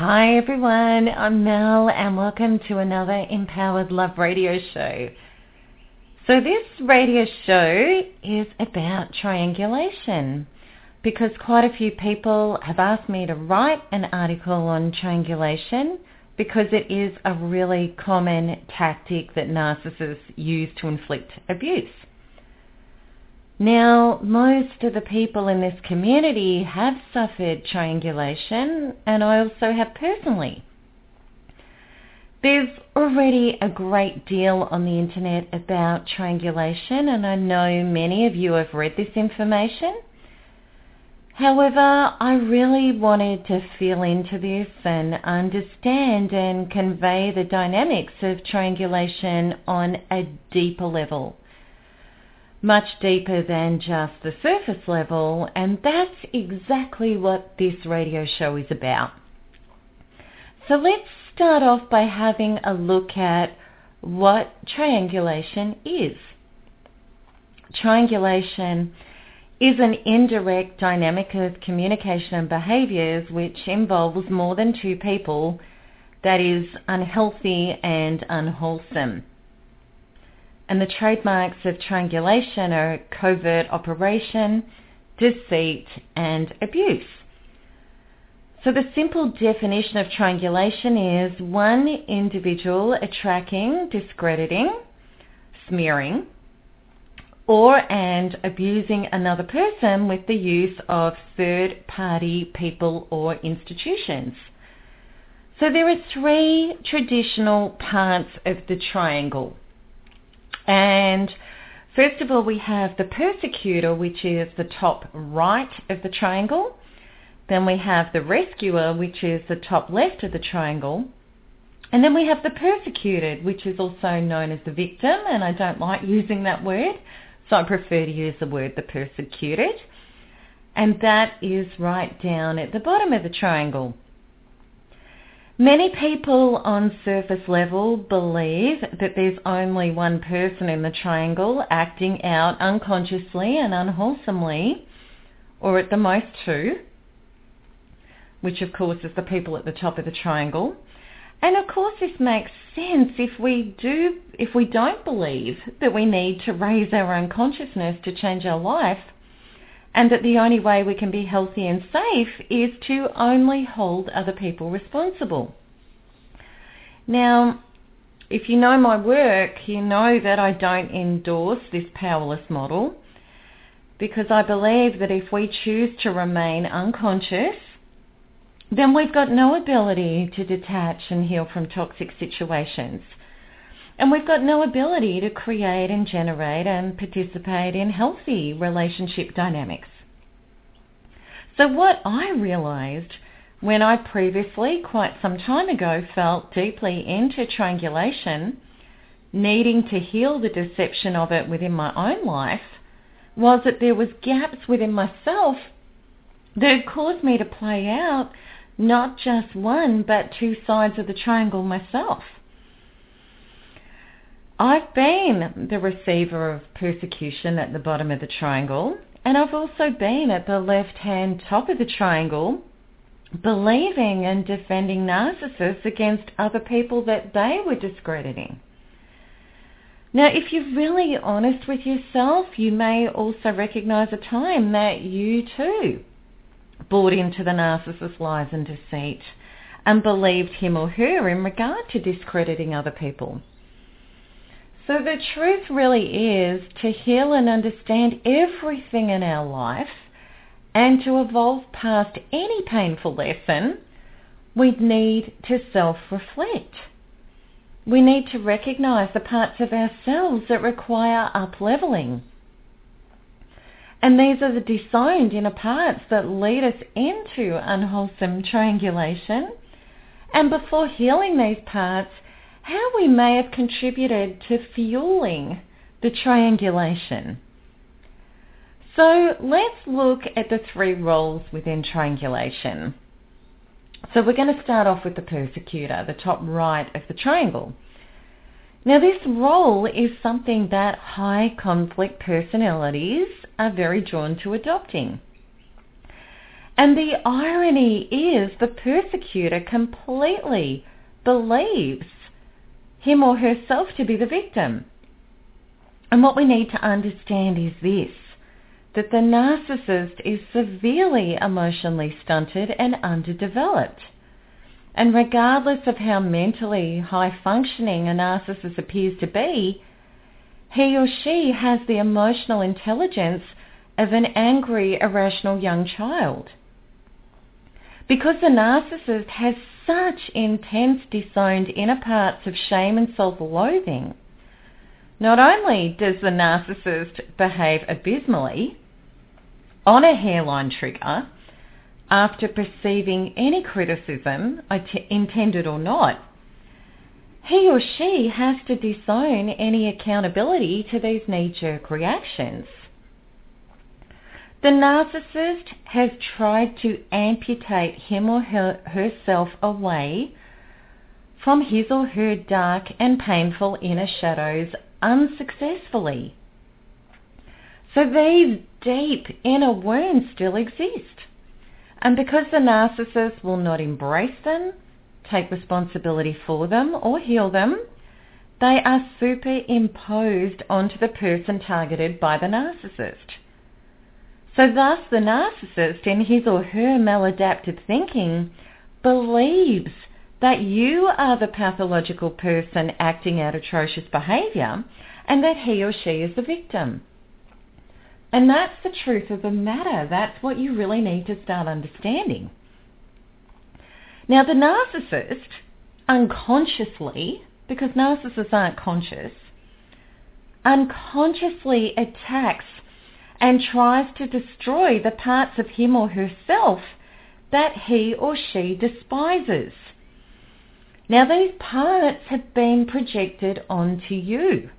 Hi 0.00 0.38
everyone, 0.38 1.10
I'm 1.10 1.44
Mel 1.44 1.90
and 1.90 2.16
welcome 2.16 2.58
to 2.68 2.78
another 2.78 3.26
Empowered 3.28 3.92
Love 3.92 4.16
radio 4.16 4.58
show. 4.72 5.10
So 6.26 6.40
this 6.40 6.64
radio 6.80 7.26
show 7.44 8.00
is 8.22 8.46
about 8.58 9.12
triangulation 9.20 10.46
because 11.02 11.32
quite 11.44 11.66
a 11.66 11.76
few 11.76 11.90
people 11.90 12.58
have 12.62 12.78
asked 12.78 13.10
me 13.10 13.26
to 13.26 13.34
write 13.34 13.82
an 13.92 14.06
article 14.06 14.54
on 14.54 14.90
triangulation 14.90 15.98
because 16.38 16.68
it 16.72 16.90
is 16.90 17.14
a 17.26 17.34
really 17.34 17.94
common 18.02 18.58
tactic 18.74 19.34
that 19.34 19.48
narcissists 19.48 20.32
use 20.34 20.70
to 20.80 20.88
inflict 20.88 21.30
abuse. 21.50 21.92
Now, 23.62 24.18
most 24.22 24.82
of 24.84 24.94
the 24.94 25.02
people 25.02 25.48
in 25.48 25.60
this 25.60 25.78
community 25.82 26.62
have 26.62 26.94
suffered 27.12 27.66
triangulation, 27.66 28.94
and 29.04 29.22
I 29.22 29.40
also 29.40 29.70
have 29.72 29.92
personally. 29.92 30.64
There's 32.42 32.70
already 32.96 33.58
a 33.60 33.68
great 33.68 34.24
deal 34.24 34.66
on 34.70 34.86
the 34.86 34.98
internet 34.98 35.48
about 35.52 36.06
triangulation, 36.06 37.10
and 37.10 37.26
I 37.26 37.34
know 37.34 37.84
many 37.84 38.24
of 38.24 38.34
you 38.34 38.52
have 38.52 38.72
read 38.72 38.96
this 38.96 39.14
information. 39.14 40.00
However, 41.34 42.14
I 42.18 42.36
really 42.36 42.92
wanted 42.92 43.46
to 43.48 43.60
feel 43.78 44.02
into 44.02 44.38
this 44.38 44.68
and 44.84 45.16
understand 45.22 46.32
and 46.32 46.70
convey 46.70 47.30
the 47.30 47.44
dynamics 47.44 48.14
of 48.22 48.42
triangulation 48.42 49.56
on 49.66 49.98
a 50.10 50.26
deeper 50.50 50.86
level 50.86 51.36
much 52.62 52.84
deeper 53.00 53.42
than 53.42 53.80
just 53.80 54.12
the 54.22 54.34
surface 54.42 54.86
level, 54.86 55.48
and 55.54 55.78
that's 55.82 56.16
exactly 56.32 57.16
what 57.16 57.54
this 57.58 57.86
radio 57.86 58.26
show 58.38 58.56
is 58.56 58.66
about. 58.70 59.12
So 60.68 60.76
let's 60.76 61.08
start 61.34 61.62
off 61.62 61.88
by 61.90 62.02
having 62.02 62.58
a 62.64 62.74
look 62.74 63.16
at 63.16 63.56
what 64.02 64.52
triangulation 64.66 65.76
is. 65.84 66.16
Triangulation 67.74 68.94
is 69.60 69.78
an 69.78 69.94
indirect 70.04 70.80
dynamic 70.80 71.34
of 71.34 71.60
communication 71.60 72.34
and 72.34 72.48
behaviors 72.48 73.30
which 73.30 73.58
involves 73.66 74.28
more 74.30 74.54
than 74.54 74.74
two 74.80 74.96
people 74.96 75.60
that 76.22 76.40
is 76.40 76.66
unhealthy 76.88 77.78
and 77.82 78.24
unwholesome 78.28 79.22
and 80.70 80.80
the 80.80 80.86
trademarks 80.86 81.56
of 81.64 81.80
triangulation 81.80 82.72
are 82.72 83.00
covert 83.10 83.66
operation, 83.70 84.62
deceit, 85.18 85.86
and 86.14 86.54
abuse. 86.62 87.04
So 88.62 88.70
the 88.70 88.84
simple 88.94 89.32
definition 89.32 89.96
of 89.96 90.08
triangulation 90.10 90.96
is 90.96 91.40
one 91.40 91.88
individual 91.88 92.92
attracting, 92.92 93.88
discrediting, 93.90 94.80
smearing, 95.68 96.26
or 97.48 97.78
and 97.90 98.38
abusing 98.44 99.08
another 99.10 99.42
person 99.42 100.06
with 100.06 100.24
the 100.28 100.36
use 100.36 100.78
of 100.88 101.14
third-party 101.36 102.52
people 102.54 103.08
or 103.10 103.34
institutions. 103.36 104.34
So 105.58 105.72
there 105.72 105.88
are 105.88 105.96
three 106.14 106.76
traditional 106.84 107.70
parts 107.70 108.30
of 108.46 108.58
the 108.68 108.80
triangle. 108.92 109.56
And 110.70 111.34
first 111.96 112.22
of 112.22 112.30
all, 112.30 112.44
we 112.44 112.58
have 112.58 112.96
the 112.96 113.02
persecutor, 113.02 113.92
which 113.92 114.24
is 114.24 114.48
the 114.56 114.62
top 114.78 115.08
right 115.12 115.68
of 115.88 116.00
the 116.04 116.08
triangle. 116.08 116.78
Then 117.48 117.66
we 117.66 117.76
have 117.78 118.12
the 118.12 118.22
rescuer, 118.22 118.94
which 118.94 119.24
is 119.24 119.42
the 119.48 119.56
top 119.56 119.90
left 119.90 120.22
of 120.22 120.30
the 120.30 120.38
triangle. 120.38 121.08
And 121.90 122.04
then 122.04 122.14
we 122.14 122.24
have 122.28 122.44
the 122.44 122.50
persecuted, 122.50 123.44
which 123.44 123.66
is 123.66 123.80
also 123.80 124.20
known 124.20 124.52
as 124.52 124.60
the 124.64 124.70
victim, 124.70 125.18
and 125.28 125.42
I 125.42 125.50
don't 125.50 125.80
like 125.80 126.02
using 126.04 126.44
that 126.44 126.62
word, 126.62 126.94
so 127.48 127.56
I 127.56 127.64
prefer 127.64 128.06
to 128.06 128.12
use 128.12 128.36
the 128.38 128.46
word 128.46 128.74
the 128.76 128.82
persecuted. 128.82 129.74
And 130.76 131.00
that 131.00 131.32
is 131.42 131.66
right 131.80 132.22
down 132.22 132.60
at 132.60 132.70
the 132.70 132.78
bottom 132.78 133.12
of 133.12 133.24
the 133.24 133.28
triangle. 133.28 133.96
Many 135.60 135.90
people 135.90 136.56
on 136.64 136.98
surface 137.04 137.46
level 137.46 137.98
believe 137.98 138.80
that 138.80 139.12
there's 139.14 139.38
only 139.44 139.90
one 139.90 140.20
person 140.20 140.70
in 140.70 140.80
the 140.80 140.90
triangle 140.90 141.66
acting 141.68 142.24
out 142.24 142.58
unconsciously 142.62 143.58
and 143.58 143.74
unwholesomely, 143.74 144.88
or 145.60 145.78
at 145.78 145.90
the 145.90 145.98
most 145.98 146.24
two, 146.46 146.78
which 148.40 148.62
of 148.62 148.72
course 148.72 149.04
is 149.04 149.14
the 149.14 149.20
people 149.20 149.54
at 149.58 149.66
the 149.66 149.72
top 149.72 149.98
of 149.98 150.06
the 150.06 150.10
triangle. 150.22 150.76
And 151.42 151.54
of 151.58 151.66
course 151.66 152.00
this 152.00 152.18
makes 152.18 152.50
sense 152.74 153.12
if 153.18 153.38
we 153.38 153.76
do 153.78 154.18
if 154.38 154.54
we 154.54 154.64
don't 154.64 155.04
believe 155.04 155.58
that 155.82 155.92
we 155.92 156.06
need 156.06 156.40
to 156.46 156.54
raise 156.54 156.94
our 156.94 157.14
own 157.14 157.28
consciousness 157.28 157.98
to 158.04 158.14
change 158.14 158.46
our 158.46 158.58
life 158.58 159.09
and 159.94 160.10
that 160.10 160.22
the 160.22 160.38
only 160.38 160.60
way 160.60 160.82
we 160.82 160.94
can 160.94 161.10
be 161.10 161.24
healthy 161.24 161.66
and 161.66 161.82
safe 161.92 162.28
is 162.48 162.70
to 162.86 163.08
only 163.16 163.64
hold 163.64 164.08
other 164.10 164.32
people 164.32 164.70
responsible. 164.70 165.54
Now, 167.06 167.62
if 168.28 168.48
you 168.48 168.56
know 168.56 168.78
my 168.78 168.96
work, 168.96 169.66
you 169.66 169.82
know 169.82 170.20
that 170.20 170.38
I 170.38 170.52
don't 170.52 170.92
endorse 170.92 171.62
this 171.72 171.86
powerless 171.94 172.48
model 172.48 172.94
because 173.98 174.26
I 174.30 174.42
believe 174.42 175.00
that 175.00 175.10
if 175.10 175.32
we 175.32 175.50
choose 175.64 175.90
to 176.02 176.10
remain 176.10 176.64
unconscious, 176.64 177.56
then 178.70 178.94
we've 178.94 179.12
got 179.12 179.30
no 179.30 179.56
ability 179.56 180.30
to 180.36 180.44
detach 180.44 181.02
and 181.10 181.26
heal 181.28 181.48
from 181.52 181.68
toxic 181.68 182.10
situations. 182.18 183.02
And 184.00 184.10
we've 184.10 184.26
got 184.26 184.42
no 184.42 184.62
ability 184.62 185.20
to 185.20 185.28
create 185.28 185.90
and 185.90 186.06
generate 186.06 186.66
and 186.66 186.96
participate 186.96 187.76
in 187.76 187.90
healthy 187.90 188.54
relationship 188.54 189.34
dynamics. 189.34 189.88
So 191.58 191.68
what 191.68 192.00
I 192.06 192.30
realized 192.30 193.12
when 193.60 193.82
I 193.82 193.98
previously, 193.98 194.80
quite 194.82 195.20
some 195.20 195.36
time 195.36 195.68
ago, 195.68 196.02
felt 196.14 196.54
deeply 196.54 197.06
into 197.06 197.44
triangulation, 197.44 198.56
needing 199.34 199.86
to 199.90 199.98
heal 199.98 200.38
the 200.38 200.48
deception 200.48 201.14
of 201.14 201.30
it 201.30 201.46
within 201.46 201.72
my 201.72 201.92
own 201.94 202.24
life, 202.24 202.80
was 203.36 203.60
that 203.66 203.80
there 203.80 203.94
was 203.94 204.08
gaps 204.22 204.66
within 204.66 204.92
myself 204.92 205.56
that 206.56 206.86
caused 206.86 207.22
me 207.22 207.36
to 207.36 207.44
play 207.44 207.86
out 207.86 208.30
not 208.78 209.18
just 209.18 209.54
one 209.54 210.02
but 210.02 210.32
two 210.40 210.56
sides 210.66 210.98
of 210.98 211.06
the 211.06 211.12
triangle 211.12 211.62
myself. 211.62 212.22
I've 214.60 214.92
been 214.92 215.68
the 215.70 215.78
receiver 215.78 216.52
of 216.52 216.74
persecution 216.74 217.58
at 217.58 217.72
the 217.72 217.78
bottom 217.78 218.10
of 218.10 218.20
the 218.20 218.26
triangle, 218.26 218.98
and 219.24 219.38
I've 219.38 219.54
also 219.54 219.88
been 219.88 220.30
at 220.30 220.46
the 220.46 220.60
left-hand 220.60 221.42
top 221.48 221.70
of 221.70 221.78
the 221.78 221.86
triangle, 221.86 222.60
believing 223.42 224.26
and 224.26 224.44
defending 224.44 225.06
narcissists 225.06 225.86
against 225.86 226.30
other 226.38 226.60
people 226.60 227.02
that 227.06 227.32
they 227.32 227.60
were 227.64 227.74
discrediting. 227.74 228.60
Now, 230.12 230.26
if 230.26 230.52
you're 230.52 230.76
really 230.76 231.16
honest 231.16 231.66
with 231.66 231.86
yourself, 231.86 232.58
you 232.58 232.70
may 232.70 233.08
also 233.08 233.52
recognize 233.52 234.08
a 234.12 234.18
time 234.18 234.72
that 234.72 235.00
you 235.00 235.46
too 235.56 236.04
bought 236.90 237.14
into 237.14 237.42
the 237.44 237.52
narcissist's 237.52 238.20
lies 238.20 238.48
and 238.52 238.66
deceit 238.66 239.22
and 239.86 240.02
believed 240.02 240.50
him 240.50 240.76
or 240.76 240.90
her 240.90 241.30
in 241.30 241.44
regard 241.44 241.88
to 241.92 241.98
discrediting 241.98 242.74
other 242.74 242.90
people. 242.90 243.40
So 244.86 244.98
the 244.98 245.16
truth 245.34 245.70
really 245.70 246.36
is 246.36 246.62
to 246.82 246.90
heal 246.90 247.32
and 247.32 247.48
understand 247.48 248.20
everything 248.24 249.10
in 249.10 249.22
our 249.22 249.46
life 249.46 249.88
and 250.74 251.02
to 251.04 251.20
evolve 251.20 251.64
past 251.72 252.18
any 252.32 252.62
painful 252.62 253.14
lesson, 253.14 253.78
we 254.54 254.72
need 254.72 255.32
to 255.48 255.60
self-reflect. 255.72 256.74
We 257.86 258.00
need 258.00 258.28
to 258.30 258.38
recognize 258.38 259.10
the 259.12 259.20
parts 259.20 259.60
of 259.60 259.72
ourselves 259.72 260.44
that 260.48 260.62
require 260.62 261.30
up-leveling. 261.34 262.22
And 264.02 264.18
these 264.18 264.42
are 264.42 264.52
the 264.52 264.60
disowned 264.60 265.32
inner 265.32 265.50
parts 265.50 266.00
that 266.10 266.28
lead 266.28 266.64
us 266.64 266.82
into 266.94 267.60
unwholesome 267.62 268.42
triangulation. 268.42 269.52
And 270.32 270.50
before 270.50 270.88
healing 270.88 271.36
these 271.36 271.62
parts, 271.66 272.10
how 272.70 272.90
we 272.94 273.08
may 273.08 273.34
have 273.34 273.50
contributed 273.50 274.40
to 274.46 274.64
fueling 274.74 275.60
the 276.02 276.10
triangulation. 276.22 277.36
So 278.94 279.34
let's 279.40 279.86
look 279.88 280.20
at 280.36 280.50
the 280.50 280.60
three 280.72 280.94
roles 280.94 281.42
within 281.52 281.82
triangulation. 281.82 282.94
So 284.14 284.22
we're 284.22 284.36
going 284.36 284.54
to 284.54 284.62
start 284.62 284.86
off 284.86 285.04
with 285.04 285.16
the 285.16 285.22
persecutor, 285.22 286.04
the 286.06 286.14
top 286.14 286.38
right 286.42 286.88
of 286.94 287.02
the 287.08 287.14
triangle. 287.14 287.72
Now 288.84 289.00
this 289.00 289.18
role 289.26 289.86
is 289.86 290.10
something 290.22 290.68
that 290.70 290.96
high 290.96 291.56
conflict 291.60 292.20
personalities 292.20 293.26
are 293.58 293.72
very 293.72 294.00
drawn 294.00 294.38
to 294.44 294.54
adopting. 294.54 295.20
And 296.76 296.96
the 296.96 297.14
irony 297.26 298.02
is 298.02 298.52
the 298.60 298.68
persecutor 298.68 299.60
completely 299.60 300.84
believes 301.24 302.06
him 303.00 303.22
or 303.22 303.36
herself 303.36 303.88
to 303.96 304.04
be 304.04 304.16
the 304.16 304.26
victim. 304.26 304.84
And 306.10 306.22
what 306.22 306.36
we 306.36 306.44
need 306.44 306.70
to 306.70 306.84
understand 306.84 307.58
is 307.58 307.72
this, 307.82 308.14
that 308.94 309.10
the 309.10 309.18
narcissist 309.18 310.20
is 310.24 310.40
severely 310.52 311.36
emotionally 311.40 312.16
stunted 312.24 312.70
and 312.78 312.96
underdeveloped. 313.02 314.00
And 314.94 315.14
regardless 315.14 315.86
of 315.86 315.96
how 315.96 316.20
mentally 316.20 316.98
high 316.98 317.38
functioning 317.42 318.08
a 318.08 318.12
narcissist 318.12 318.76
appears 318.76 319.18
to 319.20 319.26
be, 319.26 319.82
he 320.72 320.96
or 320.96 321.06
she 321.06 321.52
has 321.52 321.80
the 321.86 321.98
emotional 321.98 322.60
intelligence 322.60 323.42
of 323.96 324.12
an 324.12 324.26
angry, 324.26 324.98
irrational 325.00 325.60
young 325.60 325.86
child. 325.86 326.48
Because 328.08 328.36
the 328.40 328.48
narcissist 328.48 329.28
has 329.28 329.54
such 329.90 330.30
intense 330.36 331.02
disowned 331.10 331.68
inner 331.74 332.00
parts 332.00 332.46
of 332.46 332.54
shame 332.68 332.96
and 332.96 333.12
self-loathing, 333.16 334.14
not 335.18 335.38
only 335.40 335.96
does 335.98 336.14
the 336.22 336.28
narcissist 336.28 337.20
behave 337.36 337.80
abysmally 337.88 338.76
on 339.84 340.04
a 340.04 340.14
hairline 340.14 340.70
trigger 340.70 341.26
after 342.08 342.46
perceiving 342.46 343.34
any 343.36 343.62
criticism, 343.62 344.60
intended 345.10 345.66
or 345.66 345.78
not, 345.78 346.20
he 347.44 347.68
or 347.68 347.80
she 347.80 348.30
has 348.32 348.56
to 348.68 348.76
disown 348.76 349.48
any 349.48 349.88
accountability 349.88 350.86
to 350.90 351.00
these 351.00 351.22
knee-jerk 351.26 351.90
reactions. 351.90 352.66
The 354.62 354.68
narcissist 354.68 355.68
has 355.84 356.10
tried 356.36 356.76
to 356.82 357.02
amputate 357.10 357.94
him 357.94 358.28
or 358.28 358.42
her, 358.42 358.80
herself 358.84 359.48
away 359.62 360.34
from 361.42 361.62
his 361.62 361.86
or 361.90 362.06
her 362.06 362.36
dark 362.36 362.92
and 362.98 363.18
painful 363.18 363.78
inner 363.80 364.06
shadows 364.06 364.74
unsuccessfully. 365.00 366.34
So 367.94 368.04
these 368.04 368.58
deep 368.82 369.28
inner 369.44 369.72
wounds 369.72 370.30
still 370.34 370.56
exist. 370.56 371.24
And 372.02 372.14
because 372.14 372.44
the 372.50 372.58
narcissist 372.58 373.42
will 373.42 373.56
not 373.56 373.80
embrace 373.80 374.36
them, 374.44 374.74
take 375.24 375.50
responsibility 375.50 376.36
for 376.46 376.66
them, 376.66 376.94
or 377.00 377.18
heal 377.18 377.50
them, 377.50 377.80
they 378.60 378.82
are 378.84 379.08
superimposed 379.18 380.62
onto 380.68 380.98
the 380.98 381.08
person 381.08 381.60
targeted 381.60 382.20
by 382.20 382.36
the 382.36 382.46
narcissist. 382.46 383.38
So 384.60 384.70
thus 384.70 384.98
the 385.10 385.16
narcissist 385.16 386.06
in 386.06 386.20
his 386.20 386.46
or 386.46 386.62
her 386.62 386.98
maladaptive 386.98 387.78
thinking 387.86 388.50
believes 389.02 389.92
that 390.42 390.60
you 390.60 391.06
are 391.16 391.38
the 391.38 391.48
pathological 391.48 392.28
person 392.28 392.92
acting 392.98 393.40
out 393.40 393.54
atrocious 393.54 394.04
behaviour 394.12 394.84
and 395.24 395.42
that 395.42 395.56
he 395.56 395.82
or 395.82 395.94
she 395.94 396.20
is 396.20 396.36
the 396.36 396.42
victim. 396.42 397.00
And 398.32 398.50
that's 398.50 398.74
the 398.84 398.94
truth 399.02 399.30
of 399.30 399.40
the 399.40 399.50
matter. 399.50 400.06
That's 400.10 400.42
what 400.42 400.58
you 400.58 400.76
really 400.76 401.00
need 401.00 401.24
to 401.28 401.42
start 401.42 401.66
understanding. 401.66 402.50
Now 404.28 404.44
the 404.44 404.52
narcissist 404.52 405.48
unconsciously, 406.06 407.44
because 407.66 407.92
narcissists 407.92 408.52
aren't 408.52 408.76
conscious, 408.76 409.32
unconsciously 410.66 411.94
attacks 411.96 412.66
and 413.40 413.60
tries 413.60 414.14
to 414.16 414.26
destroy 414.26 415.02
the 415.02 415.10
parts 415.10 415.58
of 415.58 415.66
him 415.68 415.96
or 415.96 416.08
herself 416.08 416.80
that 417.50 417.72
he 417.86 418.14
or 418.14 418.36
she 418.36 418.74
despises. 418.74 419.72
Now 421.08 421.24
these 421.24 421.52
parts 421.58 422.22
have 422.28 422.54
been 422.54 422.86
projected 422.86 423.62
onto 423.68 424.14
you. 424.14 424.70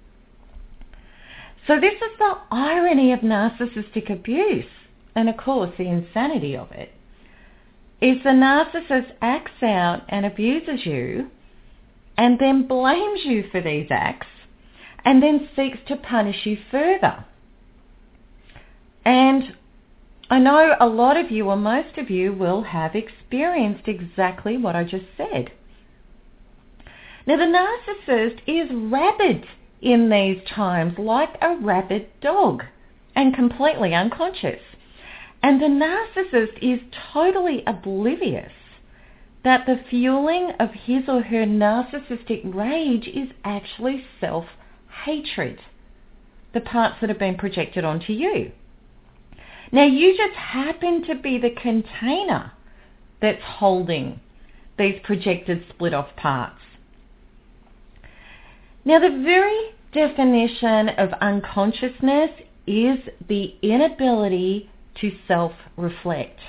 So 1.67 1.79
this 1.79 1.93
is 1.93 2.17
the 2.17 2.37
irony 2.49 3.11
of 3.11 3.19
narcissistic 3.19 4.09
abuse, 4.09 4.65
and 5.15 5.29
of 5.29 5.37
course 5.37 5.71
the 5.77 5.87
insanity 5.87 6.55
of 6.55 6.71
it, 6.71 6.93
is 8.01 8.23
the 8.23 8.29
narcissist 8.29 9.11
acts 9.21 9.61
out 9.61 10.03
and 10.09 10.25
abuses 10.25 10.85
you 10.85 11.29
and 12.17 12.39
then 12.39 12.67
blames 12.67 13.21
you 13.25 13.43
for 13.51 13.61
these 13.61 13.87
acts 13.91 14.27
and 15.05 15.21
then 15.21 15.49
seeks 15.55 15.77
to 15.87 15.95
punish 15.95 16.45
you 16.45 16.57
further. 16.69 17.25
And 19.03 19.55
I 20.29 20.39
know 20.39 20.75
a 20.79 20.87
lot 20.87 21.17
of 21.17 21.31
you 21.31 21.49
or 21.49 21.55
most 21.55 21.97
of 21.97 22.09
you 22.09 22.31
will 22.33 22.63
have 22.63 22.95
experienced 22.95 23.87
exactly 23.87 24.57
what 24.57 24.75
I 24.75 24.83
just 24.83 25.05
said. 25.17 25.51
Now 27.27 27.37
the 27.37 27.43
narcissist 27.45 28.39
is 28.47 28.69
rabid 28.71 29.45
in 29.81 30.09
these 30.09 30.41
times 30.47 30.97
like 30.97 31.37
a 31.41 31.55
rabid 31.55 32.07
dog 32.21 32.63
and 33.15 33.35
completely 33.35 33.93
unconscious. 33.93 34.61
And 35.43 35.61
the 35.61 35.65
narcissist 35.65 36.59
is 36.61 36.79
totally 37.13 37.63
oblivious 37.65 38.51
that 39.43 39.65
the 39.65 39.83
fueling 39.89 40.51
of 40.59 40.69
his 40.71 41.03
or 41.07 41.23
her 41.23 41.45
narcissistic 41.45 42.41
rage 42.53 43.07
is 43.07 43.29
actually 43.43 44.05
self-hatred, 44.19 45.59
the 46.53 46.61
parts 46.61 46.97
that 47.01 47.09
have 47.09 47.19
been 47.19 47.37
projected 47.37 47.83
onto 47.83 48.13
you. 48.13 48.51
Now 49.71 49.85
you 49.85 50.15
just 50.17 50.35
happen 50.35 51.05
to 51.07 51.15
be 51.15 51.37
the 51.37 51.51
container 51.51 52.51
that's 53.21 53.41
holding 53.43 54.19
these 54.77 54.99
projected 55.03 55.63
split 55.69 55.93
off 55.93 56.15
parts. 56.15 56.59
Now 58.83 58.99
the 58.99 59.21
very 59.23 59.73
definition 59.93 60.89
of 60.89 61.13
unconsciousness 61.21 62.31
is 62.65 62.97
the 63.27 63.55
inability 63.61 64.69
to 64.99 65.11
self-reflect. 65.27 66.39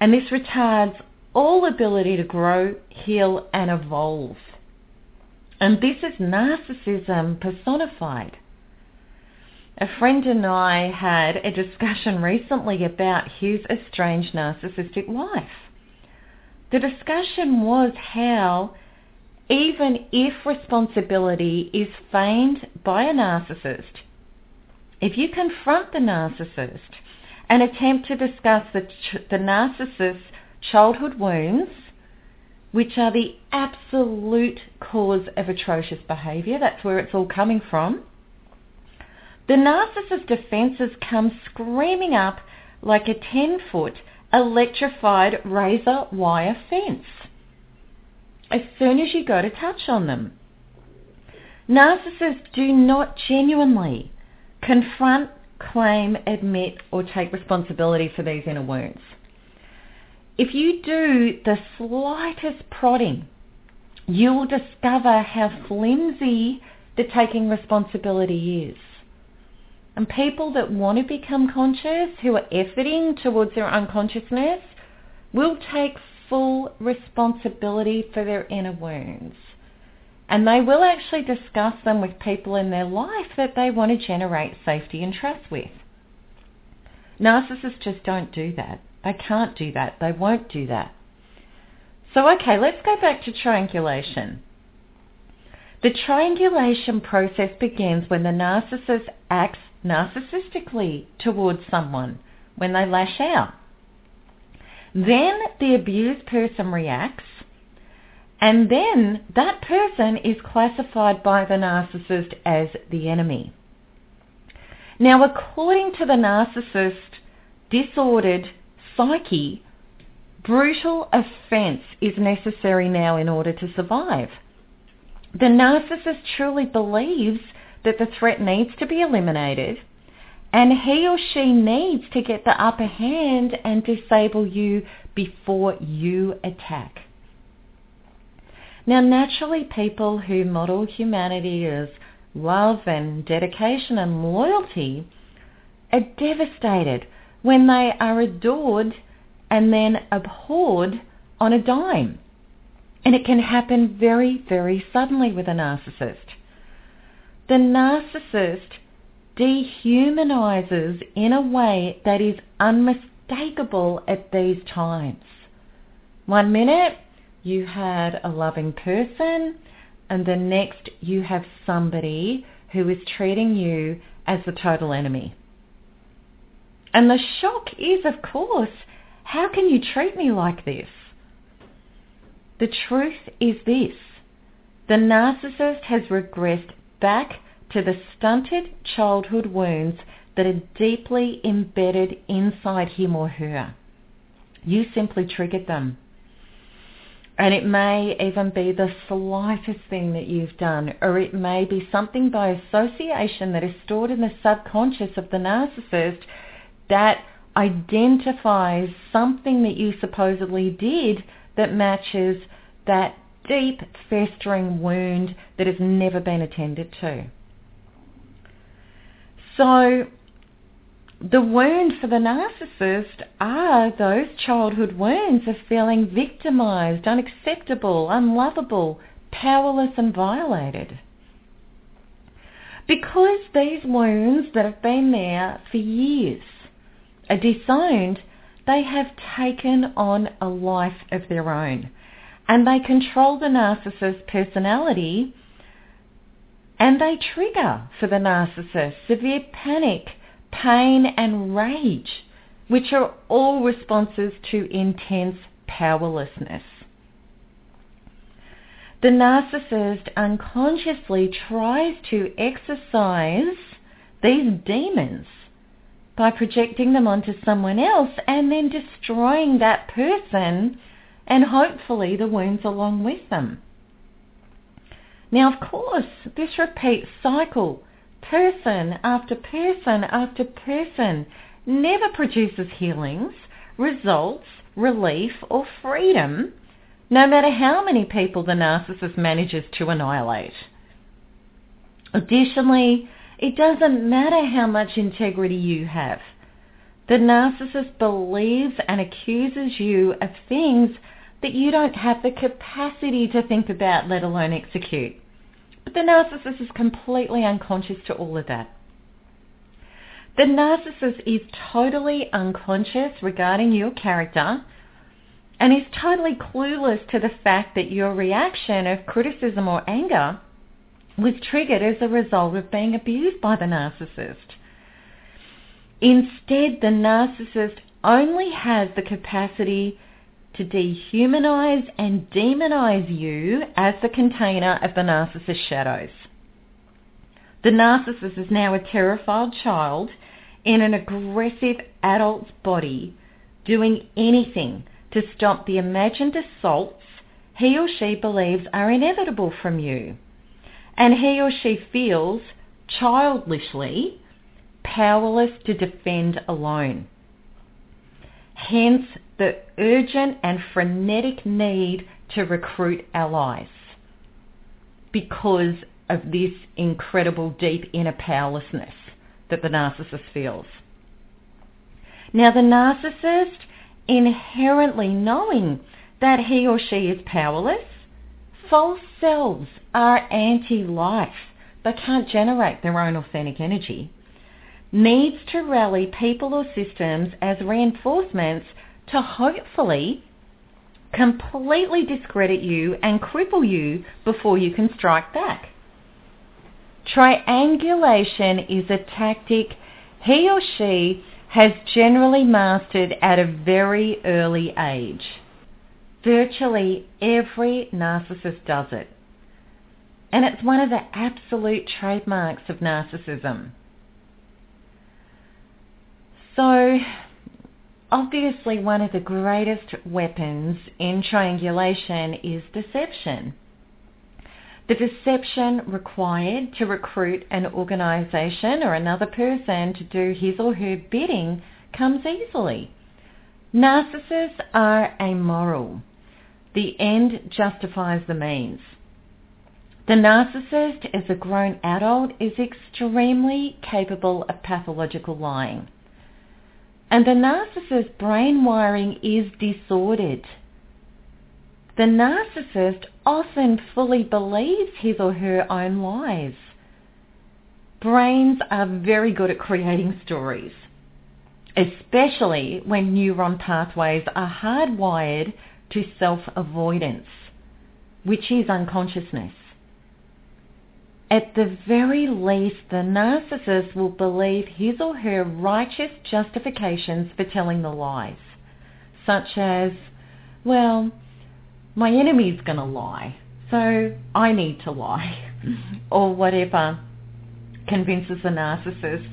And 0.00 0.12
this 0.12 0.28
retards 0.30 1.00
all 1.34 1.66
ability 1.66 2.16
to 2.16 2.24
grow, 2.24 2.74
heal 2.88 3.48
and 3.52 3.70
evolve. 3.70 4.36
And 5.60 5.80
this 5.80 5.96
is 5.98 6.18
narcissism 6.20 7.40
personified. 7.40 8.36
A 9.78 9.86
friend 9.98 10.24
and 10.24 10.46
I 10.46 10.90
had 10.90 11.36
a 11.36 11.50
discussion 11.50 12.22
recently 12.22 12.82
about 12.82 13.28
his 13.28 13.60
estranged 13.68 14.32
narcissistic 14.32 15.06
wife. 15.06 15.68
The 16.72 16.78
discussion 16.78 17.60
was 17.60 17.92
how 17.94 18.74
even 19.50 20.06
if 20.12 20.46
responsibility 20.46 21.70
is 21.74 21.88
feigned 22.10 22.66
by 22.84 23.02
a 23.02 23.12
narcissist, 23.12 24.00
if 25.02 25.18
you 25.18 25.28
confront 25.28 25.92
the 25.92 25.98
narcissist 25.98 26.96
and 27.50 27.62
attempt 27.62 28.08
to 28.08 28.16
discuss 28.16 28.66
the, 28.72 28.88
the 29.30 29.36
narcissist's 29.36 30.24
childhood 30.72 31.18
wounds, 31.18 31.70
which 32.72 32.96
are 32.96 33.12
the 33.12 33.36
absolute 33.52 34.60
cause 34.80 35.28
of 35.36 35.50
atrocious 35.50 36.00
behaviour, 36.08 36.58
that's 36.58 36.82
where 36.82 36.98
it's 36.98 37.14
all 37.14 37.26
coming 37.26 37.60
from, 37.70 38.04
the 39.48 39.54
narcissist 39.54 40.26
defences 40.26 40.90
come 41.08 41.38
screaming 41.50 42.14
up 42.14 42.38
like 42.82 43.08
a 43.08 43.14
10-foot 43.14 43.94
electrified 44.32 45.40
razor 45.44 46.06
wire 46.12 46.56
fence 46.68 47.04
as 48.50 48.60
soon 48.78 48.98
as 49.00 49.12
you 49.14 49.24
go 49.24 49.42
to 49.42 49.50
touch 49.50 49.88
on 49.88 50.06
them. 50.06 50.32
Narcissists 51.68 52.52
do 52.54 52.72
not 52.72 53.16
genuinely 53.28 54.12
confront, 54.62 55.30
claim, 55.58 56.16
admit 56.26 56.76
or 56.90 57.02
take 57.02 57.32
responsibility 57.32 58.10
for 58.14 58.22
these 58.22 58.44
inner 58.46 58.62
wounds. 58.62 59.00
If 60.38 60.54
you 60.54 60.82
do 60.82 61.40
the 61.44 61.56
slightest 61.76 62.68
prodding, 62.70 63.26
you 64.06 64.32
will 64.32 64.46
discover 64.46 65.22
how 65.22 65.64
flimsy 65.66 66.62
the 66.96 67.04
taking 67.04 67.48
responsibility 67.48 68.64
is. 68.64 68.76
And 69.96 70.08
people 70.08 70.52
that 70.52 70.70
want 70.70 70.98
to 70.98 71.04
become 71.04 71.52
conscious, 71.52 72.10
who 72.20 72.36
are 72.36 72.46
efforting 72.52 73.20
towards 73.22 73.54
their 73.54 73.68
unconsciousness, 73.68 74.60
will 75.32 75.58
take 75.72 75.96
full 76.28 76.74
responsibility 76.78 78.04
for 78.12 78.24
their 78.24 78.44
inner 78.46 78.72
wounds. 78.72 79.36
And 80.28 80.46
they 80.46 80.60
will 80.60 80.82
actually 80.82 81.22
discuss 81.22 81.74
them 81.84 82.00
with 82.00 82.18
people 82.18 82.56
in 82.56 82.70
their 82.70 82.84
life 82.84 83.28
that 83.36 83.54
they 83.54 83.70
want 83.70 83.98
to 83.98 84.06
generate 84.06 84.54
safety 84.64 85.02
and 85.02 85.14
trust 85.14 85.50
with. 85.50 85.70
Narcissists 87.18 87.80
just 87.80 88.04
don't 88.04 88.32
do 88.32 88.52
that. 88.56 88.80
They 89.04 89.14
can't 89.14 89.56
do 89.56 89.72
that. 89.72 89.96
They 90.00 90.12
won't 90.12 90.50
do 90.50 90.66
that. 90.66 90.92
So, 92.12 92.28
okay, 92.34 92.58
let's 92.58 92.84
go 92.84 93.00
back 93.00 93.24
to 93.24 93.32
triangulation. 93.32 94.42
The 95.82 95.90
triangulation 95.90 97.00
process 97.00 97.50
begins 97.60 98.10
when 98.10 98.22
the 98.22 98.30
narcissist 98.30 99.06
acts 99.30 99.58
narcissistically 99.84 101.06
towards 101.18 101.60
someone, 101.70 102.18
when 102.56 102.72
they 102.72 102.86
lash 102.86 103.20
out. 103.20 103.54
Then 104.94 105.38
the 105.60 105.74
abused 105.74 106.26
person 106.26 106.72
reacts, 106.72 107.24
and 108.40 108.70
then 108.70 109.24
that 109.34 109.62
person 109.62 110.16
is 110.18 110.36
classified 110.44 111.22
by 111.22 111.44
the 111.44 111.54
narcissist 111.54 112.34
as 112.44 112.68
the 112.90 113.08
enemy. 113.08 113.52
Now, 114.98 115.24
according 115.24 115.92
to 115.98 116.06
the 116.06 116.14
narcissist 116.14 116.96
disordered 117.70 118.50
psyche, 118.96 119.62
brutal 120.42 121.08
offence 121.12 121.82
is 122.00 122.14
necessary 122.16 122.88
now 122.88 123.16
in 123.16 123.28
order 123.28 123.52
to 123.52 123.72
survive. 123.74 124.30
The 125.32 125.46
narcissist 125.46 126.20
truly 126.36 126.64
believes 126.64 127.40
that 127.86 127.98
the 127.98 128.08
threat 128.18 128.40
needs 128.40 128.70
to 128.78 128.86
be 128.86 129.00
eliminated 129.00 129.78
and 130.52 130.72
he 130.72 131.06
or 131.06 131.18
she 131.34 131.52
needs 131.52 132.04
to 132.12 132.22
get 132.22 132.44
the 132.44 132.62
upper 132.62 132.86
hand 132.86 133.58
and 133.64 133.84
disable 133.84 134.46
you 134.46 134.86
before 135.14 135.76
you 135.80 136.34
attack. 136.42 137.00
Now, 138.86 139.00
naturally, 139.00 139.64
people 139.64 140.18
who 140.18 140.44
model 140.44 140.86
humanity 140.86 141.66
as 141.66 141.88
love 142.34 142.80
and 142.86 143.24
dedication 143.24 143.98
and 143.98 144.22
loyalty 144.22 145.06
are 145.92 146.00
devastated 146.00 147.06
when 147.42 147.66
they 147.66 147.92
are 148.00 148.20
adored 148.20 148.94
and 149.50 149.72
then 149.72 150.06
abhorred 150.10 151.00
on 151.38 151.52
a 151.52 151.62
dime. 151.62 152.18
And 153.04 153.14
it 153.14 153.24
can 153.24 153.40
happen 153.40 153.96
very, 153.98 154.42
very 154.48 154.84
suddenly 154.92 155.32
with 155.32 155.48
a 155.48 155.52
narcissist. 155.52 156.35
The 157.48 157.54
narcissist 157.54 158.78
dehumanizes 159.36 161.02
in 161.14 161.32
a 161.32 161.40
way 161.40 162.00
that 162.04 162.20
is 162.20 162.40
unmistakable 162.58 164.02
at 164.08 164.32
these 164.32 164.62
times. 164.72 165.22
One 166.26 166.50
minute 166.50 166.98
you 167.44 167.66
had 167.66 168.20
a 168.24 168.28
loving 168.28 168.72
person 168.72 169.58
and 170.10 170.26
the 170.26 170.34
next 170.34 170.90
you 171.00 171.22
have 171.22 171.44
somebody 171.64 172.44
who 172.72 172.88
is 172.88 172.98
treating 173.16 173.54
you 173.54 174.00
as 174.26 174.40
the 174.44 174.52
total 174.52 174.92
enemy. 174.92 175.34
And 176.92 177.08
the 177.08 177.20
shock 177.40 177.68
is, 177.78 178.04
of 178.04 178.22
course, 178.22 178.70
how 179.22 179.48
can 179.48 179.68
you 179.68 179.80
treat 179.92 180.16
me 180.16 180.32
like 180.32 180.64
this? 180.64 180.88
The 182.58 182.72
truth 182.88 183.28
is 183.38 183.56
this. 183.66 183.94
The 184.88 184.94
narcissist 184.94 185.82
has 185.82 186.02
regressed 186.04 186.72
back 187.00 187.40
to 187.70 187.82
the 187.82 188.00
stunted 188.16 188.74
childhood 188.84 189.46
wounds 189.46 189.98
that 190.36 190.46
are 190.46 190.60
deeply 190.76 191.40
embedded 191.44 192.18
inside 192.28 192.88
him 192.88 193.16
or 193.16 193.28
her. 193.28 193.74
You 194.64 194.86
simply 194.94 195.26
triggered 195.26 195.66
them. 195.66 195.98
And 197.38 197.52
it 197.52 197.66
may 197.66 198.16
even 198.18 198.50
be 198.50 198.72
the 198.72 198.94
slightest 199.08 199.80
thing 199.90 200.12
that 200.14 200.26
you've 200.26 200.56
done, 200.56 200.94
or 201.02 201.18
it 201.18 201.34
may 201.34 201.66
be 201.66 201.86
something 201.92 202.30
by 202.30 202.48
association 202.48 203.52
that 203.52 203.62
is 203.62 203.74
stored 203.84 204.10
in 204.10 204.22
the 204.22 204.32
subconscious 204.42 205.16
of 205.16 205.30
the 205.30 205.36
narcissist 205.36 206.20
that 206.88 207.18
identifies 207.56 208.88
something 209.12 209.62
that 209.62 209.76
you 209.76 209.92
supposedly 210.00 210.70
did 210.70 211.24
that 211.56 211.74
matches 211.74 212.42
that 212.86 213.16
deep 213.48 213.80
festering 214.10 214.80
wound 214.80 215.34
that 215.58 215.66
has 215.66 215.76
never 215.78 216.20
been 216.20 216.42
attended 216.42 216.92
to. 217.00 217.26
So 219.56 220.06
the 221.20 221.40
wound 221.40 221.94
for 222.00 222.08
the 222.08 222.16
narcissist 222.16 223.22
are 223.40 223.90
those 223.96 224.28
childhood 224.44 224.92
wounds 224.92 225.48
of 225.48 225.56
feeling 225.68 226.10
victimized, 226.14 227.06
unacceptable, 227.06 228.10
unlovable, 228.10 229.00
powerless 229.30 229.92
and 229.96 230.14
violated. 230.14 230.98
Because 232.86 233.40
these 233.54 233.82
wounds 233.84 234.48
that 234.54 234.64
have 234.64 234.82
been 234.82 235.10
there 235.10 235.60
for 235.70 235.78
years 235.78 236.42
are 237.28 237.38
disowned, 237.38 238.20
they 238.66 238.82
have 238.82 239.06
taken 239.36 239.92
on 239.96 240.28
a 240.40 240.48
life 240.48 241.02
of 241.10 241.22
their 241.28 241.50
own. 241.50 241.90
And 242.48 242.66
they 242.66 242.78
control 242.78 243.38
the 243.38 243.46
narcissist's 243.46 244.22
personality 244.28 245.34
and 246.78 247.00
they 247.00 247.16
trigger 247.34 247.88
for 247.98 248.06
the 248.06 248.16
narcissist 248.16 248.94
severe 249.08 249.40
panic, 249.52 250.10
pain 250.52 251.06
and 251.06 251.56
rage, 251.56 252.24
which 252.68 252.92
are 252.92 253.14
all 253.28 253.62
responses 253.62 254.32
to 254.50 254.70
intense 254.70 255.38
powerlessness. 255.66 256.62
The 259.02 259.08
narcissist 259.08 260.08
unconsciously 260.16 261.30
tries 261.48 261.96
to 262.10 262.32
exercise 262.38 263.56
these 264.22 264.52
demons 264.64 265.26
by 266.16 266.30
projecting 266.30 266.92
them 266.92 267.06
onto 267.06 267.34
someone 267.44 267.78
else 267.78 268.10
and 268.26 268.50
then 268.50 268.70
destroying 268.70 269.58
that 269.58 269.88
person 269.88 270.78
and 271.26 271.44
hopefully 271.44 272.16
the 272.16 272.26
wounds 272.26 272.62
along 272.64 273.02
with 273.02 273.28
them. 273.30 273.60
Now, 275.30 275.52
of 275.52 275.60
course, 275.60 276.06
this 276.36 276.58
repeat 276.58 277.04
cycle, 277.22 277.82
person 278.22 278.98
after 279.02 279.34
person 279.34 280.04
after 280.04 280.44
person, 280.44 281.26
never 281.66 282.08
produces 282.10 282.68
healings, 282.76 283.34
results, 283.76 284.46
relief, 284.76 285.32
or 285.50 285.66
freedom, 285.82 286.52
no 287.10 287.26
matter 287.26 287.50
how 287.50 287.84
many 287.84 288.04
people 288.04 288.44
the 288.44 288.52
narcissist 288.52 289.16
manages 289.16 289.64
to 289.78 289.88
annihilate. 289.88 290.52
Additionally, 292.14 293.08
it 293.38 293.56
doesn't 293.56 294.08
matter 294.08 294.46
how 294.46 294.66
much 294.66 294.96
integrity 294.96 295.56
you 295.56 295.86
have. 295.86 296.20
The 297.08 297.14
narcissist 297.14 297.98
believes 297.98 298.74
and 298.88 299.00
accuses 299.00 299.78
you 299.78 300.14
of 300.20 300.30
things 300.48 300.96
that 301.42 301.52
you 301.52 301.70
don't 301.70 301.94
have 301.94 302.22
the 302.22 302.30
capacity 302.30 303.28
to 303.28 303.46
think 303.46 303.68
about, 303.68 304.08
let 304.08 304.22
alone 304.22 304.52
execute. 304.52 305.16
But 305.84 305.94
the 305.94 306.00
narcissist 306.00 306.60
is 306.60 306.68
completely 306.74 307.44
unconscious 307.44 307.98
to 308.06 308.14
all 308.14 308.36
of 308.36 308.46
that. 308.46 308.70
The 310.36 310.44
narcissist 310.44 311.22
is 311.26 311.40
totally 311.72 312.30
unconscious 312.32 313.22
regarding 313.22 313.72
your 313.72 313.90
character 313.92 314.64
and 315.58 315.72
is 315.72 315.86
totally 315.98 316.34
clueless 316.34 317.08
to 317.10 317.18
the 317.18 317.30
fact 317.42 317.74
that 317.74 317.90
your 317.90 318.14
reaction 318.14 318.86
of 318.86 319.06
criticism 319.06 319.68
or 319.68 319.88
anger 319.88 320.40
was 321.16 321.32
triggered 321.50 321.82
as 321.82 321.96
a 322.02 322.08
result 322.08 322.54
of 322.54 322.70
being 322.70 322.94
abused 322.94 323.40
by 323.40 323.56
the 323.56 323.64
narcissist. 323.64 324.36
Instead, 326.02 326.80
the 326.82 326.88
narcissist 326.88 327.78
only 328.04 328.50
has 328.50 328.90
the 328.94 329.02
capacity 329.02 329.98
to 330.56 330.64
dehumanize 330.64 331.88
and 331.98 332.30
demonize 332.30 333.08
you 333.08 333.62
as 333.76 333.94
the 334.02 334.08
container 334.08 334.78
of 334.82 334.94
the 334.94 335.02
narcissist's 335.02 335.66
shadows. 335.68 336.10
The 337.62 337.70
narcissist 337.70 338.38
is 338.38 338.50
now 338.50 338.74
a 338.74 338.78
terrified 338.78 339.52
child 339.62 340.10
in 340.64 340.80
an 340.80 340.94
aggressive 340.94 341.76
adult's 342.02 342.50
body 342.62 343.16
doing 343.64 344.08
anything 344.16 344.84
to 345.12 345.22
stop 345.34 345.66
the 345.66 345.78
imagined 345.78 346.36
assaults 346.36 347.02
he 347.56 347.78
or 347.78 347.88
she 347.88 348.14
believes 348.14 348.66
are 348.72 348.90
inevitable 348.90 349.52
from 349.62 349.78
you. 349.78 350.16
And 350.96 351.14
he 351.14 351.40
or 351.40 351.50
she 351.50 351.78
feels 351.92 352.42
childishly 352.86 354.20
powerless 354.82 355.50
to 355.64 355.74
defend 355.74 356.40
alone. 356.46 357.08
Hence 358.56 359.04
the 359.38 359.58
urgent 359.78 360.38
and 360.42 360.58
frenetic 360.72 361.44
need 361.44 362.08
to 362.34 362.42
recruit 362.42 363.04
allies 363.14 363.68
because 365.12 365.76
of 366.08 366.32
this 366.32 366.52
incredible 366.76 367.50
deep 367.50 367.88
inner 367.92 368.12
powerlessness 368.12 368.94
that 369.50 369.62
the 369.62 369.68
narcissist 369.68 370.24
feels. 370.32 370.66
Now, 372.32 372.50
the 372.50 372.60
narcissist, 372.60 373.58
inherently 374.08 375.08
knowing 375.08 375.80
that 376.20 376.40
he 376.40 376.66
or 376.66 376.78
she 376.78 377.08
is 377.08 377.20
powerless, 377.24 377.84
false 378.68 379.00
selves 379.20 379.68
are 379.94 380.32
anti-life. 380.32 381.54
They 381.84 381.92
can't 381.92 382.28
generate 382.28 382.82
their 382.82 382.98
own 382.98 383.16
authentic 383.16 383.60
energy. 383.60 384.10
Needs 384.96 385.36
to 385.52 385.60
rally 385.60 386.06
people 386.06 386.54
or 386.54 386.64
systems 386.74 387.34
as 387.42 387.60
reinforcements 387.60 388.64
to 389.08 389.20
hopefully 389.20 390.24
completely 391.12 392.06
discredit 392.06 392.62
you 392.62 392.94
and 393.02 393.20
cripple 393.20 393.68
you 393.68 394.06
before 394.24 394.56
you 394.56 394.72
can 394.72 394.88
strike 394.96 395.34
back. 395.34 395.68
Triangulation 397.04 398.60
is 398.60 398.88
a 398.88 398.96
tactic 398.96 399.76
he 400.22 400.48
or 400.48 400.62
she 400.78 401.22
has 401.48 401.72
generally 401.94 402.44
mastered 402.44 403.16
at 403.20 403.38
a 403.38 403.44
very 403.44 404.24
early 404.24 404.72
age. 404.78 405.26
Virtually 406.24 407.06
every 407.20 407.90
narcissist 407.92 408.64
does 408.64 408.86
it. 408.92 409.10
And 410.32 410.46
it's 410.46 410.62
one 410.62 410.80
of 410.80 410.88
the 410.88 411.02
absolute 411.12 411.86
trademarks 412.00 412.62
of 412.70 412.78
narcissism. 412.78 413.72
So, 416.56 416.98
obviously 418.10 418.78
one 418.78 419.02
of 419.02 419.12
the 419.12 419.20
greatest 419.20 419.94
weapons 420.06 420.78
in 420.98 421.22
triangulation 421.22 422.32
is 422.42 422.62
deception. 422.72 423.52
The 424.88 424.94
deception 424.94 425.82
required 425.86 426.74
to 426.78 426.86
recruit 426.86 427.44
an 427.50 427.66
organisation 427.66 428.82
or 428.82 428.94
another 428.94 429.26
person 429.26 429.92
to 429.94 430.04
do 430.04 430.32
his 430.32 430.58
or 430.58 430.74
her 430.74 430.96
bidding 431.10 431.60
comes 431.92 432.24
easily. 432.24 432.90
Narcissists 433.74 434.60
are 434.72 435.14
amoral. 435.20 436.00
The 436.74 436.98
end 436.98 437.50
justifies 437.50 438.22
the 438.26 438.34
means. 438.34 438.80
The 440.06 440.14
narcissist, 440.14 441.10
as 441.12 441.24
a 441.28 441.34
grown 441.34 441.80
adult, 441.82 442.32
is 442.40 442.52
extremely 442.58 443.76
capable 443.82 444.44
of 444.48 444.62
pathological 444.62 445.36
lying. 445.36 445.88
And 447.10 447.24
the 447.24 447.30
narcissist's 447.30 448.10
brain 448.18 448.64
wiring 448.64 449.18
is 449.22 449.50
disordered. 449.58 450.44
The 451.96 452.02
narcissist 452.02 453.06
often 453.24 453.80
fully 453.94 454.22
believes 454.22 454.92
his 454.98 455.16
or 455.18 455.32
her 455.32 455.70
own 455.70 456.02
lies. 456.02 456.54
Brains 458.00 458.58
are 458.70 458.86
very 458.86 459.32
good 459.32 459.50
at 459.50 459.58
creating 459.58 460.20
stories, 460.24 460.72
especially 461.76 462.82
when 462.84 463.14
neuron 463.14 463.58
pathways 463.58 464.24
are 464.34 464.50
hardwired 464.50 465.54
to 465.90 466.04
self-avoidance, 466.18 467.26
which 468.24 468.50
is 468.50 468.68
unconsciousness. 468.68 469.52
At 471.30 471.54
the 471.56 471.76
very 471.88 472.28
least, 472.28 472.76
the 472.90 472.96
narcissist 472.98 473.96
will 473.96 474.10
believe 474.10 474.66
his 474.66 475.00
or 475.00 475.16
her 475.16 475.42
righteous 475.42 476.12
justifications 476.30 477.32
for 477.36 477.44
telling 477.44 477.82
the 477.82 477.90
lies, 477.90 478.36
such 479.24 479.56
as, 479.56 479.90
well, 480.64 481.10
my 481.96 482.10
enemy's 482.12 482.60
going 482.60 482.78
to 482.78 482.84
lie, 482.84 483.36
so 483.70 484.16
I 484.34 484.52
need 484.52 484.80
to 484.84 484.92
lie, 484.92 485.50
or 486.10 486.32
whatever 486.32 487.00
convinces 487.88 488.38
the 488.42 488.50
narcissist 488.50 489.32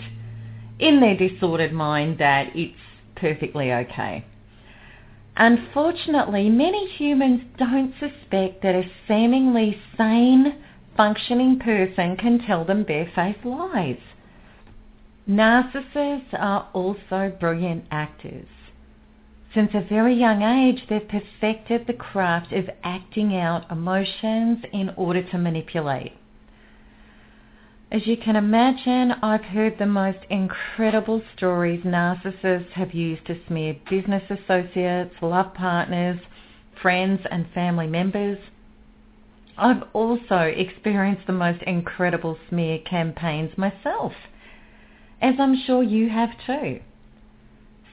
in 0.79 0.99
their 0.99 1.15
disordered 1.15 1.73
mind 1.73 2.17
that 2.17 2.55
it's 2.55 2.77
perfectly 3.15 3.71
okay. 3.71 4.25
Unfortunately, 5.35 6.49
many 6.49 6.87
humans 6.87 7.41
don't 7.57 7.93
suspect 7.99 8.61
that 8.63 8.75
a 8.75 8.83
seemingly 9.07 9.79
sane, 9.97 10.55
functioning 10.95 11.59
person 11.59 12.15
can 12.17 12.39
tell 12.39 12.65
them 12.65 12.83
barefaced 12.83 13.45
lies. 13.45 13.99
Narcissists 15.27 16.33
are 16.33 16.69
also 16.73 17.35
brilliant 17.39 17.85
actors. 17.91 18.47
Since 19.53 19.71
a 19.73 19.81
very 19.87 20.15
young 20.15 20.41
age, 20.41 20.83
they've 20.89 21.07
perfected 21.07 21.85
the 21.85 21.93
craft 21.93 22.51
of 22.51 22.69
acting 22.83 23.35
out 23.35 23.71
emotions 23.71 24.65
in 24.73 24.89
order 24.97 25.21
to 25.21 25.37
manipulate. 25.37 26.13
As 27.91 28.07
you 28.07 28.17
can 28.17 28.35
imagine, 28.35 29.11
I've 29.21 29.43
heard 29.43 29.77
the 29.77 29.85
most 29.85 30.17
incredible 30.31 31.21
stories 31.37 31.83
narcissists 31.85 32.71
have 32.71 32.93
used 32.95 33.27
to 33.27 33.39
smear 33.47 33.75
business 33.87 34.23
associates, 34.31 35.13
love 35.21 35.53
partners, 35.53 36.19
friends 36.81 37.21
and 37.29 37.45
family 37.53 37.85
members. 37.85 38.39
I've 39.57 39.83
also 39.93 40.39
experienced 40.39 41.27
the 41.27 41.33
most 41.33 41.61
incredible 41.63 42.37
smear 42.49 42.79
campaigns 42.79 43.57
myself, 43.57 44.13
as 45.21 45.35
I'm 45.39 45.55
sure 45.65 45.83
you 45.83 46.09
have 46.09 46.31
too. 46.45 46.79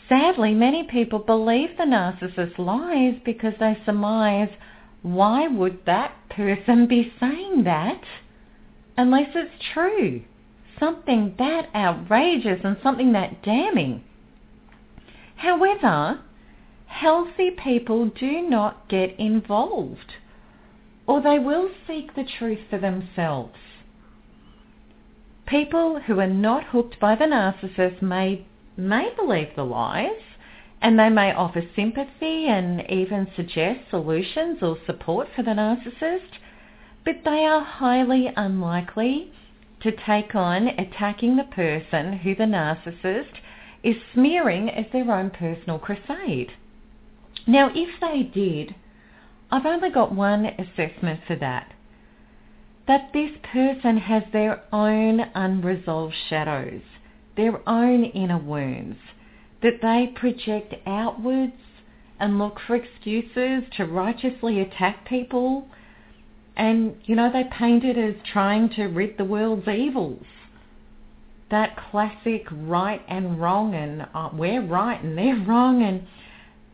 Sadly, 0.08 0.54
many 0.54 0.84
people 0.84 1.20
believe 1.20 1.76
the 1.76 1.84
narcissist 1.84 2.58
lies 2.58 3.20
because 3.24 3.54
they 3.60 3.78
surmise, 3.84 4.48
why 5.02 5.46
would 5.46 5.84
that 5.86 6.14
person 6.30 6.86
be 6.86 7.12
saying 7.20 7.64
that? 7.64 8.02
unless 9.00 9.30
it's 9.34 9.64
true. 9.72 10.22
Something 10.78 11.34
that 11.38 11.68
outrageous 11.74 12.60
and 12.62 12.76
something 12.82 13.12
that 13.12 13.42
damning. 13.42 14.04
However, 15.36 16.20
healthy 16.86 17.50
people 17.50 18.06
do 18.06 18.42
not 18.42 18.88
get 18.88 19.18
involved 19.18 20.14
or 21.10 21.20
they 21.20 21.40
will 21.40 21.68
seek 21.88 22.14
the 22.14 22.22
truth 22.38 22.60
for 22.70 22.78
themselves. 22.78 23.56
People 25.44 25.98
who 26.06 26.20
are 26.20 26.28
not 26.28 26.62
hooked 26.62 27.00
by 27.00 27.16
the 27.16 27.24
narcissist 27.24 28.00
may, 28.00 28.46
may 28.76 29.12
believe 29.16 29.48
the 29.56 29.64
lies 29.64 30.22
and 30.80 30.96
they 30.96 31.08
may 31.08 31.32
offer 31.32 31.62
sympathy 31.74 32.46
and 32.46 32.88
even 32.88 33.26
suggest 33.34 33.80
solutions 33.90 34.58
or 34.62 34.78
support 34.86 35.26
for 35.34 35.42
the 35.42 35.50
narcissist 35.50 36.38
but 37.04 37.16
they 37.24 37.44
are 37.44 37.64
highly 37.64 38.30
unlikely 38.36 39.32
to 39.80 39.90
take 40.06 40.36
on 40.36 40.68
attacking 40.68 41.36
the 41.36 41.42
person 41.42 42.18
who 42.18 42.36
the 42.36 42.44
narcissist 42.44 43.40
is 43.82 43.96
smearing 44.14 44.70
as 44.70 44.86
their 44.92 45.10
own 45.10 45.30
personal 45.30 45.80
crusade. 45.80 46.52
Now, 47.48 47.72
if 47.74 47.98
they 48.00 48.22
did, 48.22 48.76
I've 49.50 49.66
only 49.66 49.90
got 49.90 50.14
one 50.14 50.46
assessment 50.46 51.20
for 51.26 51.36
that. 51.36 51.72
That 52.86 53.10
this 53.12 53.30
person 53.52 53.98
has 53.98 54.22
their 54.32 54.62
own 54.72 55.20
unresolved 55.34 56.14
shadows, 56.28 56.82
their 57.36 57.68
own 57.68 58.04
inner 58.04 58.38
wounds, 58.38 58.98
that 59.62 59.80
they 59.82 60.12
project 60.14 60.74
outwards 60.86 61.52
and 62.18 62.38
look 62.38 62.58
for 62.66 62.76
excuses 62.76 63.64
to 63.76 63.86
righteously 63.86 64.60
attack 64.60 65.06
people 65.08 65.68
and, 66.56 66.96
you 67.04 67.16
know, 67.16 67.32
they 67.32 67.44
paint 67.44 67.84
it 67.84 67.96
as 67.96 68.14
trying 68.32 68.68
to 68.70 68.84
rid 68.84 69.16
the 69.16 69.24
world's 69.24 69.66
evils. 69.66 70.24
That 71.50 71.76
classic 71.90 72.46
right 72.52 73.02
and 73.08 73.40
wrong 73.40 73.74
and 73.74 74.06
uh, 74.14 74.28
we're 74.32 74.64
right 74.64 75.02
and 75.02 75.16
they're 75.16 75.42
wrong 75.46 75.82
and, 75.82 76.06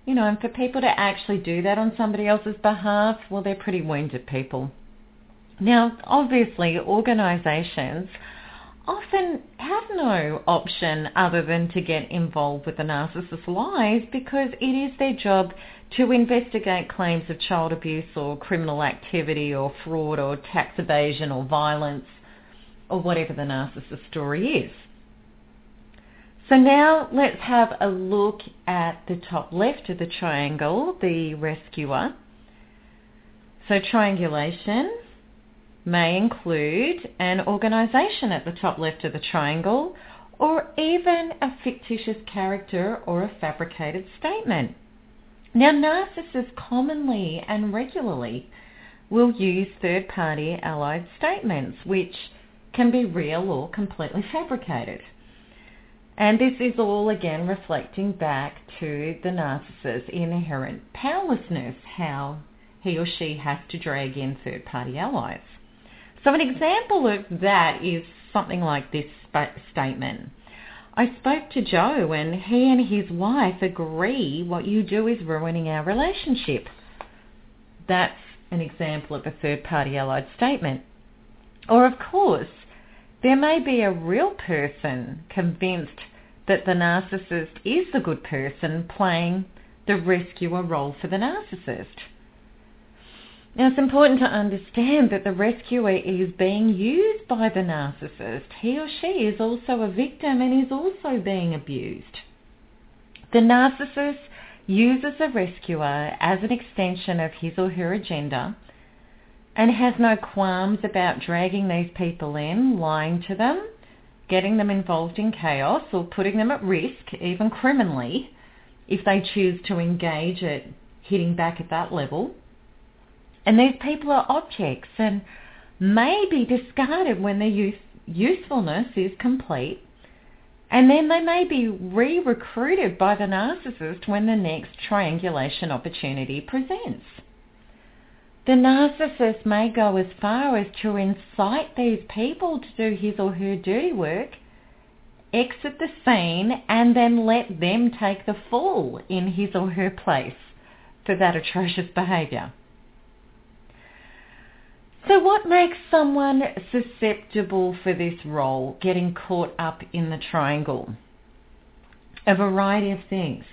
you 0.06 0.14
know, 0.14 0.26
and 0.26 0.40
for 0.40 0.48
people 0.48 0.80
to 0.80 1.00
actually 1.00 1.38
do 1.38 1.60
that 1.62 1.78
on 1.78 1.92
somebody 1.96 2.28
else's 2.28 2.56
behalf, 2.62 3.18
well, 3.28 3.42
they're 3.42 3.56
pretty 3.56 3.82
wounded 3.82 4.26
people. 4.26 4.70
Now, 5.58 5.98
obviously, 6.04 6.78
organisations 6.78 8.08
often 8.86 9.42
have 9.56 9.82
no 9.94 10.42
option 10.46 11.08
other 11.16 11.42
than 11.42 11.68
to 11.70 11.80
get 11.80 12.08
involved 12.10 12.66
with 12.66 12.76
the 12.76 12.84
narcissist's 12.84 13.48
lies 13.48 14.02
because 14.12 14.50
it 14.60 14.64
is 14.64 14.96
their 14.98 15.14
job 15.14 15.52
to 15.96 16.12
investigate 16.12 16.88
claims 16.88 17.28
of 17.28 17.40
child 17.40 17.72
abuse 17.72 18.04
or 18.14 18.36
criminal 18.36 18.84
activity 18.84 19.52
or 19.54 19.72
fraud 19.82 20.20
or 20.20 20.36
tax 20.36 20.72
evasion 20.78 21.32
or 21.32 21.44
violence 21.44 22.04
or 22.88 23.00
whatever 23.00 23.32
the 23.32 23.42
narcissist 23.42 24.06
story 24.10 24.46
is. 24.46 24.70
So 26.48 26.56
now 26.56 27.08
let's 27.12 27.40
have 27.40 27.76
a 27.80 27.88
look 27.88 28.40
at 28.68 29.02
the 29.08 29.16
top 29.16 29.52
left 29.52 29.88
of 29.88 29.98
the 29.98 30.06
triangle, 30.06 30.96
the 31.00 31.34
rescuer. 31.34 32.14
So 33.66 33.80
triangulation 33.80 34.96
may 35.84 36.16
include 36.16 37.08
an 37.18 37.40
organisation 37.40 38.30
at 38.30 38.44
the 38.44 38.52
top 38.52 38.78
left 38.78 39.04
of 39.04 39.12
the 39.12 39.18
triangle 39.18 39.96
or 40.38 40.68
even 40.78 41.32
a 41.42 41.50
fictitious 41.64 42.18
character 42.32 43.00
or 43.06 43.24
a 43.24 43.30
fabricated 43.40 44.06
statement. 44.18 44.76
Now, 45.52 45.70
narcissists 45.72 46.54
commonly 46.54 47.42
and 47.48 47.72
regularly 47.72 48.50
will 49.10 49.32
use 49.32 49.68
third-party 49.80 50.60
allied 50.62 51.08
statements, 51.18 51.78
which 51.84 52.14
can 52.72 52.90
be 52.90 53.04
real 53.04 53.50
or 53.50 53.70
completely 53.70 54.24
fabricated. 54.30 55.00
And 56.18 56.38
this 56.38 56.54
is 56.60 56.78
all 56.78 57.10
again 57.10 57.46
reflecting 57.46 58.12
back 58.12 58.56
to 58.80 59.18
the 59.22 59.28
narcissist's 59.28 60.08
inherent 60.08 60.92
powerlessness, 60.94 61.76
how 61.96 62.38
he 62.82 62.96
or 62.98 63.06
she 63.06 63.36
has 63.36 63.58
to 63.70 63.78
drag 63.78 64.16
in 64.16 64.38
third 64.42 64.64
party 64.64 64.96
allies. 64.96 65.40
So, 66.24 66.32
an 66.32 66.40
example 66.40 67.06
of 67.06 67.40
that 67.40 67.84
is 67.84 68.04
something 68.32 68.60
like 68.60 68.92
this 68.92 69.04
statement. 69.72 70.30
I 70.94 71.14
spoke 71.20 71.50
to 71.50 71.62
Joe 71.62 72.12
and 72.12 72.34
he 72.34 72.70
and 72.70 72.88
his 72.88 73.10
wife 73.10 73.60
agree 73.60 74.42
what 74.42 74.66
you 74.66 74.82
do 74.82 75.06
is 75.08 75.22
ruining 75.22 75.68
our 75.68 75.84
relationship. 75.84 76.68
That's 77.86 78.18
an 78.50 78.62
example 78.62 79.16
of 79.16 79.26
a 79.26 79.34
third 79.42 79.62
party 79.64 79.98
allied 79.98 80.26
statement. 80.36 80.82
Or, 81.68 81.84
of 81.84 81.98
course, 81.98 82.48
there 83.26 83.34
may 83.34 83.58
be 83.58 83.80
a 83.80 83.90
real 83.90 84.30
person 84.30 85.24
convinced 85.28 85.98
that 86.46 86.64
the 86.64 86.70
narcissist 86.70 87.50
is 87.64 87.84
the 87.92 87.98
good 87.98 88.22
person 88.22 88.88
playing 88.96 89.44
the 89.88 89.96
rescuer 89.96 90.62
role 90.62 90.94
for 91.00 91.08
the 91.08 91.16
narcissist. 91.16 92.06
Now, 93.56 93.66
it's 93.66 93.78
important 93.78 94.20
to 94.20 94.26
understand 94.26 95.10
that 95.10 95.24
the 95.24 95.32
rescuer 95.32 95.90
is 95.90 96.30
being 96.38 96.68
used 96.68 97.26
by 97.26 97.48
the 97.48 97.62
narcissist. 97.62 98.44
He 98.60 98.78
or 98.78 98.86
she 99.00 99.26
is 99.26 99.40
also 99.40 99.82
a 99.82 99.90
victim 99.90 100.40
and 100.40 100.64
is 100.64 100.70
also 100.70 101.20
being 101.20 101.52
abused. 101.52 102.20
The 103.32 103.40
narcissist 103.40 104.20
uses 104.68 105.14
the 105.18 105.30
rescuer 105.30 106.16
as 106.20 106.44
an 106.44 106.52
extension 106.52 107.18
of 107.18 107.32
his 107.32 107.54
or 107.58 107.70
her 107.70 107.92
agenda 107.92 108.56
and 109.56 109.70
has 109.70 109.94
no 109.98 110.16
qualms 110.16 110.78
about 110.84 111.20
dragging 111.20 111.66
these 111.66 111.90
people 111.94 112.36
in, 112.36 112.78
lying 112.78 113.22
to 113.26 113.34
them, 113.34 113.66
getting 114.28 114.58
them 114.58 114.68
involved 114.68 115.18
in 115.18 115.32
chaos 115.32 115.82
or 115.92 116.04
putting 116.04 116.36
them 116.36 116.50
at 116.50 116.62
risk, 116.62 117.14
even 117.20 117.48
criminally, 117.48 118.30
if 118.86 119.04
they 119.04 119.26
choose 119.34 119.60
to 119.66 119.78
engage 119.78 120.42
at 120.42 120.64
hitting 121.00 121.34
back 121.34 121.58
at 121.58 121.70
that 121.70 121.92
level. 121.92 122.34
And 123.46 123.58
these 123.58 123.76
people 123.80 124.12
are 124.12 124.26
objects 124.28 124.88
and 124.98 125.22
may 125.80 126.26
be 126.30 126.44
discarded 126.44 127.20
when 127.20 127.38
their 127.38 127.48
use, 127.48 127.78
usefulness 128.06 128.88
is 128.94 129.12
complete. 129.18 129.82
And 130.70 130.90
then 130.90 131.08
they 131.08 131.20
may 131.20 131.44
be 131.44 131.68
re-recruited 131.68 132.98
by 132.98 133.14
the 133.14 133.24
narcissist 133.24 134.06
when 134.06 134.26
the 134.26 134.36
next 134.36 134.70
triangulation 134.86 135.70
opportunity 135.70 136.40
presents. 136.40 137.04
The 138.46 138.52
narcissist 138.52 139.44
may 139.44 139.70
go 139.70 139.96
as 139.96 140.06
far 140.20 140.56
as 140.56 140.68
to 140.82 140.94
incite 140.94 141.74
these 141.74 142.04
people 142.08 142.60
to 142.60 142.68
do 142.76 142.94
his 142.94 143.18
or 143.18 143.32
her 143.32 143.56
dirty 143.56 143.92
work, 143.92 144.36
exit 145.32 145.80
the 145.80 145.88
scene, 146.04 146.62
and 146.68 146.94
then 146.94 147.26
let 147.26 147.58
them 147.58 147.90
take 147.90 148.24
the 148.24 148.36
fall 148.48 149.00
in 149.08 149.32
his 149.32 149.56
or 149.56 149.70
her 149.70 149.90
place 149.90 150.36
for 151.04 151.16
that 151.16 151.34
atrocious 151.34 151.88
behaviour. 151.92 152.52
So 155.08 155.18
what 155.18 155.48
makes 155.48 155.78
someone 155.90 156.42
susceptible 156.70 157.76
for 157.82 157.94
this 157.94 158.24
role, 158.24 158.76
getting 158.80 159.12
caught 159.12 159.54
up 159.58 159.82
in 159.92 160.10
the 160.10 160.18
triangle? 160.30 160.94
A 162.28 162.36
variety 162.36 162.92
of 162.92 163.00
things. 163.10 163.44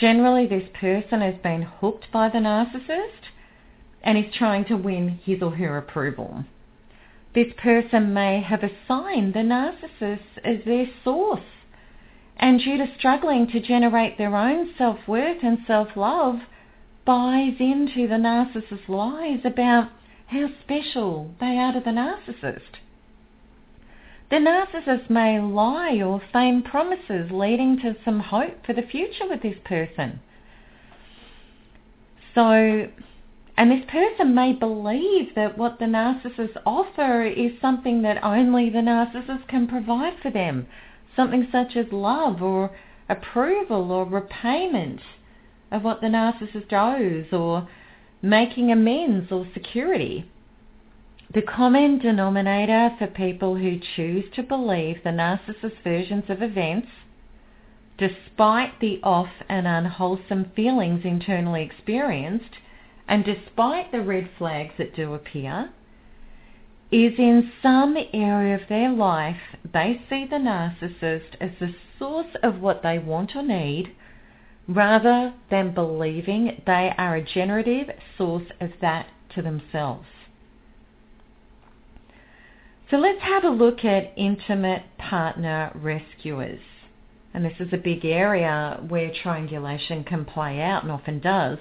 Generally, 0.00 0.48
this 0.48 0.68
person 0.74 1.20
has 1.20 1.36
been 1.42 1.62
hooked 1.62 2.10
by 2.12 2.28
the 2.28 2.38
narcissist 2.38 3.30
and 4.02 4.18
is 4.18 4.34
trying 4.34 4.64
to 4.66 4.76
win 4.76 5.20
his 5.24 5.42
or 5.42 5.52
her 5.52 5.78
approval. 5.78 6.44
This 7.34 7.52
person 7.58 8.14
may 8.14 8.40
have 8.40 8.62
assigned 8.62 9.34
the 9.34 9.40
narcissist 9.40 10.38
as 10.44 10.64
their 10.64 10.86
source 11.04 11.40
and 12.36 12.60
due 12.60 12.76
to 12.76 12.86
struggling 12.98 13.46
to 13.48 13.60
generate 13.60 14.18
their 14.18 14.36
own 14.36 14.74
self-worth 14.76 15.42
and 15.42 15.58
self-love, 15.66 16.36
buys 17.04 17.54
into 17.58 18.06
the 18.06 18.16
narcissist's 18.16 18.88
lies 18.88 19.40
about 19.44 19.90
how 20.26 20.48
special 20.62 21.34
they 21.40 21.56
are 21.56 21.72
to 21.72 21.80
the 21.80 21.90
narcissist. 21.90 22.80
The 24.28 24.36
narcissist 24.36 25.08
may 25.08 25.40
lie 25.40 26.00
or 26.02 26.20
feign 26.32 26.62
promises 26.62 27.30
leading 27.30 27.78
to 27.80 27.96
some 28.04 28.20
hope 28.20 28.66
for 28.66 28.72
the 28.72 28.82
future 28.82 29.28
with 29.28 29.40
this 29.40 29.56
person. 29.64 30.20
So 32.34 32.88
and 33.56 33.70
this 33.70 33.84
person 33.88 34.34
may 34.34 34.52
believe 34.52 35.34
that 35.34 35.56
what 35.56 35.78
the 35.78 35.86
narcissist 35.86 36.56
offer 36.66 37.24
is 37.24 37.52
something 37.60 38.02
that 38.02 38.22
only 38.22 38.68
the 38.68 38.78
narcissist 38.80 39.48
can 39.48 39.66
provide 39.66 40.14
for 40.20 40.30
them, 40.30 40.66
something 41.14 41.48
such 41.50 41.74
as 41.74 41.86
love 41.90 42.42
or 42.42 42.70
approval 43.08 43.90
or 43.90 44.04
repayment 44.04 45.00
of 45.70 45.82
what 45.82 46.00
the 46.00 46.06
narcissist 46.06 46.72
owes 46.72 47.32
or 47.32 47.66
making 48.20 48.70
amends 48.70 49.32
or 49.32 49.46
security. 49.54 50.30
The 51.32 51.42
common 51.42 51.98
denominator 51.98 52.94
for 52.98 53.06
people 53.06 53.56
who 53.56 53.80
choose 53.96 54.24
to 54.34 54.42
believe 54.42 55.02
the 55.02 55.10
narcissist 55.10 55.82
versions 55.82 56.24
of 56.28 56.42
events, 56.42 56.88
despite 57.98 58.78
the 58.80 59.00
off 59.02 59.30
and 59.48 59.66
unwholesome 59.66 60.52
feelings 60.54 61.04
internally 61.04 61.62
experienced, 61.62 62.50
and 63.08 63.24
despite 63.24 63.92
the 63.92 64.00
red 64.00 64.30
flags 64.38 64.74
that 64.78 64.96
do 64.96 65.14
appear, 65.14 65.70
is 66.90 67.12
in 67.18 67.50
some 67.62 67.96
area 68.12 68.54
of 68.54 68.68
their 68.68 68.90
life 68.90 69.40
they 69.72 70.00
see 70.08 70.24
the 70.24 70.36
narcissist 70.36 71.34
as 71.40 71.50
the 71.58 71.74
source 71.98 72.34
of 72.42 72.60
what 72.60 72.82
they 72.82 72.98
want 72.98 73.34
or 73.34 73.42
need 73.42 73.92
rather 74.68 75.34
than 75.50 75.74
believing 75.74 76.62
they 76.66 76.92
are 76.96 77.16
a 77.16 77.22
generative 77.22 77.88
source 78.16 78.46
of 78.60 78.70
that 78.80 79.06
to 79.34 79.42
themselves. 79.42 80.06
So 82.90 82.96
let's 82.98 83.22
have 83.22 83.44
a 83.44 83.48
look 83.48 83.84
at 83.84 84.12
intimate 84.16 84.84
partner 84.96 85.72
rescuers. 85.74 86.60
And 87.34 87.44
this 87.44 87.58
is 87.58 87.72
a 87.72 87.78
big 87.78 88.04
area 88.04 88.80
where 88.88 89.12
triangulation 89.22 90.04
can 90.04 90.24
play 90.24 90.60
out 90.60 90.84
and 90.84 90.92
often 90.92 91.20
does. 91.20 91.58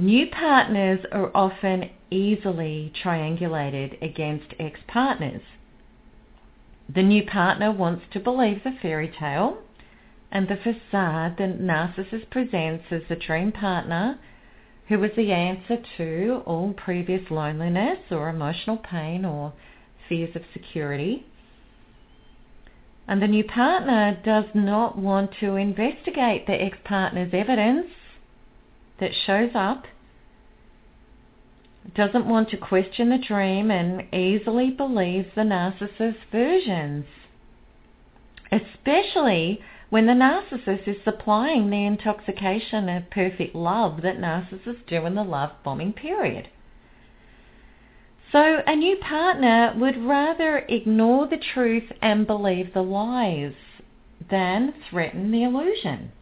New 0.00 0.28
partners 0.28 1.04
are 1.12 1.30
often 1.34 1.90
easily 2.10 2.90
triangulated 3.04 4.00
against 4.00 4.54
ex-partners. 4.58 5.42
The 6.88 7.02
new 7.02 7.22
partner 7.26 7.70
wants 7.70 8.06
to 8.12 8.18
believe 8.18 8.64
the 8.64 8.78
fairy 8.80 9.08
tale 9.08 9.58
and 10.32 10.48
the 10.48 10.56
facade 10.56 11.36
the 11.36 11.44
narcissist 11.44 12.30
presents 12.30 12.86
as 12.90 13.02
the 13.10 13.16
dream 13.16 13.52
partner 13.52 14.18
who 14.88 15.04
is 15.04 15.14
the 15.16 15.32
answer 15.32 15.76
to 15.98 16.44
all 16.46 16.72
previous 16.72 17.30
loneliness 17.30 17.98
or 18.10 18.30
emotional 18.30 18.78
pain 18.78 19.26
or 19.26 19.52
fears 20.08 20.34
of 20.34 20.44
security. 20.54 21.26
And 23.06 23.20
the 23.20 23.28
new 23.28 23.44
partner 23.44 24.18
does 24.24 24.46
not 24.54 24.96
want 24.96 25.32
to 25.40 25.56
investigate 25.56 26.46
the 26.46 26.54
ex-partner's 26.54 27.34
evidence 27.34 27.88
that 29.00 29.14
shows 29.26 29.50
up, 29.54 29.84
doesn't 31.94 32.26
want 32.26 32.50
to 32.50 32.56
question 32.56 33.08
the 33.08 33.18
dream 33.18 33.70
and 33.70 34.02
easily 34.14 34.70
believes 34.70 35.28
the 35.34 35.42
narcissist's 35.42 36.22
versions, 36.30 37.06
especially 38.52 39.60
when 39.88 40.06
the 40.06 40.12
narcissist 40.12 40.86
is 40.86 41.02
supplying 41.02 41.68
the 41.68 41.84
intoxication 41.84 42.88
of 42.88 43.10
perfect 43.10 43.54
love 43.54 44.02
that 44.02 44.18
narcissists 44.18 44.86
do 44.86 45.04
in 45.06 45.14
the 45.14 45.24
love 45.24 45.50
bombing 45.64 45.92
period. 45.92 46.48
So 48.30 48.62
a 48.64 48.76
new 48.76 48.96
partner 48.98 49.74
would 49.76 50.04
rather 50.04 50.58
ignore 50.68 51.26
the 51.26 51.40
truth 51.52 51.90
and 52.00 52.26
believe 52.26 52.72
the 52.72 52.82
lies 52.82 53.54
than 54.30 54.72
threaten 54.88 55.32
the 55.32 55.42
illusion. 55.42 56.12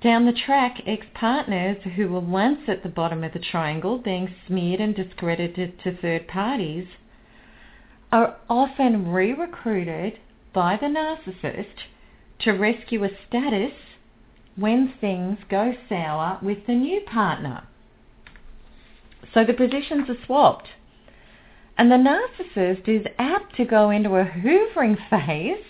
Down 0.00 0.24
the 0.24 0.32
track, 0.32 0.80
ex-partners 0.86 1.76
who 1.94 2.08
were 2.08 2.20
once 2.20 2.60
at 2.68 2.82
the 2.82 2.88
bottom 2.88 3.22
of 3.22 3.34
the 3.34 3.38
triangle 3.38 3.98
being 3.98 4.34
smeared 4.46 4.80
and 4.80 4.94
discredited 4.94 5.78
to 5.84 5.94
third 5.94 6.26
parties 6.26 6.86
are 8.10 8.36
often 8.48 9.12
re-recruited 9.12 10.18
by 10.54 10.78
the 10.80 10.86
narcissist 10.86 11.84
to 12.40 12.52
rescue 12.52 13.04
a 13.04 13.10
status 13.28 13.72
when 14.56 14.94
things 15.00 15.38
go 15.50 15.74
sour 15.88 16.38
with 16.42 16.66
the 16.66 16.74
new 16.74 17.02
partner. 17.02 17.64
So 19.34 19.44
the 19.44 19.52
positions 19.52 20.08
are 20.08 20.24
swapped. 20.24 20.68
And 21.76 21.90
the 21.90 21.96
narcissist 21.96 22.88
is 22.88 23.06
apt 23.18 23.54
to 23.56 23.66
go 23.66 23.90
into 23.90 24.16
a 24.16 24.24
hoovering 24.24 24.96
phase 25.10 25.64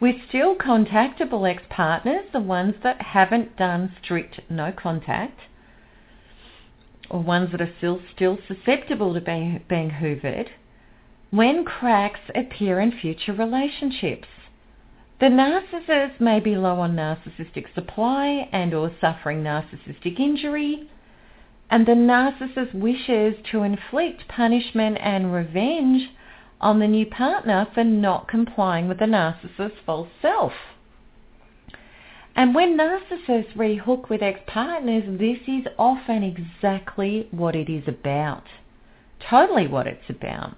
with 0.00 0.16
still 0.28 0.56
contactable 0.56 1.48
ex-partners, 1.48 2.24
the 2.32 2.40
ones 2.40 2.74
that 2.82 3.00
haven't 3.02 3.56
done 3.56 3.94
strict 4.02 4.40
no 4.48 4.72
contact, 4.72 5.38
or 7.10 7.20
ones 7.20 7.50
that 7.52 7.60
are 7.60 7.72
still, 7.78 8.00
still 8.14 8.38
susceptible 8.48 9.12
to 9.12 9.20
being, 9.20 9.62
being 9.68 9.90
hoovered, 9.90 10.48
when 11.30 11.64
cracks 11.64 12.20
appear 12.34 12.80
in 12.80 12.90
future 12.90 13.32
relationships. 13.32 14.26
The 15.20 15.26
narcissist 15.26 16.18
may 16.18 16.40
be 16.40 16.56
low 16.56 16.80
on 16.80 16.96
narcissistic 16.96 17.74
supply 17.74 18.48
and 18.52 18.72
or 18.72 18.90
suffering 19.00 19.42
narcissistic 19.42 20.18
injury, 20.18 20.88
and 21.70 21.86
the 21.86 21.92
narcissist 21.92 22.74
wishes 22.74 23.34
to 23.50 23.62
inflict 23.62 24.26
punishment 24.28 24.96
and 25.00 25.32
revenge 25.32 26.08
on 26.60 26.78
the 26.78 26.88
new 26.88 27.06
partner 27.06 27.66
for 27.74 27.84
not 27.84 28.28
complying 28.28 28.88
with 28.88 28.98
the 28.98 29.06
narcissist's 29.06 29.78
false 29.84 30.08
self. 30.20 30.52
And 32.36 32.54
when 32.54 32.76
narcissists 32.76 33.54
rehook 33.54 34.08
with 34.08 34.22
ex-partners, 34.22 35.18
this 35.18 35.38
is 35.46 35.66
often 35.78 36.22
exactly 36.22 37.28
what 37.30 37.56
it 37.56 37.68
is 37.68 37.84
about. 37.88 38.44
Totally 39.28 39.66
what 39.66 39.86
it's 39.86 40.08
about. 40.08 40.56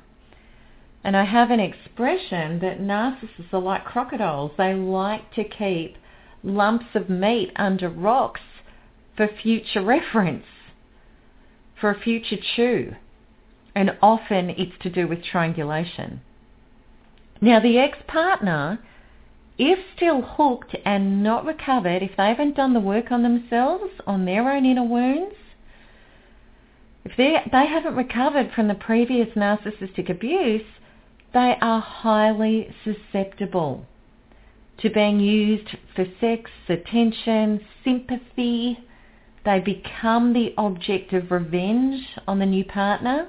And 1.04 1.16
I 1.16 1.24
have 1.24 1.50
an 1.50 1.60
expression 1.60 2.60
that 2.60 2.80
narcissists 2.80 3.52
are 3.52 3.60
like 3.60 3.84
crocodiles. 3.84 4.52
They 4.56 4.74
like 4.74 5.32
to 5.34 5.44
keep 5.44 5.96
lumps 6.44 6.86
of 6.94 7.08
meat 7.08 7.50
under 7.56 7.88
rocks 7.88 8.40
for 9.16 9.28
future 9.42 9.82
reference, 9.82 10.46
for 11.80 11.90
a 11.90 11.98
future 11.98 12.38
chew. 12.54 12.94
And 13.74 13.96
often 14.02 14.50
it's 14.50 14.76
to 14.82 14.90
do 14.90 15.06
with 15.06 15.24
triangulation. 15.24 16.20
Now 17.40 17.58
the 17.58 17.78
ex-partner, 17.78 18.78
if 19.58 19.78
still 19.96 20.22
hooked 20.22 20.76
and 20.84 21.22
not 21.22 21.44
recovered, 21.44 22.02
if 22.02 22.16
they 22.16 22.28
haven't 22.28 22.56
done 22.56 22.74
the 22.74 22.80
work 22.80 23.10
on 23.10 23.22
themselves, 23.22 23.92
on 24.06 24.24
their 24.24 24.50
own 24.50 24.64
inner 24.64 24.84
wounds, 24.84 25.34
if 27.04 27.16
they, 27.16 27.36
they 27.50 27.66
haven't 27.66 27.96
recovered 27.96 28.52
from 28.52 28.68
the 28.68 28.74
previous 28.74 29.28
narcissistic 29.34 30.08
abuse, 30.08 30.62
they 31.34 31.56
are 31.60 31.80
highly 31.80 32.74
susceptible 32.84 33.86
to 34.78 34.90
being 34.90 35.18
used 35.18 35.76
for 35.94 36.04
sex, 36.20 36.50
attention, 36.68 37.60
sympathy. 37.84 38.78
They 39.44 39.60
become 39.60 40.32
the 40.32 40.54
object 40.56 41.12
of 41.12 41.30
revenge 41.30 42.04
on 42.28 42.38
the 42.38 42.46
new 42.46 42.64
partner. 42.64 43.28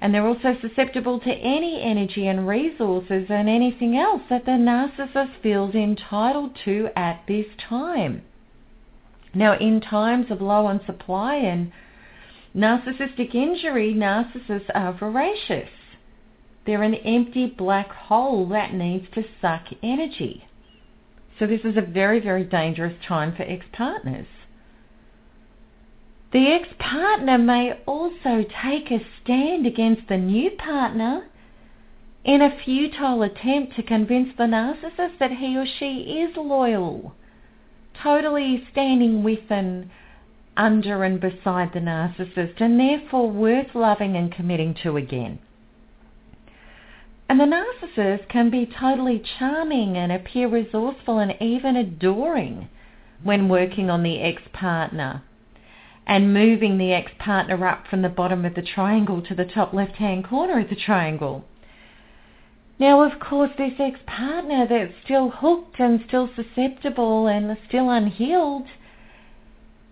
And 0.00 0.14
they're 0.14 0.26
also 0.26 0.56
susceptible 0.60 1.20
to 1.20 1.30
any 1.30 1.82
energy 1.82 2.26
and 2.26 2.48
resources 2.48 3.26
and 3.28 3.48
anything 3.48 3.96
else 3.96 4.22
that 4.30 4.46
the 4.46 4.52
narcissist 4.52 5.40
feels 5.42 5.74
entitled 5.74 6.56
to 6.64 6.88
at 6.96 7.22
this 7.28 7.46
time. 7.68 8.22
Now, 9.34 9.58
in 9.58 9.80
times 9.80 10.30
of 10.30 10.40
low 10.40 10.66
on 10.66 10.80
supply 10.86 11.36
and 11.36 11.70
narcissistic 12.56 13.34
injury, 13.34 13.94
narcissists 13.94 14.70
are 14.74 14.92
voracious. 14.92 15.68
They're 16.66 16.82
an 16.82 16.94
empty 16.94 17.46
black 17.46 17.90
hole 17.90 18.48
that 18.48 18.74
needs 18.74 19.06
to 19.14 19.24
suck 19.40 19.66
energy. 19.82 20.46
So 21.38 21.46
this 21.46 21.60
is 21.64 21.76
a 21.76 21.82
very, 21.82 22.20
very 22.20 22.44
dangerous 22.44 22.94
time 23.06 23.34
for 23.36 23.42
ex-partners. 23.42 24.26
The 26.32 26.46
ex-partner 26.46 27.38
may 27.38 27.72
also 27.86 28.44
take 28.62 28.92
a 28.92 29.04
stand 29.20 29.66
against 29.66 30.06
the 30.06 30.16
new 30.16 30.50
partner 30.52 31.26
in 32.24 32.40
a 32.40 32.56
futile 32.64 33.22
attempt 33.22 33.74
to 33.74 33.82
convince 33.82 34.36
the 34.36 34.44
narcissist 34.44 35.18
that 35.18 35.32
he 35.32 35.56
or 35.56 35.66
she 35.66 36.20
is 36.20 36.36
loyal, 36.36 37.14
totally 38.00 38.64
standing 38.70 39.24
with 39.24 39.50
and 39.50 39.90
under 40.56 41.02
and 41.02 41.20
beside 41.20 41.72
the 41.72 41.80
narcissist 41.80 42.60
and 42.60 42.78
therefore 42.78 43.28
worth 43.28 43.74
loving 43.74 44.14
and 44.14 44.30
committing 44.30 44.74
to 44.84 44.96
again. 44.96 45.40
And 47.28 47.40
the 47.40 47.44
narcissist 47.44 48.28
can 48.28 48.50
be 48.50 48.66
totally 48.66 49.18
charming 49.18 49.96
and 49.96 50.12
appear 50.12 50.46
resourceful 50.46 51.18
and 51.18 51.34
even 51.40 51.74
adoring 51.74 52.68
when 53.22 53.48
working 53.48 53.90
on 53.90 54.04
the 54.04 54.20
ex-partner 54.20 55.22
and 56.10 56.34
moving 56.34 56.76
the 56.76 56.92
ex-partner 56.92 57.64
up 57.64 57.86
from 57.86 58.02
the 58.02 58.08
bottom 58.08 58.44
of 58.44 58.56
the 58.56 58.62
triangle 58.62 59.22
to 59.22 59.32
the 59.32 59.44
top 59.44 59.72
left-hand 59.72 60.26
corner 60.26 60.58
of 60.58 60.68
the 60.68 60.74
triangle. 60.74 61.44
Now, 62.80 63.02
of 63.02 63.20
course, 63.20 63.52
this 63.56 63.74
ex-partner 63.78 64.66
that's 64.68 64.92
still 65.04 65.30
hooked 65.30 65.78
and 65.78 66.00
still 66.08 66.28
susceptible 66.34 67.28
and 67.28 67.56
still 67.68 67.90
unhealed 67.90 68.66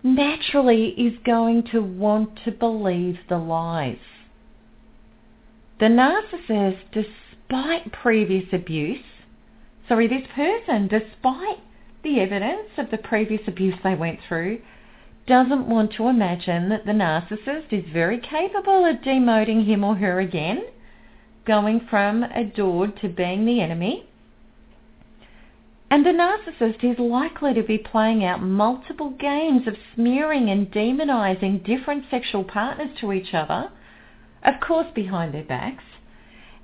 naturally 0.03 0.87
is 0.89 1.13
going 1.25 1.63
to 1.71 1.81
want 1.81 2.37
to 2.43 2.51
believe 2.51 3.19
the 3.29 3.37
lies. 3.37 3.97
The 5.79 5.85
narcissist, 5.85 6.79
despite 6.91 7.93
previous 7.93 8.51
abuse, 8.51 9.05
sorry, 9.87 10.07
this 10.07 10.27
person, 10.35 10.89
despite 10.89 11.59
the 12.03 12.19
evidence 12.19 12.71
of 12.77 12.91
the 12.91 12.97
previous 12.97 13.41
abuse 13.47 13.75
they 13.85 13.95
went 13.95 14.19
through, 14.27 14.59
doesn't 15.29 15.69
want 15.69 15.93
to 15.93 16.07
imagine 16.07 16.69
that 16.69 16.87
the 16.87 16.91
narcissist 16.91 17.71
is 17.71 17.85
very 17.93 18.19
capable 18.19 18.83
of 18.83 18.97
demoting 18.97 19.63
him 19.63 19.83
or 19.83 19.95
her 19.95 20.19
again, 20.19 20.63
going 21.45 21.79
from 21.87 22.23
adored 22.23 22.99
to 22.99 23.07
being 23.07 23.45
the 23.45 23.61
enemy. 23.61 24.09
And 25.91 26.03
the 26.03 26.09
narcissist 26.09 26.83
is 26.83 26.97
likely 26.97 27.53
to 27.53 27.61
be 27.61 27.77
playing 27.77 28.25
out 28.25 28.41
multiple 28.41 29.11
games 29.11 29.67
of 29.67 29.75
smearing 29.93 30.49
and 30.49 30.71
demonizing 30.71 31.63
different 31.63 32.05
sexual 32.09 32.43
partners 32.43 32.97
to 32.99 33.13
each 33.13 33.33
other, 33.33 33.69
of 34.43 34.55
course 34.59 34.87
behind 34.95 35.33
their 35.33 35.43
backs, 35.43 35.83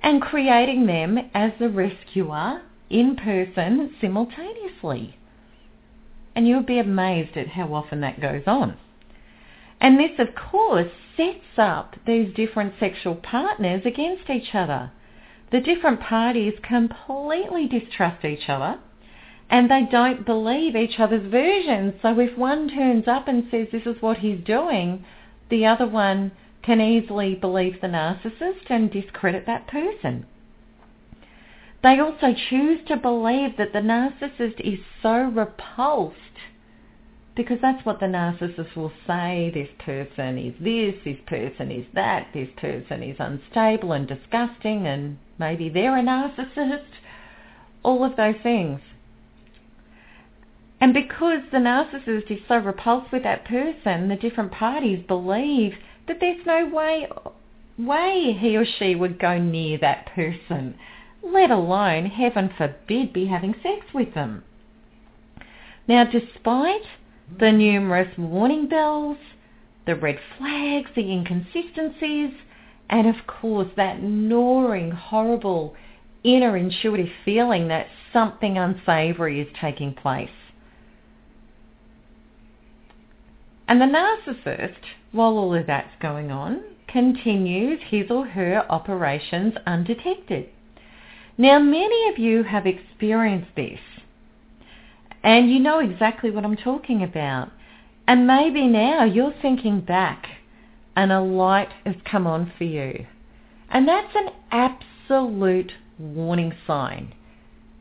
and 0.02 0.20
creating 0.20 0.86
them 0.86 1.18
as 1.34 1.52
the 1.60 1.68
rescuer 1.68 2.62
in 2.90 3.14
person 3.14 3.94
simultaneously. 4.00 5.16
And 6.36 6.46
you'll 6.46 6.62
be 6.62 6.78
amazed 6.78 7.36
at 7.36 7.48
how 7.48 7.74
often 7.74 8.00
that 8.02 8.20
goes 8.20 8.44
on. 8.46 8.76
And 9.80 9.98
this, 9.98 10.12
of 10.20 10.36
course, 10.36 10.92
sets 11.16 11.58
up 11.58 11.96
these 12.06 12.32
different 12.34 12.74
sexual 12.78 13.16
partners 13.16 13.82
against 13.84 14.30
each 14.30 14.54
other. 14.54 14.92
The 15.50 15.60
different 15.60 16.00
parties 16.00 16.54
completely 16.62 17.66
distrust 17.66 18.24
each 18.24 18.48
other 18.48 18.78
and 19.48 19.70
they 19.70 19.86
don't 19.90 20.26
believe 20.26 20.74
each 20.74 20.98
other's 20.98 21.30
versions. 21.30 21.94
So 22.02 22.18
if 22.18 22.36
one 22.36 22.68
turns 22.68 23.06
up 23.06 23.28
and 23.28 23.46
says 23.50 23.68
this 23.70 23.86
is 23.86 24.00
what 24.02 24.18
he's 24.18 24.40
doing, 24.44 25.04
the 25.50 25.66
other 25.66 25.86
one 25.86 26.32
can 26.62 26.80
easily 26.80 27.34
believe 27.34 27.80
the 27.80 27.86
narcissist 27.86 28.68
and 28.68 28.90
discredit 28.90 29.46
that 29.46 29.68
person. 29.68 30.26
They 31.86 32.00
also 32.00 32.34
choose 32.50 32.80
to 32.88 32.96
believe 32.96 33.56
that 33.58 33.72
the 33.72 33.78
narcissist 33.78 34.58
is 34.58 34.80
so 35.00 35.22
repulsed 35.22 36.16
because 37.36 37.58
that's 37.62 37.86
what 37.86 38.00
the 38.00 38.06
narcissist 38.06 38.74
will 38.74 38.90
say. 39.06 39.52
This 39.54 39.68
person 39.78 40.36
is 40.36 40.54
this, 40.58 40.96
this 41.04 41.20
person 41.28 41.70
is 41.70 41.86
that, 41.94 42.26
this 42.34 42.48
person 42.56 43.04
is 43.04 43.14
unstable 43.20 43.92
and 43.92 44.08
disgusting 44.08 44.88
and 44.88 45.18
maybe 45.38 45.68
they're 45.68 45.96
a 45.96 46.02
narcissist. 46.02 46.88
All 47.84 48.02
of 48.02 48.16
those 48.16 48.42
things. 48.42 48.80
And 50.80 50.92
because 50.92 51.42
the 51.52 51.58
narcissist 51.58 52.32
is 52.32 52.40
so 52.48 52.56
repulsed 52.56 53.12
with 53.12 53.22
that 53.22 53.44
person, 53.44 54.08
the 54.08 54.16
different 54.16 54.50
parties 54.50 55.04
believe 55.06 55.74
that 56.08 56.18
there's 56.18 56.44
no 56.44 56.66
way, 56.66 57.06
way 57.78 58.36
he 58.36 58.56
or 58.56 58.64
she 58.64 58.96
would 58.96 59.20
go 59.20 59.38
near 59.38 59.78
that 59.78 60.06
person, 60.06 60.76
let 61.32 61.50
alone, 61.50 62.06
heaven 62.06 62.50
forbid, 62.56 63.12
be 63.12 63.26
having 63.26 63.54
sex 63.62 63.86
with 63.92 64.14
them. 64.14 64.44
Now, 65.88 66.04
despite 66.04 66.82
the 67.38 67.52
numerous 67.52 68.16
warning 68.16 68.68
bells, 68.68 69.18
the 69.86 69.94
red 69.94 70.18
flags, 70.36 70.90
the 70.94 71.10
inconsistencies, 71.10 72.32
and 72.88 73.06
of 73.06 73.26
course 73.26 73.68
that 73.76 74.02
gnawing, 74.02 74.90
horrible, 74.90 75.74
inner 76.24 76.56
intuitive 76.56 77.10
feeling 77.24 77.68
that 77.68 77.86
something 78.12 78.58
unsavory 78.58 79.40
is 79.40 79.48
taking 79.60 79.94
place. 79.94 80.30
And 83.68 83.80
the 83.80 83.86
narcissist, 83.86 84.76
while 85.12 85.36
all 85.38 85.54
of 85.54 85.66
that's 85.66 86.00
going 86.00 86.30
on, 86.30 86.62
continues 86.88 87.80
his 87.88 88.10
or 88.10 88.26
her 88.26 88.64
operations 88.70 89.54
undetected. 89.66 90.48
Now, 91.38 91.58
many 91.58 92.08
of 92.08 92.18
you 92.18 92.42
have 92.44 92.66
experienced 92.66 93.50
this, 93.56 93.78
and 95.22 95.50
you 95.50 95.58
know 95.58 95.80
exactly 95.80 96.30
what 96.30 96.44
I'm 96.44 96.56
talking 96.56 97.02
about. 97.02 97.50
And 98.08 98.26
maybe 98.26 98.66
now 98.68 99.04
you're 99.04 99.34
thinking 99.42 99.80
back 99.80 100.26
and 100.94 101.10
a 101.10 101.20
light 101.20 101.68
has 101.84 101.96
come 102.08 102.26
on 102.26 102.52
for 102.56 102.64
you. 102.64 103.04
And 103.68 103.88
that's 103.88 104.14
an 104.14 104.28
absolute 104.52 105.72
warning 105.98 106.52
sign. 106.66 107.12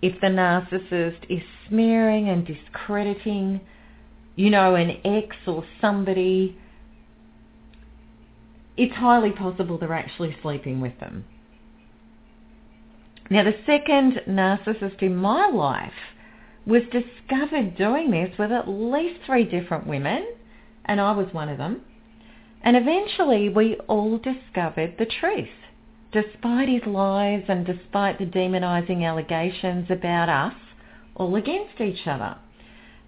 If 0.01 0.19
the 0.19 0.27
narcissist 0.27 1.29
is 1.29 1.43
smearing 1.67 2.27
and 2.27 2.45
discrediting 2.45 3.61
you 4.35 4.49
know, 4.49 4.75
an 4.75 4.97
ex 5.05 5.35
or 5.47 5.63
somebody, 5.79 6.57
it's 8.77 8.93
highly 8.95 9.31
possible 9.31 9.77
they're 9.77 9.93
actually 9.93 10.35
sleeping 10.41 10.81
with 10.81 10.99
them. 10.99 11.25
Now, 13.29 13.43
the 13.43 13.55
second 13.65 14.21
narcissist 14.27 15.01
in 15.01 15.15
my 15.15 15.47
life 15.47 15.93
was 16.65 16.83
discovered 16.91 17.75
doing 17.75 18.11
this 18.11 18.37
with 18.37 18.51
at 18.51 18.67
least 18.67 19.21
three 19.25 19.45
different 19.45 19.87
women, 19.87 20.27
and 20.85 21.01
I 21.01 21.11
was 21.11 21.33
one 21.33 21.49
of 21.49 21.57
them. 21.57 21.81
And 22.63 22.75
eventually 22.75 23.49
we 23.49 23.75
all 23.87 24.17
discovered 24.17 24.95
the 24.97 25.05
truth. 25.05 25.49
Despite 26.11 26.69
his 26.69 26.85
lies 26.85 27.43
and 27.47 27.65
despite 27.65 28.19
the 28.19 28.25
demonising 28.25 29.03
allegations 29.03 29.89
about 29.89 30.29
us, 30.29 30.55
all 31.15 31.35
against 31.35 31.79
each 31.81 32.07
other. 32.07 32.37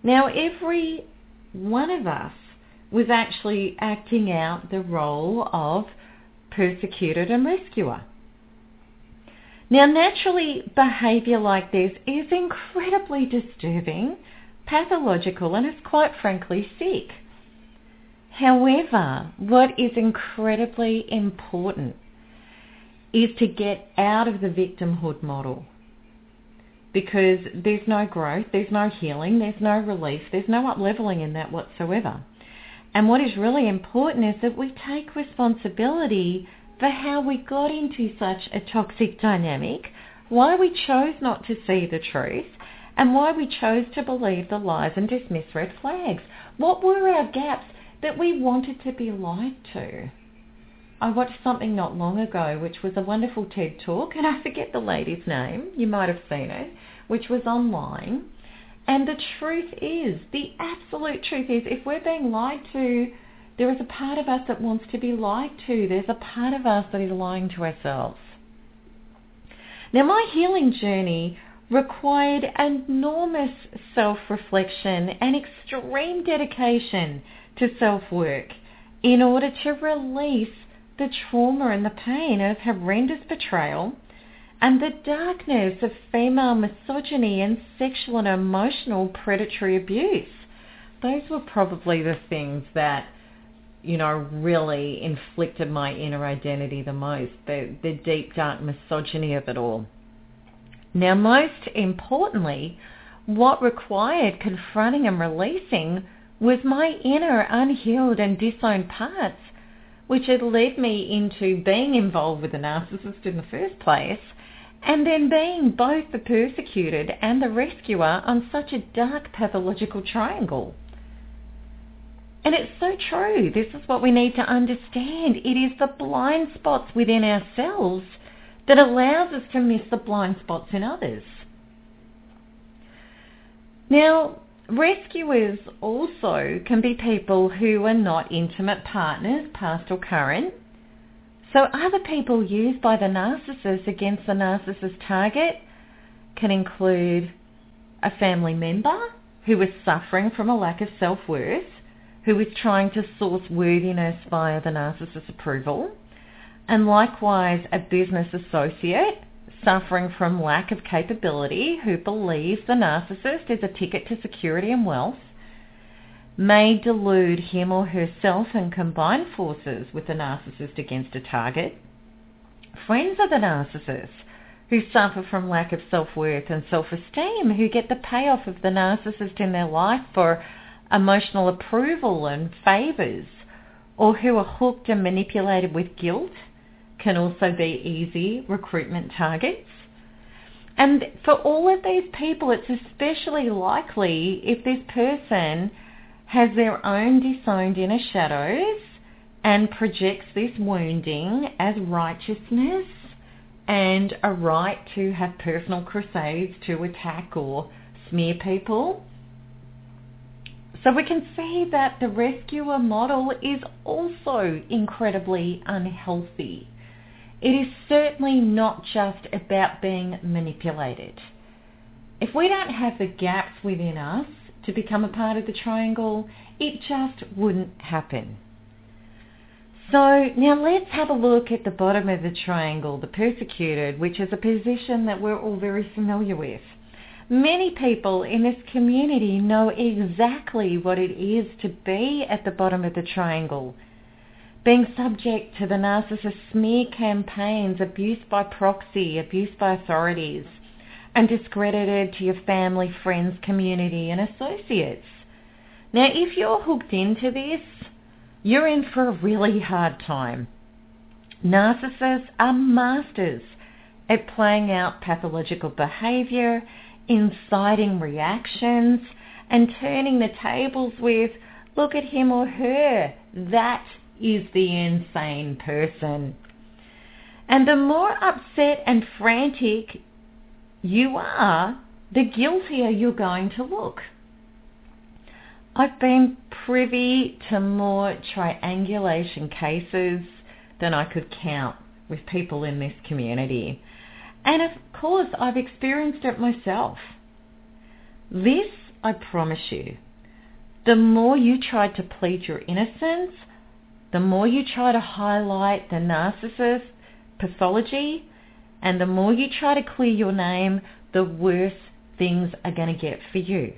Now 0.04 0.28
every 0.28 1.06
one 1.54 1.90
of 1.90 2.06
us 2.08 2.34
was 2.92 3.10
actually 3.10 3.76
acting 3.80 4.32
out 4.32 4.70
the 4.70 4.82
role 4.82 5.50
of 5.52 5.86
persecuted 6.52 7.30
and 7.30 7.46
rescuer. 7.46 8.04
Now, 9.70 9.86
naturally, 9.86 10.64
behaviour 10.76 11.40
like 11.40 11.72
this 11.72 11.92
is 12.06 12.26
incredibly 12.32 13.26
disturbing, 13.26 14.18
pathological, 14.66 15.56
and 15.56 15.66
is 15.66 15.74
quite 15.84 16.12
frankly 16.22 16.70
sick. 16.80 17.12
However, 18.32 19.32
what 19.38 19.78
is 19.80 19.92
incredibly 19.98 21.12
important 21.12 21.96
is 23.12 23.30
to 23.40 23.48
get 23.48 23.90
out 23.98 24.28
of 24.28 24.42
the 24.42 24.48
victimhood 24.48 25.24
model 25.24 25.66
because 26.94 27.40
there's 27.54 27.88
no 27.88 28.06
growth, 28.06 28.46
there's 28.52 28.72
no 28.72 28.90
healing, 28.90 29.40
there's 29.40 29.60
no 29.60 29.80
relief, 29.80 30.22
there's 30.32 30.48
no 30.48 30.68
up-leveling 30.68 31.22
in 31.22 31.34
that 31.34 31.52
whatsoever. 31.52 32.24
And 32.94 33.10
what 33.10 33.22
is 33.22 33.36
really 33.38 33.68
important 33.68 34.26
is 34.26 34.42
that 34.42 34.58
we 34.58 34.74
take 34.88 35.16
responsibility 35.16 36.48
for 36.80 36.90
how 36.90 37.22
we 37.22 37.38
got 37.38 37.72
into 37.72 38.18
such 38.20 38.50
a 38.54 38.60
toxic 38.60 39.20
dynamic, 39.20 39.88
why 40.30 40.56
we 40.56 40.70
chose 40.86 41.16
not 41.22 41.46
to 41.48 41.56
see 41.66 41.86
the 41.86 42.00
truth, 42.00 42.46
and 42.96 43.14
why 43.14 43.32
we 43.32 43.48
chose 43.48 43.86
to 43.94 44.04
believe 44.04 44.50
the 44.50 44.58
lies 44.58 44.94
and 44.96 45.08
dismiss 45.08 45.46
red 45.54 45.74
flags. 45.82 46.24
What 46.58 46.84
were 46.84 47.10
our 47.10 47.32
gaps 47.32 47.66
that 48.02 48.18
we 48.18 48.42
wanted 48.42 48.82
to 48.84 48.92
be 48.92 49.12
lied 49.12 49.56
to? 49.74 50.10
I 51.00 51.12
watched 51.12 51.44
something 51.44 51.76
not 51.76 51.96
long 51.96 52.20
ago 52.20 52.58
which 52.60 52.82
was 52.82 52.94
a 52.98 53.02
wonderful 53.02 53.46
TED 53.46 53.80
talk, 53.86 54.16
and 54.16 54.26
I 54.28 54.42
forget 54.42 54.72
the 54.72 54.80
lady's 54.80 55.26
name, 55.28 55.68
you 55.76 55.88
might 55.88 56.10
have 56.10 56.22
seen 56.30 56.50
it, 56.50 56.72
which 57.08 57.30
was 57.30 57.44
online. 57.46 58.26
And 58.88 59.08
the 59.08 59.18
truth 59.40 59.74
is, 59.82 60.20
the 60.32 60.54
absolute 60.60 61.24
truth 61.24 61.50
is, 61.50 61.64
if 61.66 61.86
we're 61.86 62.04
being 62.04 62.32
lied 62.32 62.62
to 62.74 63.12
there 63.58 63.72
is 63.72 63.80
a 63.80 63.86
part 63.86 64.18
of 64.18 64.28
us 64.28 64.42
that 64.48 64.62
wants 64.62 64.86
to 64.92 64.98
be 64.98 65.14
lied 65.14 65.52
to. 65.66 65.88
There's 65.88 66.10
a 66.10 66.14
part 66.14 66.54
of 66.54 66.66
us 66.66 66.86
that 66.92 67.02
is 67.02 67.12
lying 67.12 67.50
to 67.50 67.66
ourselves. 67.66 68.18
Now, 69.94 70.04
my 70.04 70.30
healing 70.32 70.74
journey 70.74 71.40
required 71.70 72.46
enormous 72.58 73.52
self-reflection 73.96 75.10
and 75.10 75.36
extreme 75.36 76.24
dedication 76.24 77.22
to 77.58 77.78
self-work 77.80 78.48
in 79.04 79.22
order 79.22 79.52
to 79.64 79.72
release 79.72 80.56
the 80.98 81.10
trauma 81.30 81.70
and 81.70 81.86
the 81.86 81.90
pain 81.90 82.42
of 82.42 82.58
horrendous 82.58 83.20
betrayal 83.28 83.94
and 84.62 84.82
the 84.82 84.90
darkness 85.06 85.82
of 85.82 85.92
female 86.12 86.56
misogyny 86.56 87.42
and 87.42 87.62
sexual 87.78 88.18
and 88.18 88.28
emotional 88.28 89.08
predatory 89.08 89.76
abuse. 89.76 90.28
Those 91.02 91.24
were 91.30 91.40
probably 91.40 92.02
the 92.02 92.18
things 92.30 92.64
that 92.74 93.08
you 93.84 93.98
know, 93.98 94.28
really 94.32 95.02
inflicted 95.02 95.70
my 95.70 95.94
inner 95.94 96.26
identity 96.26 96.82
the 96.82 96.94
most, 96.94 97.32
the, 97.46 97.76
the 97.84 97.94
deep, 97.94 98.34
dark 98.36 98.62
misogyny 98.62 99.34
of 99.36 99.48
it 99.48 99.58
all. 99.58 99.86
Now, 100.94 101.16
most 101.16 101.68
importantly, 101.76 102.80
what 103.26 103.62
required 103.62 104.40
confronting 104.40 105.06
and 105.08 105.20
releasing 105.20 106.06
was 106.40 106.60
my 106.64 106.98
inner 107.04 107.46
unhealed 107.50 108.20
and 108.20 108.38
disowned 108.38 108.90
parts, 108.90 109.40
which 110.08 110.26
had 110.28 110.42
led 110.42 110.78
me 110.78 111.12
into 111.12 111.62
being 111.64 111.96
involved 111.96 112.42
with 112.42 112.52
the 112.52 112.58
narcissist 112.58 113.26
in 113.26 113.38
the 113.38 113.44
first 113.44 113.78
place, 113.80 114.20
and 114.84 115.06
then 115.06 115.30
being 115.30 115.72
both 115.72 116.06
the 116.12 116.20
persecuted 116.20 117.12
and 117.22 117.42
the 117.42 117.50
rescuer 117.50 118.24
on 118.26 118.50
such 118.52 118.72
a 118.72 118.80
dark 118.80 119.32
pathological 119.34 120.02
triangle. 120.02 120.74
And 122.48 122.56
it's 122.56 122.72
so 122.80 122.96
true. 123.10 123.52
This 123.54 123.68
is 123.74 123.86
what 123.90 124.02
we 124.02 124.10
need 124.10 124.36
to 124.36 124.42
understand. 124.42 125.36
It 125.36 125.60
is 125.60 125.78
the 125.80 125.88
blind 126.00 126.48
spots 126.56 126.90
within 126.96 127.26
ourselves 127.26 128.06
that 128.70 128.78
allows 128.78 129.34
us 129.34 129.42
to 129.52 129.60
miss 129.60 129.82
the 129.92 129.98
blind 129.98 130.38
spots 130.46 130.70
in 130.72 130.82
others. 130.82 131.24
Now, 133.90 134.40
rescuers 134.70 135.60
also 135.82 136.62
can 136.66 136.80
be 136.80 136.94
people 136.94 137.50
who 137.50 137.84
are 137.84 137.94
not 137.94 138.32
intimate 138.32 138.86
partners, 138.86 139.50
past 139.54 139.92
or 139.92 139.98
current. 139.98 140.54
So 141.52 141.64
other 141.74 142.00
people 142.00 142.46
used 142.46 142.80
by 142.82 142.96
the 142.96 143.08
narcissist 143.08 143.90
against 143.90 144.26
the 144.26 144.32
narcissist 144.32 145.06
target 145.06 145.56
can 146.38 146.52
include 146.52 147.34
a 148.04 148.18
family 148.18 148.54
member 148.54 148.98
who 149.46 149.62
is 149.62 149.70
suffering 149.84 150.32
from 150.34 150.50
a 150.50 150.58
lack 150.58 150.80
of 150.80 150.88
self-worth, 150.98 151.66
who 152.28 152.38
is 152.42 152.48
trying 152.62 152.92
to 152.92 153.06
source 153.18 153.50
worthiness 153.50 154.22
via 154.30 154.62
the 154.62 154.70
narcissist's 154.70 155.30
approval, 155.30 155.90
and 156.68 156.86
likewise 156.86 157.66
a 157.72 157.80
business 157.80 158.28
associate 158.34 159.24
suffering 159.64 160.14
from 160.18 160.44
lack 160.44 160.70
of 160.70 160.84
capability 160.84 161.80
who 161.86 161.98
believes 161.98 162.60
the 162.68 162.74
narcissist 162.74 163.50
is 163.50 163.64
a 163.64 163.80
ticket 163.80 164.06
to 164.06 164.22
security 164.22 164.74
and 164.74 164.86
wealth, 164.86 165.16
may 166.36 166.78
delude 166.78 167.40
him 167.40 167.72
or 167.72 167.86
herself 167.86 168.48
and 168.54 168.74
combine 168.74 169.26
forces 169.38 169.88
with 169.94 170.06
the 170.08 170.14
narcissist 170.14 170.78
against 170.78 171.16
a 171.16 171.22
target. 171.22 171.78
Friends 172.86 173.18
of 173.22 173.30
the 173.30 173.38
narcissist 173.38 174.10
who 174.70 174.82
suffer 174.92 175.26
from 175.32 175.48
lack 175.48 175.72
of 175.72 175.80
self-worth 175.90 176.50
and 176.50 176.66
self-esteem 176.70 177.52
who 177.52 177.70
get 177.70 177.88
the 177.88 177.96
payoff 177.96 178.46
of 178.48 178.62
the 178.62 178.68
narcissist 178.68 179.40
in 179.40 179.54
their 179.54 179.66
life 179.66 180.02
for 180.14 180.44
emotional 180.92 181.50
approval 181.50 182.28
and 182.28 182.50
favours, 182.64 183.26
or 183.98 184.16
who 184.16 184.38
are 184.38 184.46
hooked 184.46 184.90
and 184.90 185.04
manipulated 185.04 185.74
with 185.74 185.96
guilt 185.98 186.32
can 187.00 187.18
also 187.18 187.52
be 187.52 187.82
easy 187.84 188.46
recruitment 188.48 189.12
targets. 189.18 189.68
And 190.78 191.06
for 191.26 191.34
all 191.34 191.74
of 191.74 191.84
these 191.84 192.10
people, 192.14 192.52
it's 192.52 192.70
especially 192.70 193.50
likely 193.50 194.42
if 194.44 194.64
this 194.64 194.80
person 194.94 195.72
has 196.26 196.50
their 196.56 196.86
own 196.86 197.20
disowned 197.20 197.78
inner 197.78 198.00
shadows 198.12 198.82
and 199.44 199.72
projects 199.72 200.26
this 200.36 200.52
wounding 200.60 201.50
as 201.58 201.76
righteousness 201.80 202.86
and 203.68 204.14
a 204.24 204.32
right 204.32 204.80
to 204.96 205.12
have 205.14 205.38
personal 205.40 205.82
crusades 205.82 206.54
to 206.66 206.84
attack 206.84 207.36
or 207.36 207.70
smear 208.10 208.36
people 208.36 209.04
so 210.84 210.92
we 210.92 211.04
can 211.04 211.28
see 211.36 211.68
that 211.72 212.00
the 212.00 212.10
rescuer 212.10 212.80
model 212.80 213.32
is 213.42 213.62
also 213.84 214.62
incredibly 214.70 215.62
unhealthy. 215.66 216.68
It 217.42 217.52
is 217.52 217.68
certainly 217.88 218.40
not 218.40 218.84
just 218.94 219.28
about 219.32 219.82
being 219.82 220.20
manipulated. 220.24 221.20
If 222.20 222.34
we 222.34 222.48
don't 222.48 222.70
have 222.70 222.98
the 222.98 223.08
gaps 223.08 223.64
within 223.64 223.98
us 223.98 224.26
to 224.66 224.74
become 224.74 225.04
a 225.04 225.10
part 225.10 225.38
of 225.38 225.46
the 225.46 225.54
triangle, 225.54 226.30
it 226.60 226.82
just 226.88 227.24
wouldn't 227.36 227.80
happen. 227.82 228.38
So 229.92 230.32
now 230.36 230.62
let's 230.62 230.92
have 230.92 231.10
a 231.10 231.14
look 231.14 231.52
at 231.52 231.64
the 231.64 231.72
bottom 231.72 232.10
of 232.10 232.22
the 232.22 232.36
triangle, 232.46 232.98
the 232.98 233.08
persecuted, 233.08 234.00
which 234.00 234.20
is 234.20 234.30
a 234.34 234.38
position 234.38 235.06
that 235.06 235.22
we're 235.22 235.40
all 235.40 235.58
very 235.58 235.90
familiar 235.96 236.36
with. 236.36 236.62
Many 237.30 237.72
people 237.72 238.24
in 238.24 238.44
this 238.44 238.56
community 238.72 239.40
know 239.40 239.68
exactly 239.68 240.78
what 240.78 240.98
it 240.98 241.12
is 241.12 241.46
to 241.62 241.68
be 241.68 242.26
at 242.30 242.46
the 242.46 242.52
bottom 242.52 242.86
of 242.86 242.94
the 242.94 243.02
triangle. 243.02 243.76
Being 244.64 244.88
subject 244.96 245.58
to 245.58 245.68
the 245.68 245.76
narcissist 245.76 246.38
smear 246.52 246.86
campaigns, 246.86 247.82
abuse 247.82 248.24
by 248.30 248.44
proxy, 248.44 249.18
abuse 249.18 249.50
by 249.60 249.74
authorities, 249.74 250.46
and 251.16 251.28
discredited 251.28 252.14
to 252.14 252.24
your 252.24 252.42
family, 252.46 252.96
friends, 253.04 253.38
community 253.42 254.10
and 254.10 254.22
associates. 254.22 255.06
Now 255.92 256.08
if 256.10 256.38
you're 256.38 256.62
hooked 256.62 256.94
into 256.94 257.30
this, 257.30 257.62
you're 258.42 258.68
in 258.68 258.86
for 258.94 259.10
a 259.10 259.12
really 259.12 259.60
hard 259.60 260.00
time. 260.00 260.48
Narcissists 261.46 262.30
are 262.40 262.54
masters 262.54 263.42
at 264.08 264.28
playing 264.28 264.72
out 264.72 265.02
pathological 265.02 265.70
behaviour 265.70 266.64
inciting 267.08 268.00
reactions 268.00 269.02
and 269.50 269.74
turning 269.80 270.20
the 270.20 270.32
tables 270.42 270.94
with, 271.00 271.32
look 271.76 271.96
at 271.96 272.04
him 272.04 272.32
or 272.32 272.48
her, 272.48 273.14
that 273.34 273.86
is 274.20 274.46
the 274.54 274.76
insane 274.76 275.56
person. 275.56 276.36
And 277.48 277.68
the 277.68 277.76
more 277.76 278.12
upset 278.22 278.84
and 278.86 279.06
frantic 279.18 280.02
you 280.82 281.18
are, 281.18 281.80
the 282.14 282.24
guiltier 282.24 282.90
you're 282.90 283.12
going 283.12 283.50
to 283.52 283.64
look. 283.64 284.02
I've 285.76 286.00
been 286.00 286.38
privy 286.66 287.38
to 287.50 287.60
more 287.60 288.18
triangulation 288.34 289.50
cases 289.50 290.22
than 290.82 290.94
I 290.94 291.06
could 291.06 291.34
count 291.44 291.76
with 292.10 292.26
people 292.26 292.64
in 292.64 292.80
this 292.80 292.94
community. 293.08 293.82
And 294.48 294.62
of 294.62 294.72
course, 294.94 295.28
I've 295.38 295.58
experienced 295.58 296.24
it 296.24 296.40
myself. 296.40 296.98
This, 298.32 298.72
I 299.04 299.12
promise 299.12 299.60
you, 299.72 299.98
the 300.86 300.96
more 300.96 301.36
you 301.36 301.60
try 301.60 301.90
to 301.90 302.02
plead 302.02 302.44
your 302.44 302.60
innocence, 302.60 303.34
the 304.14 304.22
more 304.22 304.48
you 304.48 304.64
try 304.64 304.94
to 304.94 305.02
highlight 305.02 305.90
the 305.90 305.98
narcissist 305.98 306.86
pathology, 307.40 308.30
and 308.82 309.02
the 309.02 309.06
more 309.06 309.34
you 309.34 309.48
try 309.50 309.74
to 309.74 309.84
clear 309.84 310.12
your 310.12 310.32
name, 310.32 310.80
the 311.12 311.26
worse 311.26 311.74
things 312.18 312.54
are 312.64 312.72
going 312.72 312.96
to 312.96 313.00
get 313.00 313.20
for 313.34 313.40
you. 313.40 313.74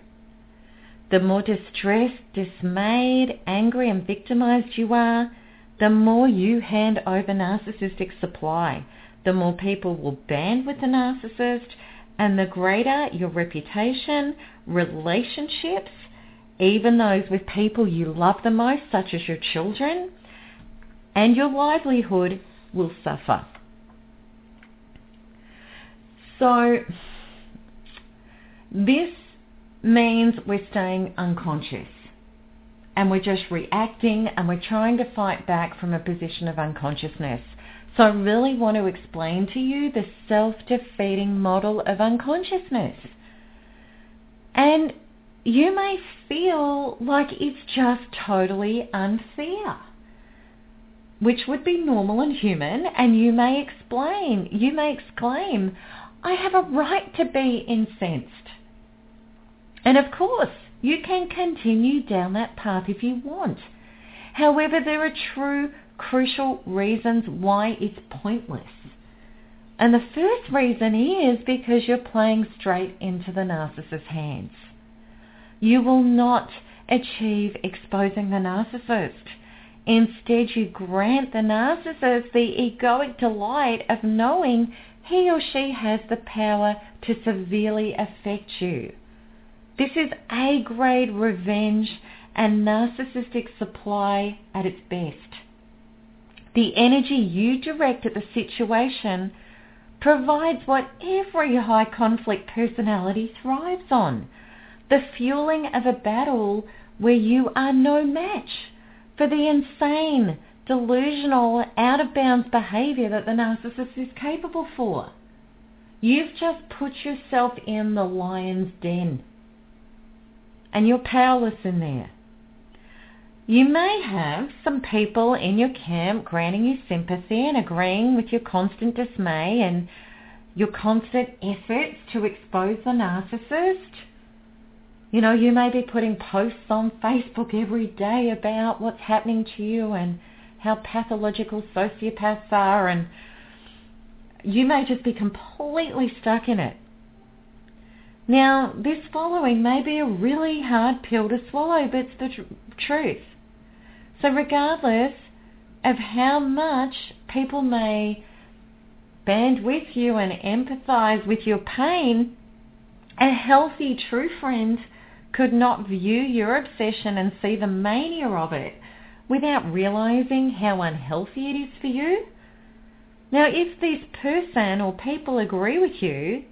The 1.09 1.20
more 1.20 1.41
distressed, 1.41 2.22
dismayed, 2.36 3.39
angry 3.47 3.89
and 3.89 4.05
victimized 4.05 4.78
you 4.78 4.93
are, 4.93 5.32
the 5.80 5.89
more 5.89 6.28
you 6.28 6.61
hand 6.61 6.99
over 7.07 7.34
narcissistic 7.34 8.11
supply. 8.22 8.86
The 9.26 9.34
more 9.34 9.53
people 9.53 9.95
will 9.95 10.17
band 10.28 10.65
with 10.65 10.80
the 10.82 10.88
narcissist 10.88 11.67
and 12.17 12.38
the 12.38 12.45
greater 12.45 13.07
your 13.11 13.30
reputation, 13.30 14.36
relationships, 14.65 15.91
even 16.59 16.97
those 16.97 17.24
with 17.30 17.45
people 17.47 17.88
you 17.88 18.13
love 18.13 18.36
the 18.43 18.51
most, 18.51 18.84
such 18.91 19.13
as 19.13 19.28
your 19.28 19.38
children, 19.53 20.11
and 21.15 21.36
your 21.36 21.51
livelihood 21.51 22.41
will 22.74 22.91
suffer. 23.03 23.45
So 26.38 26.80
this 28.72 29.09
means 29.82 30.36
we're 30.45 30.65
staying 30.72 31.13
unconscious 31.17 31.88
and 32.95 33.09
we're 33.09 33.22
just 33.22 33.43
reacting 33.49 34.28
and 34.28 34.47
we're 34.47 34.61
trying 34.61 34.97
to 34.97 35.13
fight 35.13 35.47
back 35.47 35.80
from 35.80 35.93
a 35.93 35.99
position 35.99 36.47
of 36.47 36.59
unconsciousness. 36.59 37.41
So 37.99 38.05
I 38.05 38.11
really 38.11 38.53
want 38.53 38.77
to 38.77 38.85
explain 38.85 39.45
to 39.47 39.59
you 39.59 39.91
the 39.91 40.05
self-defeating 40.29 41.37
model 41.37 41.81
of 41.81 41.99
unconsciousness. 41.99 42.95
And 44.55 44.93
you 45.43 45.75
may 45.75 45.97
feel 46.29 46.95
like 47.01 47.27
it's 47.41 47.59
just 47.75 48.03
totally 48.25 48.89
unfair, 48.93 49.79
which 51.19 51.41
would 51.45 51.65
be 51.65 51.77
normal 51.77 52.21
and 52.21 52.33
human, 52.33 52.85
and 52.85 53.19
you 53.19 53.33
may 53.33 53.61
explain, 53.61 54.47
you 54.49 54.71
may 54.71 54.93
exclaim, 54.93 55.75
I 56.23 56.35
have 56.35 56.53
a 56.53 56.69
right 56.69 57.13
to 57.17 57.25
be 57.25 57.65
incensed. 57.67 58.47
And 59.83 59.97
of 59.97 60.09
course, 60.09 60.55
you 60.81 60.99
can 61.05 61.27
continue 61.27 62.01
down 62.03 62.31
that 62.31 62.55
path 62.55 62.85
if 62.87 63.03
you 63.03 63.21
want. 63.25 63.57
However, 64.35 64.79
there 64.79 65.05
are 65.05 65.13
true 65.33 65.71
crucial 65.99 66.61
reasons 66.65 67.25
why 67.27 67.77
it's 67.79 67.99
pointless. 68.09 68.63
And 69.77 69.93
the 69.93 70.07
first 70.15 70.51
reason 70.51 70.95
is 70.95 71.43
because 71.45 71.87
you're 71.87 71.97
playing 71.97 72.47
straight 72.59 72.95
into 72.99 73.31
the 73.31 73.41
narcissist's 73.41 74.07
hands. 74.07 74.51
You 75.59 75.81
will 75.81 76.03
not 76.03 76.49
achieve 76.89 77.55
exposing 77.63 78.29
the 78.29 78.37
narcissist. 78.37 79.13
Instead, 79.85 80.55
you 80.55 80.69
grant 80.69 81.31
the 81.31 81.39
narcissist 81.39 82.31
the 82.33 82.55
egoic 82.57 83.19
delight 83.19 83.83
of 83.89 84.03
knowing 84.03 84.73
he 85.05 85.29
or 85.29 85.41
she 85.53 85.71
has 85.71 85.99
the 86.09 86.17
power 86.17 86.75
to 87.03 87.15
severely 87.23 87.93
affect 87.93 88.49
you. 88.59 88.91
This 89.77 89.91
is 89.95 90.11
A-grade 90.31 91.11
revenge 91.11 91.89
and 92.35 92.65
narcissistic 92.67 93.47
supply 93.57 94.39
at 94.53 94.65
its 94.65 94.79
best. 94.89 95.48
The 96.60 96.76
energy 96.76 97.16
you 97.16 97.57
direct 97.57 98.05
at 98.05 98.14
the 98.14 98.24
situation 98.34 99.32
provides 100.01 100.68
what 100.68 100.91
every 101.01 101.55
high 101.55 101.86
conflict 101.86 102.49
personality 102.49 103.34
thrives 103.41 103.89
on, 103.89 104.28
the 104.89 104.99
fueling 105.16 105.68
of 105.68 105.86
a 105.86 105.93
battle 105.93 106.68
where 106.97 107.14
you 107.14 107.49
are 107.55 107.72
no 107.72 108.03
match 108.03 108.74
for 109.16 109.26
the 109.26 109.47
insane, 109.47 110.38
delusional, 110.66 111.64
out 111.78 112.01
of 112.01 112.14
bounds 112.14 112.49
behavior 112.49 113.07
that 113.07 113.26
the 113.26 113.32
narcissist 113.32 113.97
is 113.97 114.10
capable 114.18 114.68
for. 114.76 115.14
You've 116.01 116.36
just 116.38 116.68
put 116.68 116.91
yourself 117.05 117.53
in 117.66 117.95
the 117.95 118.03
lion's 118.03 118.74
den 118.82 119.24
and 120.74 120.89
you're 120.89 120.97
powerless 120.97 121.64
in 121.64 121.80
there. 121.80 122.10
You 123.49 123.67
may 123.67 124.03
have 124.05 124.49
some 124.63 124.79
people 124.79 125.33
in 125.33 125.57
your 125.57 125.73
camp 125.73 126.23
granting 126.23 126.65
you 126.65 126.77
sympathy 126.87 127.47
and 127.47 127.57
agreeing 127.57 128.15
with 128.15 128.27
your 128.27 128.41
constant 128.41 128.95
dismay 128.95 129.61
and 129.63 129.89
your 130.53 130.67
constant 130.67 131.29
efforts 131.41 131.95
to 132.13 132.25
expose 132.25 132.77
the 132.85 132.91
narcissist. 132.91 133.89
You 135.09 135.21
know, 135.21 135.33
you 135.33 135.51
may 135.51 135.71
be 135.71 135.81
putting 135.81 136.15
posts 136.15 136.69
on 136.69 136.91
Facebook 137.03 137.59
every 137.59 137.87
day 137.87 138.29
about 138.29 138.81
what's 138.81 138.99
happening 138.99 139.43
to 139.57 139.63
you 139.63 139.93
and 139.93 140.19
how 140.59 140.75
pathological 140.75 141.63
sociopaths 141.75 142.51
are 142.51 142.87
and 142.87 143.07
you 144.43 144.63
may 144.63 144.85
just 144.85 145.03
be 145.03 145.11
completely 145.11 146.13
stuck 146.21 146.47
in 146.47 146.59
it. 146.59 146.77
Now, 148.27 148.75
this 148.77 148.99
following 149.11 149.63
may 149.63 149.81
be 149.81 149.97
a 149.97 150.05
really 150.05 150.61
hard 150.61 151.01
pill 151.01 151.27
to 151.29 151.39
swallow, 151.49 151.87
but 151.87 152.01
it's 152.01 152.19
the 152.19 152.29
tr- 152.29 152.53
truth. 152.77 153.23
So 154.22 154.30
regardless 154.30 155.13
of 155.84 155.95
how 155.97 156.39
much 156.39 157.13
people 157.28 157.61
may 157.61 158.26
band 159.26 159.63
with 159.63 159.95
you 159.95 160.17
and 160.17 160.32
empathize 160.34 161.26
with 161.26 161.45
your 161.45 161.59
pain, 161.59 162.36
a 163.17 163.30
healthy 163.30 163.95
true 164.09 164.30
friend 164.39 164.80
could 165.32 165.53
not 165.53 165.88
view 165.88 166.22
your 166.22 166.57
obsession 166.57 167.17
and 167.17 167.32
see 167.41 167.55
the 167.55 167.67
mania 167.67 168.28
of 168.28 168.51
it 168.53 168.74
without 169.30 169.72
realizing 169.72 170.49
how 170.49 170.82
unhealthy 170.82 171.51
it 171.51 171.55
is 171.55 171.70
for 171.80 171.88
you. 171.88 172.26
Now, 173.32 173.45
if 173.47 173.80
this 173.80 173.99
person 174.22 174.82
or 174.82 174.93
people 174.93 175.38
agree 175.38 175.78
with 175.78 176.01
you, 176.01 176.43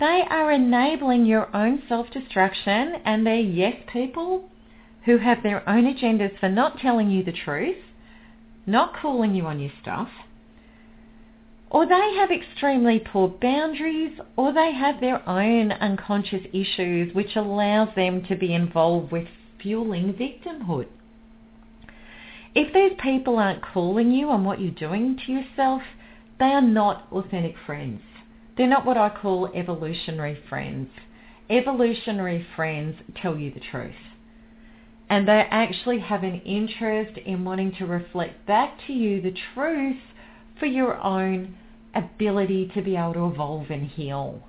they 0.00 0.22
are 0.28 0.50
enabling 0.50 1.26
your 1.26 1.54
own 1.54 1.82
self-destruction 1.88 2.94
and 3.04 3.26
they're 3.26 3.36
yes 3.36 3.76
people 3.92 4.48
who 5.06 5.18
have 5.18 5.42
their 5.42 5.66
own 5.68 5.84
agendas 5.84 6.38
for 6.38 6.48
not 6.48 6.78
telling 6.78 7.10
you 7.10 7.22
the 7.22 7.32
truth, 7.32 7.76
not 8.66 8.94
calling 9.00 9.34
you 9.34 9.46
on 9.46 9.60
your 9.60 9.70
stuff, 9.80 10.08
or 11.70 11.86
they 11.86 12.14
have 12.16 12.30
extremely 12.30 12.98
poor 12.98 13.28
boundaries, 13.28 14.18
or 14.36 14.52
they 14.52 14.72
have 14.72 15.00
their 15.00 15.26
own 15.28 15.72
unconscious 15.72 16.42
issues 16.52 17.14
which 17.14 17.36
allows 17.36 17.88
them 17.94 18.24
to 18.24 18.36
be 18.36 18.52
involved 18.52 19.10
with 19.12 19.26
fueling 19.62 20.12
victimhood. 20.12 20.86
If 22.54 22.72
these 22.74 22.98
people 23.00 23.38
aren't 23.38 23.62
calling 23.62 24.10
you 24.10 24.30
on 24.30 24.44
what 24.44 24.60
you're 24.60 24.70
doing 24.70 25.18
to 25.24 25.32
yourself, 25.32 25.82
they 26.38 26.46
are 26.46 26.62
not 26.62 27.06
authentic 27.12 27.54
friends. 27.64 28.00
They're 28.56 28.66
not 28.66 28.86
what 28.86 28.96
I 28.96 29.10
call 29.10 29.50
evolutionary 29.54 30.38
friends. 30.48 30.88
Evolutionary 31.50 32.46
friends 32.56 32.96
tell 33.20 33.36
you 33.36 33.52
the 33.52 33.60
truth 33.60 33.94
and 35.08 35.28
they 35.28 35.46
actually 35.50 36.00
have 36.00 36.22
an 36.22 36.40
interest 36.40 37.18
in 37.18 37.44
wanting 37.44 37.72
to 37.78 37.86
reflect 37.86 38.46
back 38.46 38.78
to 38.86 38.92
you 38.92 39.20
the 39.20 39.34
truth 39.54 40.00
for 40.58 40.66
your 40.66 40.96
own 40.96 41.56
ability 41.94 42.70
to 42.74 42.82
be 42.82 42.96
able 42.96 43.14
to 43.14 43.26
evolve 43.26 43.70
and 43.70 43.88
heal. 43.88 44.42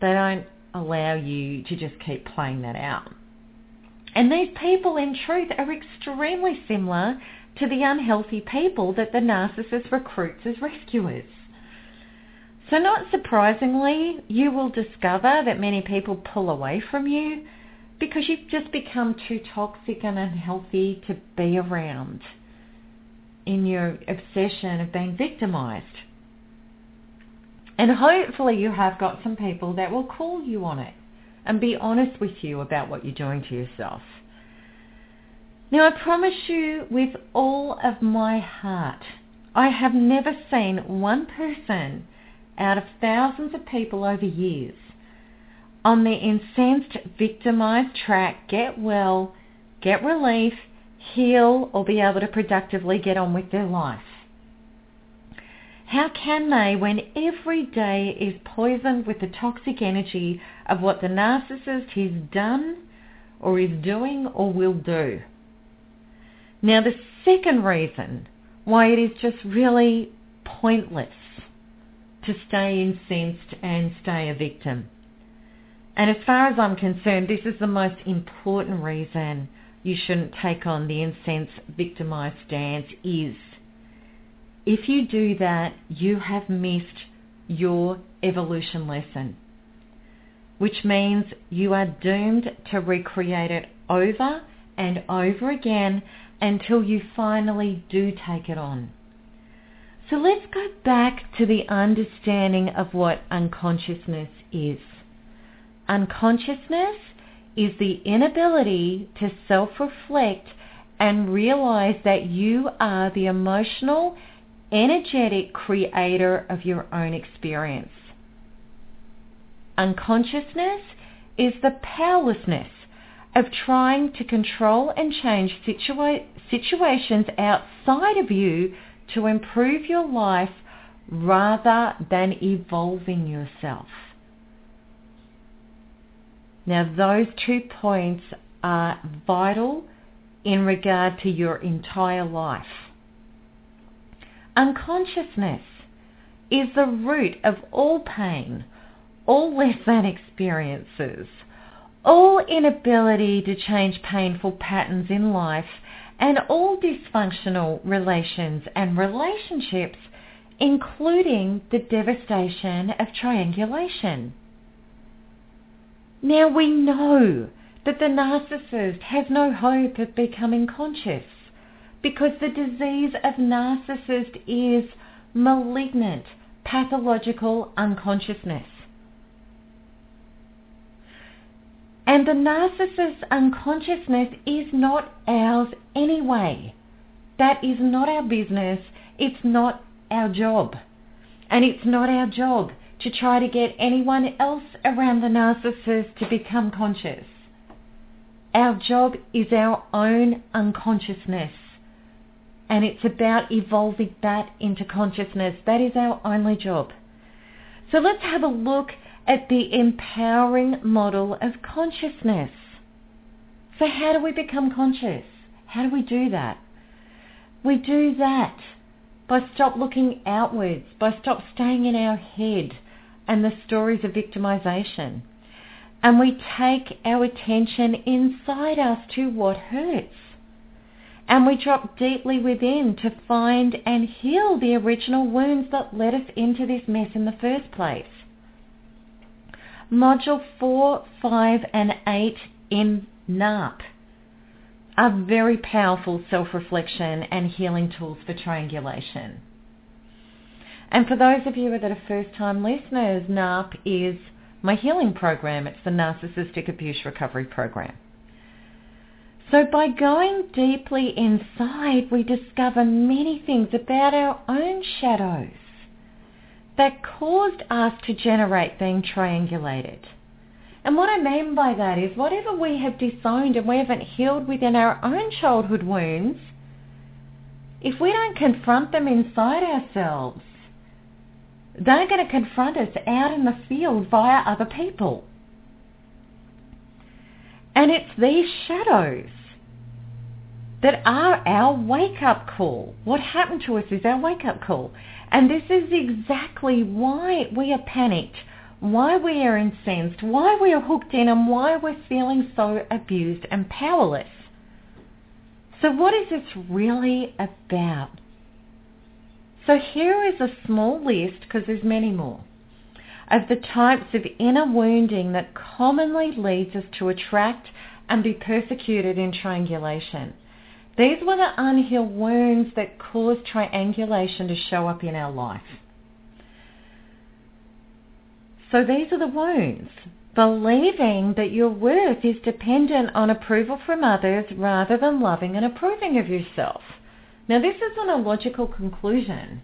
They 0.00 0.12
don't 0.12 0.46
allow 0.74 1.14
you 1.14 1.62
to 1.64 1.76
just 1.76 1.94
keep 2.04 2.26
playing 2.26 2.62
that 2.62 2.76
out. 2.76 3.12
And 4.14 4.32
these 4.32 4.48
people 4.60 4.96
in 4.96 5.16
truth 5.26 5.48
are 5.58 5.72
extremely 5.72 6.62
similar 6.66 7.20
to 7.58 7.68
the 7.68 7.82
unhealthy 7.82 8.40
people 8.40 8.92
that 8.94 9.12
the 9.12 9.18
narcissist 9.18 9.90
recruits 9.92 10.40
as 10.46 10.60
rescuers. 10.62 11.28
So 12.70 12.78
not 12.78 13.10
surprisingly, 13.10 14.18
you 14.28 14.50
will 14.50 14.68
discover 14.68 15.42
that 15.44 15.60
many 15.60 15.82
people 15.82 16.16
pull 16.16 16.50
away 16.50 16.82
from 16.90 17.06
you 17.06 17.46
because 17.98 18.28
you've 18.28 18.48
just 18.48 18.70
become 18.70 19.16
too 19.26 19.40
toxic 19.54 20.04
and 20.04 20.18
unhealthy 20.18 21.02
to 21.06 21.16
be 21.36 21.58
around 21.58 22.20
in 23.44 23.66
your 23.66 23.98
obsession 24.06 24.80
of 24.80 24.92
being 24.92 25.16
victimized. 25.16 25.84
And 27.76 27.92
hopefully 27.92 28.56
you 28.56 28.72
have 28.72 28.98
got 28.98 29.22
some 29.22 29.36
people 29.36 29.74
that 29.74 29.90
will 29.90 30.04
call 30.04 30.42
you 30.42 30.64
on 30.64 30.78
it 30.78 30.94
and 31.46 31.60
be 31.60 31.76
honest 31.76 32.20
with 32.20 32.42
you 32.42 32.60
about 32.60 32.88
what 32.88 33.04
you're 33.04 33.14
doing 33.14 33.42
to 33.48 33.54
yourself. 33.54 34.02
Now 35.70 35.86
I 35.86 36.02
promise 36.02 36.48
you 36.48 36.86
with 36.90 37.14
all 37.34 37.78
of 37.82 38.02
my 38.02 38.38
heart, 38.38 39.02
I 39.54 39.68
have 39.68 39.94
never 39.94 40.32
seen 40.50 41.00
one 41.00 41.26
person 41.26 42.06
out 42.58 42.78
of 42.78 42.84
thousands 43.00 43.54
of 43.54 43.66
people 43.66 44.04
over 44.04 44.24
years 44.24 44.74
on 45.84 46.04
the 46.04 46.12
incensed, 46.12 46.96
victimized 47.18 47.96
track 47.96 48.48
get 48.48 48.78
well, 48.78 49.34
get 49.80 50.04
relief, 50.04 50.54
heal, 50.98 51.70
or 51.72 51.84
be 51.84 52.00
able 52.00 52.20
to 52.20 52.26
productively 52.26 52.98
get 52.98 53.16
on 53.16 53.32
with 53.32 53.50
their 53.50 53.66
life. 53.66 54.00
How 55.86 56.10
can 56.10 56.50
they 56.50 56.76
when 56.76 57.00
every 57.16 57.64
day 57.64 58.14
is 58.20 58.40
poisoned 58.44 59.06
with 59.06 59.20
the 59.20 59.28
toxic 59.28 59.80
energy 59.80 60.40
of 60.66 60.82
what 60.82 61.00
the 61.00 61.06
narcissist 61.06 61.90
has 61.90 62.12
done 62.30 62.82
or 63.40 63.58
is 63.58 63.70
doing 63.82 64.26
or 64.26 64.52
will 64.52 64.74
do? 64.74 65.22
Now 66.60 66.82
the 66.82 66.94
second 67.24 67.64
reason 67.64 68.28
why 68.64 68.88
it 68.88 68.98
is 68.98 69.12
just 69.22 69.38
really 69.44 70.12
pointless 70.44 71.08
to 72.26 72.34
stay 72.48 72.82
incensed 72.82 73.54
and 73.62 73.92
stay 74.02 74.28
a 74.28 74.34
victim. 74.34 74.90
And 75.98 76.08
as 76.08 76.24
far 76.24 76.46
as 76.46 76.58
I'm 76.60 76.76
concerned, 76.76 77.26
this 77.28 77.44
is 77.44 77.58
the 77.58 77.66
most 77.66 77.96
important 78.06 78.84
reason 78.84 79.48
you 79.82 79.96
shouldn't 79.96 80.32
take 80.40 80.64
on 80.64 80.86
the 80.86 81.02
incensed 81.02 81.60
victimized 81.76 82.36
stance 82.46 82.86
is 83.02 83.34
if 84.64 84.88
you 84.88 85.08
do 85.08 85.36
that, 85.38 85.74
you 85.88 86.20
have 86.20 86.48
missed 86.48 87.06
your 87.48 87.98
evolution 88.22 88.86
lesson, 88.86 89.36
which 90.58 90.84
means 90.84 91.24
you 91.50 91.74
are 91.74 91.86
doomed 91.86 92.50
to 92.70 92.78
recreate 92.78 93.50
it 93.50 93.66
over 93.88 94.42
and 94.76 95.02
over 95.08 95.50
again 95.50 96.02
until 96.40 96.84
you 96.84 97.00
finally 97.16 97.82
do 97.88 98.12
take 98.12 98.48
it 98.48 98.58
on. 98.58 98.90
So 100.10 100.16
let's 100.16 100.46
go 100.52 100.68
back 100.84 101.36
to 101.38 101.46
the 101.46 101.68
understanding 101.68 102.68
of 102.68 102.94
what 102.94 103.22
unconsciousness 103.30 104.28
is. 104.52 104.78
Unconsciousness 105.88 106.96
is 107.56 107.72
the 107.78 108.02
inability 108.04 109.08
to 109.18 109.30
self-reflect 109.48 110.48
and 111.00 111.32
realize 111.32 111.96
that 112.04 112.26
you 112.26 112.68
are 112.78 113.10
the 113.10 113.26
emotional 113.26 114.16
energetic 114.70 115.52
creator 115.52 116.44
of 116.50 116.64
your 116.64 116.86
own 116.92 117.14
experience. 117.14 117.90
Unconsciousness 119.78 120.82
is 121.38 121.54
the 121.62 121.78
powerlessness 121.82 122.68
of 123.34 123.46
trying 123.64 124.12
to 124.12 124.24
control 124.24 124.92
and 124.96 125.12
change 125.22 125.52
situa- 125.66 126.26
situations 126.50 127.26
outside 127.38 128.16
of 128.18 128.30
you 128.30 128.74
to 129.14 129.26
improve 129.26 129.86
your 129.86 130.06
life 130.06 130.50
rather 131.10 131.94
than 132.10 132.32
evolving 132.42 133.26
yourself. 133.26 133.86
Now 136.68 136.84
those 136.84 137.28
two 137.46 137.62
points 137.80 138.22
are 138.62 139.00
vital 139.26 139.84
in 140.44 140.66
regard 140.66 141.18
to 141.20 141.30
your 141.30 141.56
entire 141.56 142.26
life. 142.26 142.90
Unconsciousness 144.54 145.62
is 146.50 146.68
the 146.74 146.84
root 146.84 147.38
of 147.42 147.54
all 147.72 148.00
pain, 148.00 148.66
all 149.24 149.56
less 149.56 149.78
than 149.86 150.04
experiences, 150.04 151.26
all 152.04 152.40
inability 152.40 153.40
to 153.40 153.56
change 153.56 154.02
painful 154.02 154.52
patterns 154.52 155.06
in 155.08 155.32
life, 155.32 155.70
and 156.20 156.38
all 156.50 156.76
dysfunctional 156.76 157.80
relations 157.82 158.64
and 158.76 158.98
relationships, 158.98 159.96
including 160.60 161.62
the 161.70 161.78
devastation 161.78 162.90
of 162.90 163.06
triangulation. 163.18 164.34
Now 166.22 166.48
we 166.48 166.68
know 166.68 167.48
that 167.84 168.00
the 168.00 168.06
narcissist 168.06 169.02
has 169.02 169.26
no 169.30 169.52
hope 169.52 169.98
of 169.98 170.14
becoming 170.16 170.66
conscious 170.66 171.24
because 172.02 172.32
the 172.40 172.48
disease 172.48 173.14
of 173.22 173.34
narcissist 173.34 174.40
is 174.46 174.90
malignant, 175.32 176.24
pathological 176.64 177.72
unconsciousness. 177.76 178.66
And 182.06 182.26
the 182.26 182.32
narcissist's 182.32 183.22
unconsciousness 183.30 184.34
is 184.44 184.66
not 184.72 185.12
ours 185.28 185.68
anyway. 185.94 186.74
That 187.38 187.62
is 187.62 187.76
not 187.78 188.08
our 188.08 188.22
business. 188.22 188.80
It's 189.18 189.44
not 189.44 189.84
our 190.10 190.28
job. 190.28 190.74
And 191.50 191.64
it's 191.64 191.84
not 191.84 192.08
our 192.08 192.26
job 192.26 192.72
to 193.00 193.10
try 193.10 193.38
to 193.38 193.48
get 193.48 193.74
anyone 193.78 194.34
else 194.38 194.64
around 194.84 195.20
the 195.20 195.28
narcissist 195.28 196.16
to 196.18 196.28
become 196.28 196.70
conscious. 196.70 197.24
Our 198.54 198.74
job 198.74 199.14
is 199.32 199.52
our 199.52 199.84
own 199.92 200.42
unconsciousness 200.52 201.52
and 202.68 202.84
it's 202.84 203.04
about 203.04 203.50
evolving 203.50 204.14
that 204.22 204.50
into 204.60 204.84
consciousness. 204.84 205.56
That 205.64 205.80
is 205.80 205.92
our 205.94 206.20
only 206.24 206.56
job. 206.56 206.92
So 207.90 207.98
let's 207.98 208.22
have 208.22 208.42
a 208.42 208.48
look 208.48 208.90
at 209.26 209.48
the 209.48 209.72
empowering 209.72 210.80
model 210.82 211.34
of 211.40 211.62
consciousness. 211.62 212.50
So 213.78 213.86
how 213.86 214.12
do 214.12 214.22
we 214.22 214.32
become 214.32 214.74
conscious? 214.74 215.24
How 215.66 215.84
do 215.84 215.90
we 215.90 216.02
do 216.02 216.28
that? 216.30 216.58
We 217.62 217.76
do 217.76 218.14
that 218.16 218.58
by 219.28 219.40
stop 219.54 219.76
looking 219.76 220.20
outwards, 220.26 220.86
by 220.98 221.16
stop 221.20 221.42
staying 221.54 221.86
in 221.86 221.94
our 221.94 222.16
head 222.16 222.72
and 223.28 223.44
the 223.44 223.52
stories 223.66 224.04
of 224.04 224.10
victimization. 224.10 225.22
And 226.02 226.18
we 226.18 226.40
take 226.56 226.98
our 227.04 227.24
attention 227.24 227.94
inside 227.94 228.78
us 228.78 228.98
to 229.14 229.28
what 229.30 229.56
hurts 229.56 230.14
and 231.28 231.46
we 231.46 231.62
drop 231.62 231.98
deeply 231.98 232.38
within 232.38 232.96
to 232.96 233.14
find 233.28 233.76
and 233.84 234.08
heal 234.08 234.58
the 234.58 234.74
original 234.74 235.28
wounds 235.28 235.70
that 235.70 235.94
led 235.94 236.14
us 236.14 236.30
into 236.34 236.66
this 236.66 236.82
mess 236.88 237.10
in 237.14 237.26
the 237.26 237.36
first 237.40 237.70
place. 237.70 238.06
Module 239.92 240.42
4, 240.58 241.04
5 241.20 241.60
and 241.72 241.94
8 242.06 242.36
in 242.70 243.06
NARP 243.28 243.80
are 244.96 245.24
very 245.26 245.58
powerful 245.58 246.24
self-reflection 246.30 247.22
and 247.24 247.50
healing 247.50 247.92
tools 247.96 248.18
for 248.26 248.34
triangulation. 248.34 249.40
And 250.90 251.06
for 251.06 251.16
those 251.16 251.46
of 251.46 251.56
you 251.56 251.70
that 251.78 251.90
are 251.90 252.02
first-time 252.08 252.64
listeners, 252.64 253.28
NARP 253.28 253.76
is 253.84 254.18
my 254.62 254.74
healing 254.74 255.12
program. 255.12 255.66
It's 255.66 255.78
the 255.84 255.90
Narcissistic 255.90 256.68
Abuse 256.68 257.04
Recovery 257.04 257.44
Program. 257.44 257.94
So 259.50 259.64
by 259.70 259.88
going 259.88 260.48
deeply 260.52 261.16
inside, 261.16 262.10
we 262.10 262.22
discover 262.22 262.84
many 262.84 263.42
things 263.44 263.68
about 263.72 264.12
our 264.14 264.40
own 264.48 264.82
shadows 265.00 265.52
that 266.76 267.02
caused 267.02 267.62
us 267.70 267.92
to 268.06 268.14
generate 268.14 268.78
being 268.78 269.02
triangulated. 269.02 270.00
And 270.84 270.96
what 270.96 271.08
I 271.08 271.18
mean 271.18 271.54
by 271.54 271.74
that 271.74 271.98
is 271.98 272.16
whatever 272.16 272.54
we 272.56 272.78
have 272.78 272.98
disowned 272.98 273.56
and 273.56 273.66
we 273.66 273.78
haven't 273.78 274.02
healed 274.02 274.46
within 274.46 274.76
our 274.76 274.98
own 275.02 275.30
childhood 275.40 275.82
wounds, 275.82 276.38
if 277.80 278.00
we 278.00 278.12
don't 278.12 278.36
confront 278.36 278.92
them 278.92 279.08
inside 279.08 279.62
ourselves, 279.62 280.40
they're 281.80 282.08
going 282.08 282.24
to 282.24 282.30
confront 282.30 282.76
us 282.76 282.94
out 283.06 283.32
in 283.32 283.44
the 283.44 283.58
field 283.68 284.08
via 284.10 284.42
other 284.46 284.64
people. 284.64 285.24
And 287.74 287.90
it's 287.90 288.10
these 288.18 288.48
shadows 288.66 289.30
that 290.82 291.02
are 291.04 291.46
our 291.46 291.74
wake-up 291.74 292.48
call. 292.56 292.94
What 293.04 293.20
happened 293.20 293.62
to 293.66 293.78
us 293.78 293.84
is 293.90 294.04
our 294.04 294.20
wake-up 294.20 294.62
call. 294.62 294.92
And 295.30 295.50
this 295.50 295.64
is 295.68 295.90
exactly 295.92 296.82
why 296.82 297.50
we 297.54 297.72
are 297.72 297.82
panicked, 297.82 298.36
why 298.80 299.16
we 299.16 299.42
are 299.42 299.56
incensed, 299.56 300.22
why 300.22 300.56
we 300.60 300.72
are 300.72 300.80
hooked 300.80 301.12
in, 301.14 301.28
and 301.28 301.48
why 301.48 301.76
we're 301.76 302.02
feeling 302.08 302.50
so 302.56 302.86
abused 302.90 303.46
and 303.50 303.68
powerless. 303.68 304.28
So 305.82 305.92
what 305.92 306.14
is 306.14 306.30
this 306.30 306.64
really 306.68 307.34
about? 307.38 308.17
So 309.68 309.76
here 309.76 310.24
is 310.24 310.40
a 310.40 310.48
small 310.64 310.98
list, 311.04 311.42
because 311.42 311.64
there's 311.66 311.84
many 311.84 312.10
more, 312.10 312.40
of 313.30 313.42
the 313.50 313.56
types 313.56 314.14
of 314.14 314.22
inner 314.38 314.64
wounding 314.64 315.32
that 315.32 315.52
commonly 315.52 316.32
leads 316.34 316.74
us 316.74 316.84
to 316.98 317.10
attract 317.10 317.68
and 318.08 318.22
be 318.22 318.32
persecuted 318.32 319.18
in 319.18 319.30
triangulation. 319.30 320.32
These 320.96 321.18
were 321.20 321.36
the 321.36 321.52
unhealed 321.58 322.16
wounds 322.16 322.70
that 322.76 322.98
caused 322.98 323.44
triangulation 323.44 324.48
to 324.48 324.56
show 324.56 324.88
up 324.88 325.04
in 325.04 325.14
our 325.14 325.30
life. 325.30 325.60
So 328.72 328.86
these 328.86 329.12
are 329.12 329.18
the 329.18 329.26
wounds. 329.26 329.90
Believing 330.34 331.34
that 331.36 331.52
your 331.52 331.68
worth 331.68 332.24
is 332.24 332.36
dependent 332.42 333.14
on 333.14 333.28
approval 333.28 333.78
from 333.84 334.02
others 334.02 334.46
rather 334.56 334.96
than 334.96 335.20
loving 335.20 335.56
and 335.56 335.66
approving 335.66 336.16
of 336.16 336.26
yourself. 336.26 336.80
Now 337.48 337.58
this 337.60 337.76
isn't 337.76 338.10
a 338.10 338.16
logical 338.16 338.66
conclusion. 338.66 339.62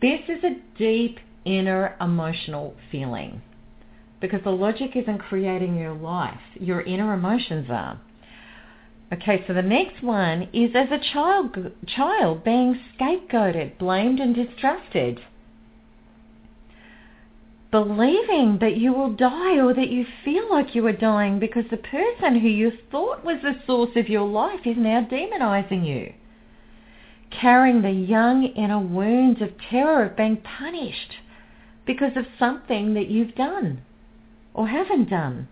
This 0.00 0.20
is 0.28 0.42
a 0.42 0.56
deep, 0.78 1.18
inner 1.44 1.94
emotional 2.00 2.74
feeling. 2.90 3.42
Because 4.20 4.42
the 4.42 4.50
logic 4.50 4.96
isn't 4.96 5.18
creating 5.18 5.76
your 5.76 5.94
life, 5.94 6.40
your 6.54 6.80
inner 6.80 7.12
emotions 7.12 7.66
are. 7.70 8.00
Okay, 9.12 9.44
so 9.46 9.52
the 9.52 9.62
next 9.62 10.02
one 10.02 10.48
is 10.52 10.70
as 10.74 10.88
a 10.90 11.12
child, 11.12 11.72
child 11.86 12.44
being 12.44 12.80
scapegoated, 12.94 13.76
blamed 13.76 14.20
and 14.20 14.34
distrusted. 14.34 15.20
Believing 17.70 18.58
that 18.60 18.76
you 18.76 18.92
will 18.92 19.10
die 19.10 19.58
or 19.58 19.74
that 19.74 19.90
you 19.90 20.06
feel 20.24 20.50
like 20.50 20.74
you 20.74 20.86
are 20.86 20.92
dying 20.92 21.38
because 21.38 21.64
the 21.70 21.76
person 21.76 22.40
who 22.40 22.48
you 22.48 22.72
thought 22.90 23.24
was 23.24 23.42
the 23.42 23.60
source 23.66 23.96
of 23.96 24.08
your 24.08 24.26
life 24.26 24.60
is 24.64 24.76
now 24.76 25.06
demonizing 25.10 25.86
you. 25.86 26.14
Carrying 27.30 27.82
the 27.82 27.90
young 27.90 28.44
inner 28.44 28.80
wounds 28.80 29.40
of 29.40 29.50
terror 29.70 30.06
of 30.06 30.16
being 30.16 30.36
punished 30.36 31.16
because 31.86 32.16
of 32.16 32.26
something 32.38 32.94
that 32.94 33.08
you've 33.08 33.34
done 33.34 33.82
or 34.52 34.68
haven't 34.68 35.08
done 35.08 35.48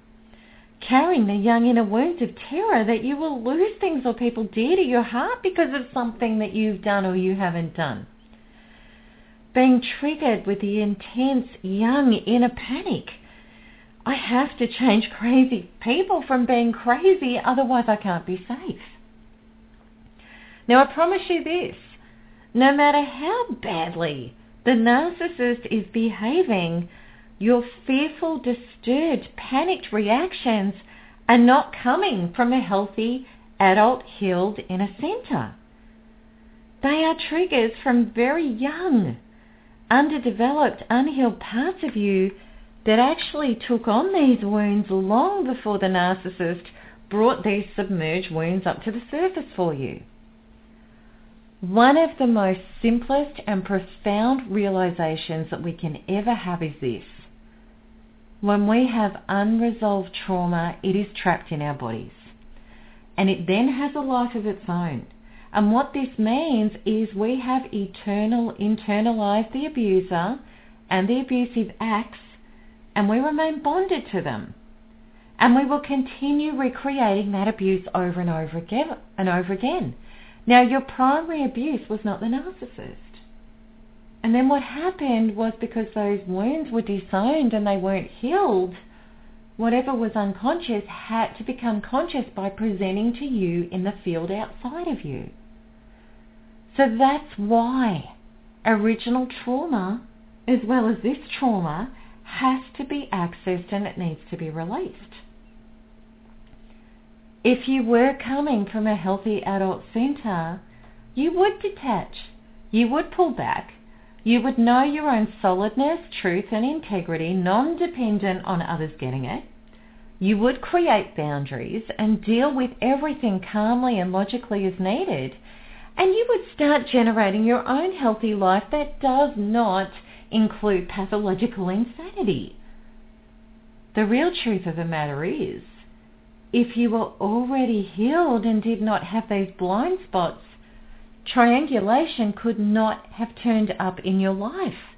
carrying 0.80 1.26
the 1.26 1.34
young 1.34 1.66
inner 1.66 1.84
wounds 1.84 2.22
of 2.22 2.30
terror 2.48 2.84
that 2.84 3.04
you 3.04 3.16
will 3.16 3.42
lose 3.42 3.78
things 3.80 4.02
or 4.04 4.14
people 4.14 4.44
dear 4.44 4.76
to 4.76 4.82
your 4.82 5.02
heart 5.02 5.42
because 5.42 5.74
of 5.74 5.92
something 5.92 6.38
that 6.38 6.52
you've 6.52 6.82
done 6.82 7.04
or 7.04 7.16
you 7.16 7.34
haven't 7.34 7.74
done. 7.74 8.06
Being 9.54 9.82
triggered 10.00 10.46
with 10.46 10.60
the 10.60 10.80
intense 10.80 11.48
young 11.62 12.12
inner 12.12 12.50
panic. 12.50 13.10
I 14.06 14.14
have 14.14 14.56
to 14.58 14.68
change 14.68 15.10
crazy 15.18 15.70
people 15.80 16.22
from 16.26 16.46
being 16.46 16.72
crazy, 16.72 17.40
otherwise 17.42 17.84
I 17.88 17.96
can't 17.96 18.26
be 18.26 18.44
safe. 18.46 18.80
Now 20.68 20.82
I 20.82 20.92
promise 20.92 21.22
you 21.30 21.42
this, 21.42 21.76
no 22.52 22.76
matter 22.76 23.02
how 23.02 23.52
badly 23.62 24.34
the 24.66 24.72
narcissist 24.72 25.66
is 25.70 25.86
behaving, 25.94 26.90
your 27.38 27.64
fearful, 27.86 28.38
disturbed, 28.38 29.28
panicked 29.34 29.92
reactions 29.92 30.74
are 31.26 31.38
not 31.38 31.74
coming 31.82 32.34
from 32.36 32.52
a 32.52 32.60
healthy, 32.60 33.26
adult, 33.58 34.02
healed 34.18 34.58
inner 34.68 34.94
center. 35.00 35.54
They 36.82 37.02
are 37.02 37.16
triggers 37.30 37.72
from 37.82 38.12
very 38.12 38.46
young, 38.46 39.16
underdeveloped, 39.90 40.82
unhealed 40.90 41.40
parts 41.40 41.82
of 41.82 41.96
you 41.96 42.32
that 42.84 42.98
actually 42.98 43.54
took 43.66 43.88
on 43.88 44.12
these 44.12 44.44
wounds 44.44 44.90
long 44.90 45.46
before 45.46 45.78
the 45.78 45.86
narcissist 45.86 46.64
brought 47.08 47.42
these 47.42 47.66
submerged 47.74 48.30
wounds 48.30 48.66
up 48.66 48.82
to 48.84 48.92
the 48.92 49.02
surface 49.10 49.50
for 49.56 49.72
you. 49.72 50.02
One 51.60 51.96
of 51.96 52.10
the 52.18 52.28
most 52.28 52.60
simplest 52.80 53.40
and 53.44 53.64
profound 53.64 54.52
realizations 54.52 55.50
that 55.50 55.60
we 55.60 55.72
can 55.72 56.04
ever 56.08 56.32
have 56.32 56.62
is 56.62 56.74
this. 56.80 57.02
When 58.40 58.68
we 58.68 58.86
have 58.86 59.22
unresolved 59.28 60.14
trauma, 60.14 60.76
it 60.84 60.94
is 60.94 61.08
trapped 61.16 61.50
in 61.50 61.60
our 61.60 61.74
bodies. 61.74 62.12
And 63.16 63.28
it 63.28 63.48
then 63.48 63.72
has 63.72 63.96
a 63.96 64.00
life 64.00 64.36
of 64.36 64.46
its 64.46 64.62
own. 64.68 65.08
And 65.52 65.72
what 65.72 65.92
this 65.92 66.16
means 66.16 66.72
is 66.86 67.12
we 67.12 67.40
have 67.40 67.74
eternal, 67.74 68.52
internalized 68.52 69.52
the 69.52 69.66
abuser 69.66 70.38
and 70.88 71.08
the 71.08 71.20
abusive 71.20 71.74
acts, 71.80 72.20
and 72.94 73.08
we 73.08 73.18
remain 73.18 73.64
bonded 73.64 74.04
to 74.12 74.22
them. 74.22 74.54
And 75.40 75.56
we 75.56 75.64
will 75.64 75.80
continue 75.80 76.56
recreating 76.56 77.32
that 77.32 77.48
abuse 77.48 77.84
over 77.96 78.20
and 78.20 78.30
over 78.30 78.58
again 78.58 78.96
and 79.16 79.28
over 79.28 79.52
again. 79.52 79.96
Now, 80.48 80.62
your 80.62 80.80
primary 80.80 81.44
abuse 81.44 81.90
was 81.90 82.00
not 82.06 82.20
the 82.20 82.26
narcissist. 82.26 83.20
And 84.22 84.34
then 84.34 84.48
what 84.48 84.62
happened 84.62 85.36
was 85.36 85.52
because 85.60 85.88
those 85.94 86.20
wounds 86.26 86.70
were 86.70 86.80
disowned 86.80 87.52
and 87.52 87.66
they 87.66 87.76
weren't 87.76 88.10
healed, 88.10 88.74
whatever 89.58 89.92
was 89.92 90.12
unconscious 90.16 90.84
had 90.86 91.34
to 91.36 91.44
become 91.44 91.82
conscious 91.82 92.24
by 92.34 92.48
presenting 92.48 93.12
to 93.16 93.26
you 93.26 93.68
in 93.70 93.84
the 93.84 93.92
field 94.02 94.30
outside 94.30 94.88
of 94.88 95.04
you. 95.04 95.28
So 96.78 96.96
that's 96.98 97.36
why 97.36 98.14
original 98.64 99.26
trauma, 99.44 100.00
as 100.46 100.60
well 100.64 100.88
as 100.88 101.02
this 101.02 101.18
trauma, 101.38 101.90
has 102.22 102.62
to 102.78 102.84
be 102.84 103.10
accessed 103.12 103.70
and 103.70 103.86
it 103.86 103.98
needs 103.98 104.20
to 104.30 104.38
be 104.38 104.48
released. 104.48 105.12
If 107.44 107.68
you 107.68 107.82
were 107.82 108.14
coming 108.14 108.66
from 108.66 108.86
a 108.86 108.96
healthy 108.96 109.42
adult 109.44 109.82
center, 109.92 110.60
you 111.14 111.32
would 111.32 111.60
detach. 111.60 112.14
You 112.70 112.88
would 112.88 113.10
pull 113.10 113.30
back 113.30 113.72
you 114.28 114.42
would 114.42 114.58
know 114.58 114.82
your 114.82 115.08
own 115.08 115.32
solidness, 115.40 116.00
truth 116.20 116.46
and 116.52 116.62
integrity, 116.62 117.32
non-dependent 117.32 118.44
on 118.44 118.60
others 118.60 118.92
getting 118.98 119.24
it. 119.24 119.44
You 120.18 120.36
would 120.36 120.60
create 120.60 121.16
boundaries 121.16 121.84
and 121.98 122.22
deal 122.22 122.52
with 122.52 122.72
everything 122.82 123.40
calmly 123.40 123.98
and 123.98 124.12
logically 124.12 124.66
as 124.66 124.78
needed. 124.78 125.34
And 125.96 126.12
you 126.12 126.26
would 126.28 126.52
start 126.54 126.88
generating 126.88 127.44
your 127.44 127.66
own 127.66 127.94
healthy 127.94 128.34
life 128.34 128.64
that 128.70 129.00
does 129.00 129.30
not 129.36 129.90
include 130.30 130.90
pathological 130.90 131.70
insanity. 131.70 132.56
The 133.94 134.04
real 134.04 134.30
truth 134.44 134.66
of 134.66 134.76
the 134.76 134.84
matter 134.84 135.24
is, 135.24 135.62
if 136.52 136.76
you 136.76 136.90
were 136.90 137.12
already 137.20 137.82
healed 137.82 138.44
and 138.44 138.62
did 138.62 138.80
not 138.80 139.04
have 139.04 139.28
these 139.28 139.50
blind 139.58 139.98
spots, 140.06 140.42
triangulation 141.26 142.32
could 142.32 142.58
not 142.58 143.06
have 143.06 143.34
turned 143.42 143.74
up 143.78 144.00
in 144.00 144.18
your 144.18 144.32
life. 144.32 144.96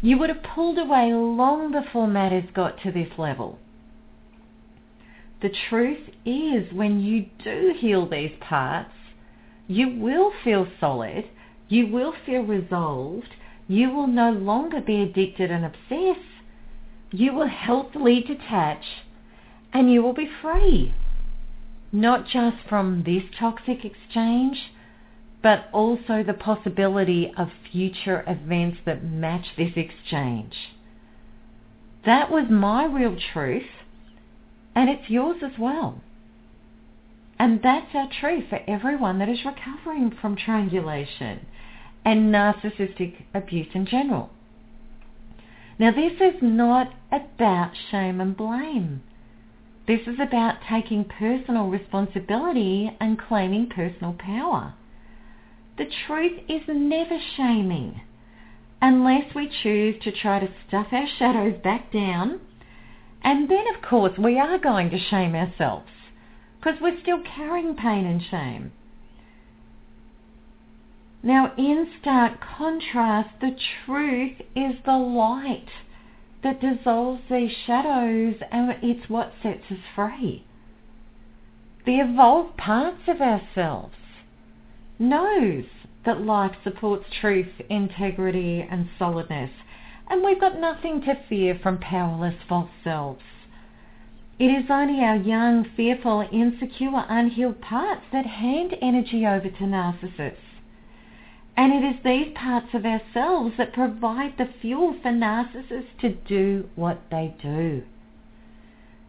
You 0.00 0.18
would 0.18 0.30
have 0.30 0.42
pulled 0.42 0.78
away 0.78 1.12
long 1.12 1.72
before 1.72 2.06
matters 2.06 2.50
got 2.54 2.80
to 2.82 2.90
this 2.90 3.18
level. 3.18 3.58
The 5.42 5.50
truth 5.68 6.10
is 6.24 6.72
when 6.72 7.00
you 7.00 7.26
do 7.42 7.74
heal 7.78 8.08
these 8.08 8.32
parts, 8.40 8.94
you 9.66 9.88
will 9.88 10.32
feel 10.44 10.66
solid, 10.80 11.28
you 11.68 11.86
will 11.86 12.14
feel 12.24 12.42
resolved, 12.42 13.34
you 13.68 13.90
will 13.90 14.06
no 14.06 14.30
longer 14.30 14.80
be 14.80 15.02
addicted 15.02 15.50
and 15.50 15.64
obsessed, 15.64 16.26
you 17.10 17.32
will 17.32 17.48
healthily 17.48 18.22
detach, 18.22 18.84
and 19.72 19.90
you 19.90 20.02
will 20.02 20.12
be 20.12 20.28
free. 20.40 20.94
Not 21.92 22.26
just 22.26 22.56
from 22.68 23.02
this 23.04 23.22
toxic 23.38 23.84
exchange, 23.84 24.72
but 25.42 25.68
also 25.72 26.22
the 26.22 26.34
possibility 26.34 27.32
of 27.36 27.48
future 27.70 28.24
events 28.26 28.78
that 28.86 29.04
match 29.04 29.46
this 29.56 29.72
exchange. 29.76 30.54
That 32.06 32.30
was 32.30 32.46
my 32.48 32.84
real 32.86 33.16
truth, 33.32 33.68
and 34.74 34.88
it's 34.88 35.10
yours 35.10 35.42
as 35.42 35.58
well. 35.58 36.00
And 37.38 37.60
that's 37.62 37.94
our 37.94 38.08
truth 38.20 38.44
for 38.48 38.60
everyone 38.68 39.18
that 39.18 39.28
is 39.28 39.44
recovering 39.44 40.12
from 40.20 40.36
triangulation 40.36 41.46
and 42.04 42.32
narcissistic 42.32 43.24
abuse 43.34 43.68
in 43.74 43.86
general. 43.86 44.30
Now, 45.78 45.90
this 45.90 46.12
is 46.20 46.40
not 46.40 46.92
about 47.10 47.72
shame 47.90 48.20
and 48.20 48.36
blame. 48.36 49.02
This 49.86 50.00
is 50.06 50.20
about 50.20 50.58
taking 50.68 51.04
personal 51.04 51.68
responsibility 51.68 52.96
and 53.00 53.18
claiming 53.18 53.68
personal 53.68 54.14
power. 54.18 54.74
The 55.76 55.86
truth 56.06 56.40
is 56.48 56.62
never 56.68 57.18
shaming 57.36 58.00
unless 58.80 59.34
we 59.34 59.50
choose 59.62 59.96
to 60.02 60.12
try 60.12 60.38
to 60.38 60.48
stuff 60.68 60.88
our 60.92 61.06
shadows 61.18 61.54
back 61.62 61.92
down. 61.92 62.40
And 63.22 63.48
then, 63.48 63.64
of 63.74 63.82
course, 63.82 64.18
we 64.18 64.38
are 64.38 64.58
going 64.58 64.90
to 64.90 64.98
shame 64.98 65.34
ourselves 65.34 65.90
because 66.58 66.80
we're 66.80 67.00
still 67.00 67.22
carrying 67.36 67.74
pain 67.74 68.06
and 68.06 68.22
shame. 68.30 68.72
Now, 71.24 71.54
in 71.56 71.88
stark 72.00 72.40
contrast, 72.40 73.30
the 73.40 73.56
truth 73.84 74.40
is 74.56 74.74
the 74.84 74.96
light 74.96 75.68
that 76.42 76.60
dissolves 76.60 77.22
these 77.30 77.52
shadows 77.66 78.34
and 78.50 78.74
it's 78.82 79.08
what 79.08 79.32
sets 79.42 79.64
us 79.70 79.78
free. 79.94 80.44
The 81.84 82.00
evolved 82.00 82.56
parts 82.56 83.02
of 83.08 83.20
ourselves 83.20 83.94
knows 84.98 85.64
that 86.04 86.20
life 86.20 86.56
supports 86.62 87.06
truth, 87.20 87.60
integrity 87.68 88.66
and 88.68 88.88
solidness, 88.98 89.50
and 90.08 90.22
we've 90.22 90.40
got 90.40 90.58
nothing 90.58 91.00
to 91.02 91.14
fear 91.28 91.58
from 91.62 91.78
powerless 91.78 92.34
false 92.48 92.70
selves. 92.84 93.22
It 94.38 94.46
is 94.46 94.70
only 94.70 95.02
our 95.04 95.16
young, 95.16 95.64
fearful, 95.76 96.28
insecure, 96.32 97.04
unhealed 97.08 97.60
parts 97.60 98.02
that 98.12 98.26
hand 98.26 98.76
energy 98.82 99.26
over 99.26 99.48
to 99.48 99.64
narcissists. 99.64 100.51
And 101.56 101.72
it 101.72 101.86
is 101.86 102.02
these 102.02 102.34
parts 102.34 102.68
of 102.74 102.84
ourselves 102.84 103.54
that 103.58 103.72
provide 103.72 104.38
the 104.38 104.48
fuel 104.60 104.96
for 105.02 105.10
narcissists 105.10 105.98
to 106.00 106.10
do 106.10 106.68
what 106.76 107.02
they 107.10 107.34
do. 107.42 107.82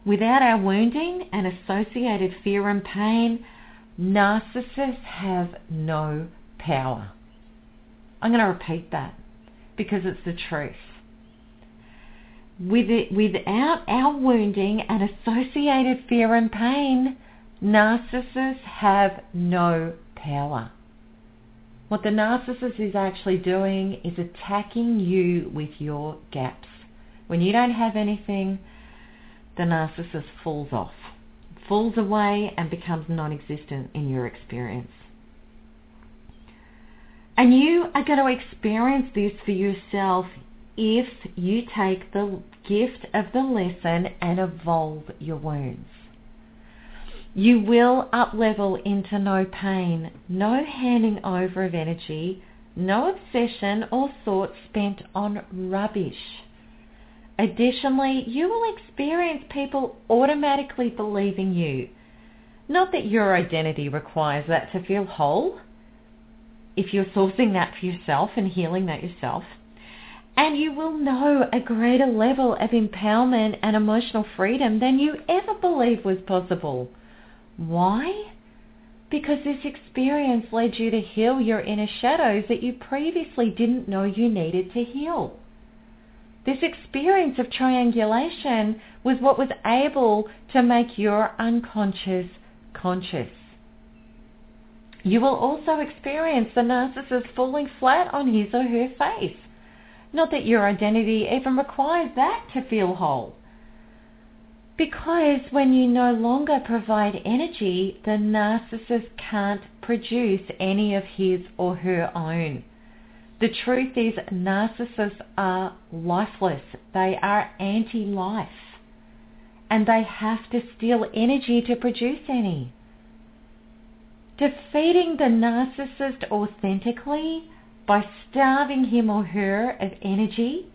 Without 0.06 0.42
our 0.42 0.58
wounding 0.58 1.30
and 1.32 1.48
associated 1.48 2.36
fear 2.44 2.68
and 2.68 2.84
pain, 2.84 3.46
Narcissists 4.00 5.04
have 5.04 5.56
no 5.70 6.28
power. 6.58 7.12
I'm 8.22 8.32
going 8.32 8.44
to 8.44 8.48
repeat 8.48 8.90
that 8.92 9.14
because 9.78 10.02
it's 10.04 10.24
the 10.26 10.34
truth. 10.34 10.74
with 12.60 12.90
it, 12.90 13.12
without 13.12 13.84
our 13.88 14.18
wounding 14.18 14.82
and 14.82 15.04
associated 15.04 16.06
fear 16.08 16.34
and 16.34 16.52
pain, 16.52 17.18
narcissists 17.62 18.62
have 18.62 19.24
no 19.34 19.94
power. 20.16 20.72
What 21.94 22.02
the 22.02 22.10
narcissist 22.10 22.80
is 22.80 22.96
actually 22.96 23.38
doing 23.38 24.02
is 24.04 24.18
attacking 24.18 25.00
you 25.00 25.52
with 25.54 25.70
your 25.78 26.18
gaps. 26.32 26.68
When 27.28 27.40
you 27.40 27.52
don't 27.52 27.70
have 27.70 27.96
anything, 27.96 28.58
the 29.58 29.64
narcissist 29.64 30.26
falls 30.44 30.70
off, 30.72 30.96
falls 31.70 31.96
away 31.96 32.52
and 32.58 32.72
becomes 32.72 33.06
non-existent 33.10 33.92
in 33.94 34.10
your 34.10 34.26
experience. 34.26 34.90
And 37.38 37.54
you 37.54 37.92
are 37.94 38.04
going 38.04 38.18
to 38.18 38.44
experience 38.44 39.12
this 39.14 39.34
for 39.46 39.52
yourself 39.52 40.26
if 40.76 41.08
you 41.36 41.62
take 41.78 42.12
the 42.12 42.42
gift 42.68 43.06
of 43.14 43.26
the 43.34 43.42
lesson 43.42 44.08
and 44.20 44.40
evolve 44.40 45.04
your 45.20 45.38
wounds. 45.38 45.86
You 47.36 47.62
will 47.62 48.10
up 48.14 48.36
level 48.36 48.76
into 48.76 49.18
no 49.18 49.46
pain, 49.46 50.12
no 50.30 50.64
handing 50.64 51.24
over 51.26 51.64
of 51.64 51.74
energy, 51.74 52.44
no 52.76 53.10
obsession 53.16 53.86
or 53.92 54.12
thoughts 54.24 54.54
spent 54.70 55.02
on 55.16 55.44
rubbish. 55.52 56.44
Additionally, 57.40 58.24
you 58.28 58.48
will 58.48 58.76
experience 58.76 59.46
people 59.50 59.96
automatically 60.12 60.90
believing 60.90 61.56
you. 61.56 61.90
Not 62.68 62.92
that 62.92 63.08
your 63.08 63.36
identity 63.36 63.90
requires 63.90 64.46
that 64.48 64.72
to 64.72 64.86
feel 64.86 65.06
whole, 65.06 65.60
if 66.76 66.94
you're 66.94 67.06
sourcing 67.06 67.54
that 67.54 67.74
for 67.80 67.88
yourself 67.88 68.30
and 68.36 68.48
healing 68.48 68.86
that 68.86 69.04
yourself. 69.04 69.44
And 70.38 70.58
you 70.58 70.72
will 70.72 70.94
know 70.94 71.50
a 71.52 71.60
greater 71.60 72.08
level 72.08 72.54
of 72.54 72.70
empowerment 72.70 73.58
and 73.64 73.76
emotional 73.76 74.26
freedom 74.36 74.80
than 74.80 75.00
you 75.00 75.16
ever 75.28 75.56
believed 75.56 76.06
was 76.06 76.18
possible. 76.28 76.90
Why? 77.58 78.32
Because 79.10 79.44
this 79.44 79.64
experience 79.64 80.48
led 80.52 80.80
you 80.80 80.90
to 80.90 81.02
heal 81.02 81.40
your 81.40 81.60
inner 81.60 81.88
shadows 82.02 82.46
that 82.50 82.64
you 82.64 82.74
previously 82.74 83.50
didn't 83.50 83.88
know 83.88 84.04
you 84.04 84.28
needed 84.28 84.74
to 84.74 84.84
heal. 84.84 85.38
This 86.46 86.58
experience 86.62 87.40
of 87.40 87.52
triangulation 87.52 88.82
was 89.04 89.18
what 89.20 89.38
was 89.38 89.50
able 89.66 90.30
to 90.52 90.62
make 90.62 90.98
your 90.98 91.32
unconscious 91.40 92.28
conscious. 92.74 93.30
You 95.04 95.22
will 95.22 95.36
also 95.36 95.80
experience 95.80 96.50
the 96.56 96.62
narcissist 96.62 97.34
falling 97.36 97.70
flat 97.80 98.14
on 98.14 98.34
his 98.34 98.54
or 98.54 98.64
her 98.64 98.90
face. 98.98 99.38
Not 100.12 100.32
that 100.32 100.46
your 100.46 100.66
identity 100.66 101.28
even 101.32 101.58
requires 101.58 102.12
that 102.16 102.48
to 102.54 102.68
feel 102.70 102.96
whole. 102.96 103.36
Because 104.76 105.42
when 105.52 105.74
you 105.74 105.88
no 105.88 106.14
longer 106.14 106.60
provide 106.66 107.22
energy, 107.24 108.00
the 108.06 108.12
narcissist 108.12 109.10
can't 109.18 109.62
produce 109.82 110.42
any 110.60 110.96
of 110.96 111.04
his 111.04 111.42
or 111.58 111.76
her 111.76 112.12
own. 112.16 112.64
The 113.40 113.50
truth 113.50 113.96
is 113.96 114.14
narcissists 114.32 115.22
are 115.38 115.76
lifeless. 115.92 116.64
They 116.94 117.20
are 117.22 117.52
anti-life. 117.60 118.48
And 119.70 119.86
they 119.86 120.04
have 120.04 120.50
to 120.52 120.62
steal 120.76 121.10
energy 121.14 121.62
to 121.62 121.76
produce 121.76 122.22
any. 122.28 122.74
Defeating 124.38 125.18
the 125.18 125.26
narcissist 125.26 126.24
authentically 126.32 127.50
by 127.86 128.08
starving 128.30 128.86
him 128.86 129.10
or 129.10 129.24
her 129.24 129.72
of 129.72 129.92
energy 130.02 130.68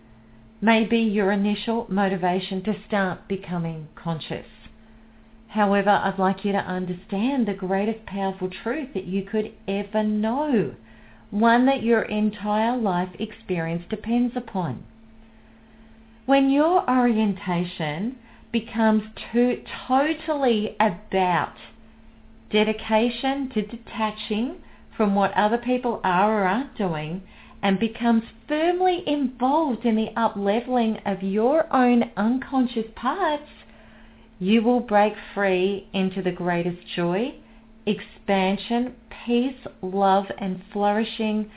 may 0.60 0.84
be 0.84 0.98
your 0.98 1.30
initial 1.30 1.86
motivation 1.88 2.62
to 2.64 2.74
start 2.86 3.28
becoming 3.28 3.88
conscious. 3.94 4.46
However, 5.48 5.90
I'd 5.90 6.18
like 6.18 6.44
you 6.44 6.52
to 6.52 6.58
understand 6.58 7.46
the 7.46 7.54
greatest 7.54 8.04
powerful 8.06 8.50
truth 8.50 8.92
that 8.94 9.04
you 9.04 9.22
could 9.22 9.52
ever 9.66 10.02
know, 10.02 10.74
one 11.30 11.66
that 11.66 11.82
your 11.82 12.02
entire 12.02 12.76
life 12.76 13.10
experience 13.18 13.84
depends 13.88 14.36
upon. 14.36 14.84
When 16.26 16.50
your 16.50 16.88
orientation 16.90 18.16
becomes 18.52 19.04
too, 19.32 19.62
totally 19.86 20.76
about 20.78 21.54
dedication 22.50 23.48
to 23.50 23.62
detaching 23.62 24.56
from 24.96 25.14
what 25.14 25.32
other 25.34 25.58
people 25.58 26.00
are 26.02 26.42
or 26.42 26.46
aren't 26.46 26.76
doing 26.76 27.22
and 27.62 27.78
becomes 27.78 28.22
firmly 28.46 29.02
involved 29.06 29.84
in 29.84 29.96
the 29.96 30.10
up-leveling 30.16 30.98
of 31.04 31.22
your 31.22 31.72
own 31.74 32.10
unconscious 32.16 32.86
parts, 32.94 33.50
you 34.38 34.62
will 34.62 34.80
break 34.80 35.14
free 35.34 35.88
into 35.92 36.22
the 36.22 36.30
greatest 36.30 36.86
joy, 36.94 37.34
expansion, 37.86 38.94
peace, 39.24 39.66
love 39.82 40.26
and 40.38 40.62
flourishing 40.72 41.50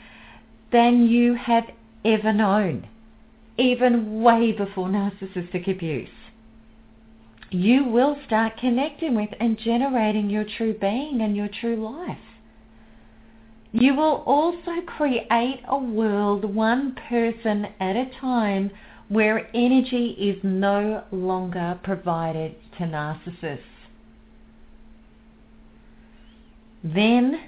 than 0.71 1.07
you 1.07 1.35
have 1.35 1.65
ever 2.03 2.33
known, 2.33 2.87
even 3.57 4.21
way 4.23 4.51
before 4.51 4.87
narcissistic 4.87 5.67
abuse 5.69 6.09
you 7.51 7.83
will 7.83 8.17
start 8.25 8.57
connecting 8.57 9.13
with 9.13 9.29
and 9.39 9.59
generating 9.59 10.29
your 10.29 10.45
true 10.57 10.73
being 10.73 11.21
and 11.21 11.35
your 11.35 11.49
true 11.49 11.75
life. 11.75 12.17
You 13.73 13.95
will 13.95 14.23
also 14.25 14.81
create 14.85 15.61
a 15.67 15.77
world 15.77 16.43
one 16.43 16.95
person 17.07 17.67
at 17.79 17.95
a 17.95 18.09
time 18.19 18.71
where 19.07 19.49
energy 19.53 20.11
is 20.19 20.43
no 20.43 21.03
longer 21.11 21.79
provided 21.83 22.55
to 22.77 22.83
narcissists. 22.83 23.59
Then 26.83 27.39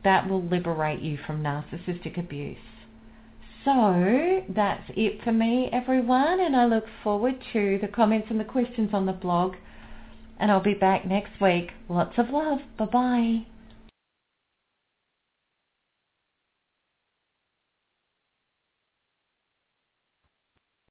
that 0.03 0.27
will 0.27 0.43
liberate 0.47 0.99
you 0.99 1.15
from 1.27 1.43
narcissistic 1.43 2.17
abuse. 2.17 2.57
So 3.63 4.41
that's 4.49 4.81
it 4.95 5.23
for 5.23 5.31
me, 5.31 5.69
everyone, 5.71 6.39
and 6.39 6.55
I 6.55 6.65
look 6.65 6.85
forward 7.03 7.35
to 7.53 7.77
the 7.79 7.87
comments 7.87 8.29
and 8.31 8.39
the 8.39 8.45
questions 8.45 8.89
on 8.93 9.05
the 9.05 9.13
blog. 9.13 9.53
And 10.39 10.49
I'll 10.49 10.59
be 10.59 10.73
back 10.73 11.05
next 11.05 11.39
week. 11.39 11.69
Lots 11.87 12.17
of 12.17 12.31
love. 12.31 12.57
Bye 12.79 12.85
bye. 12.85 13.56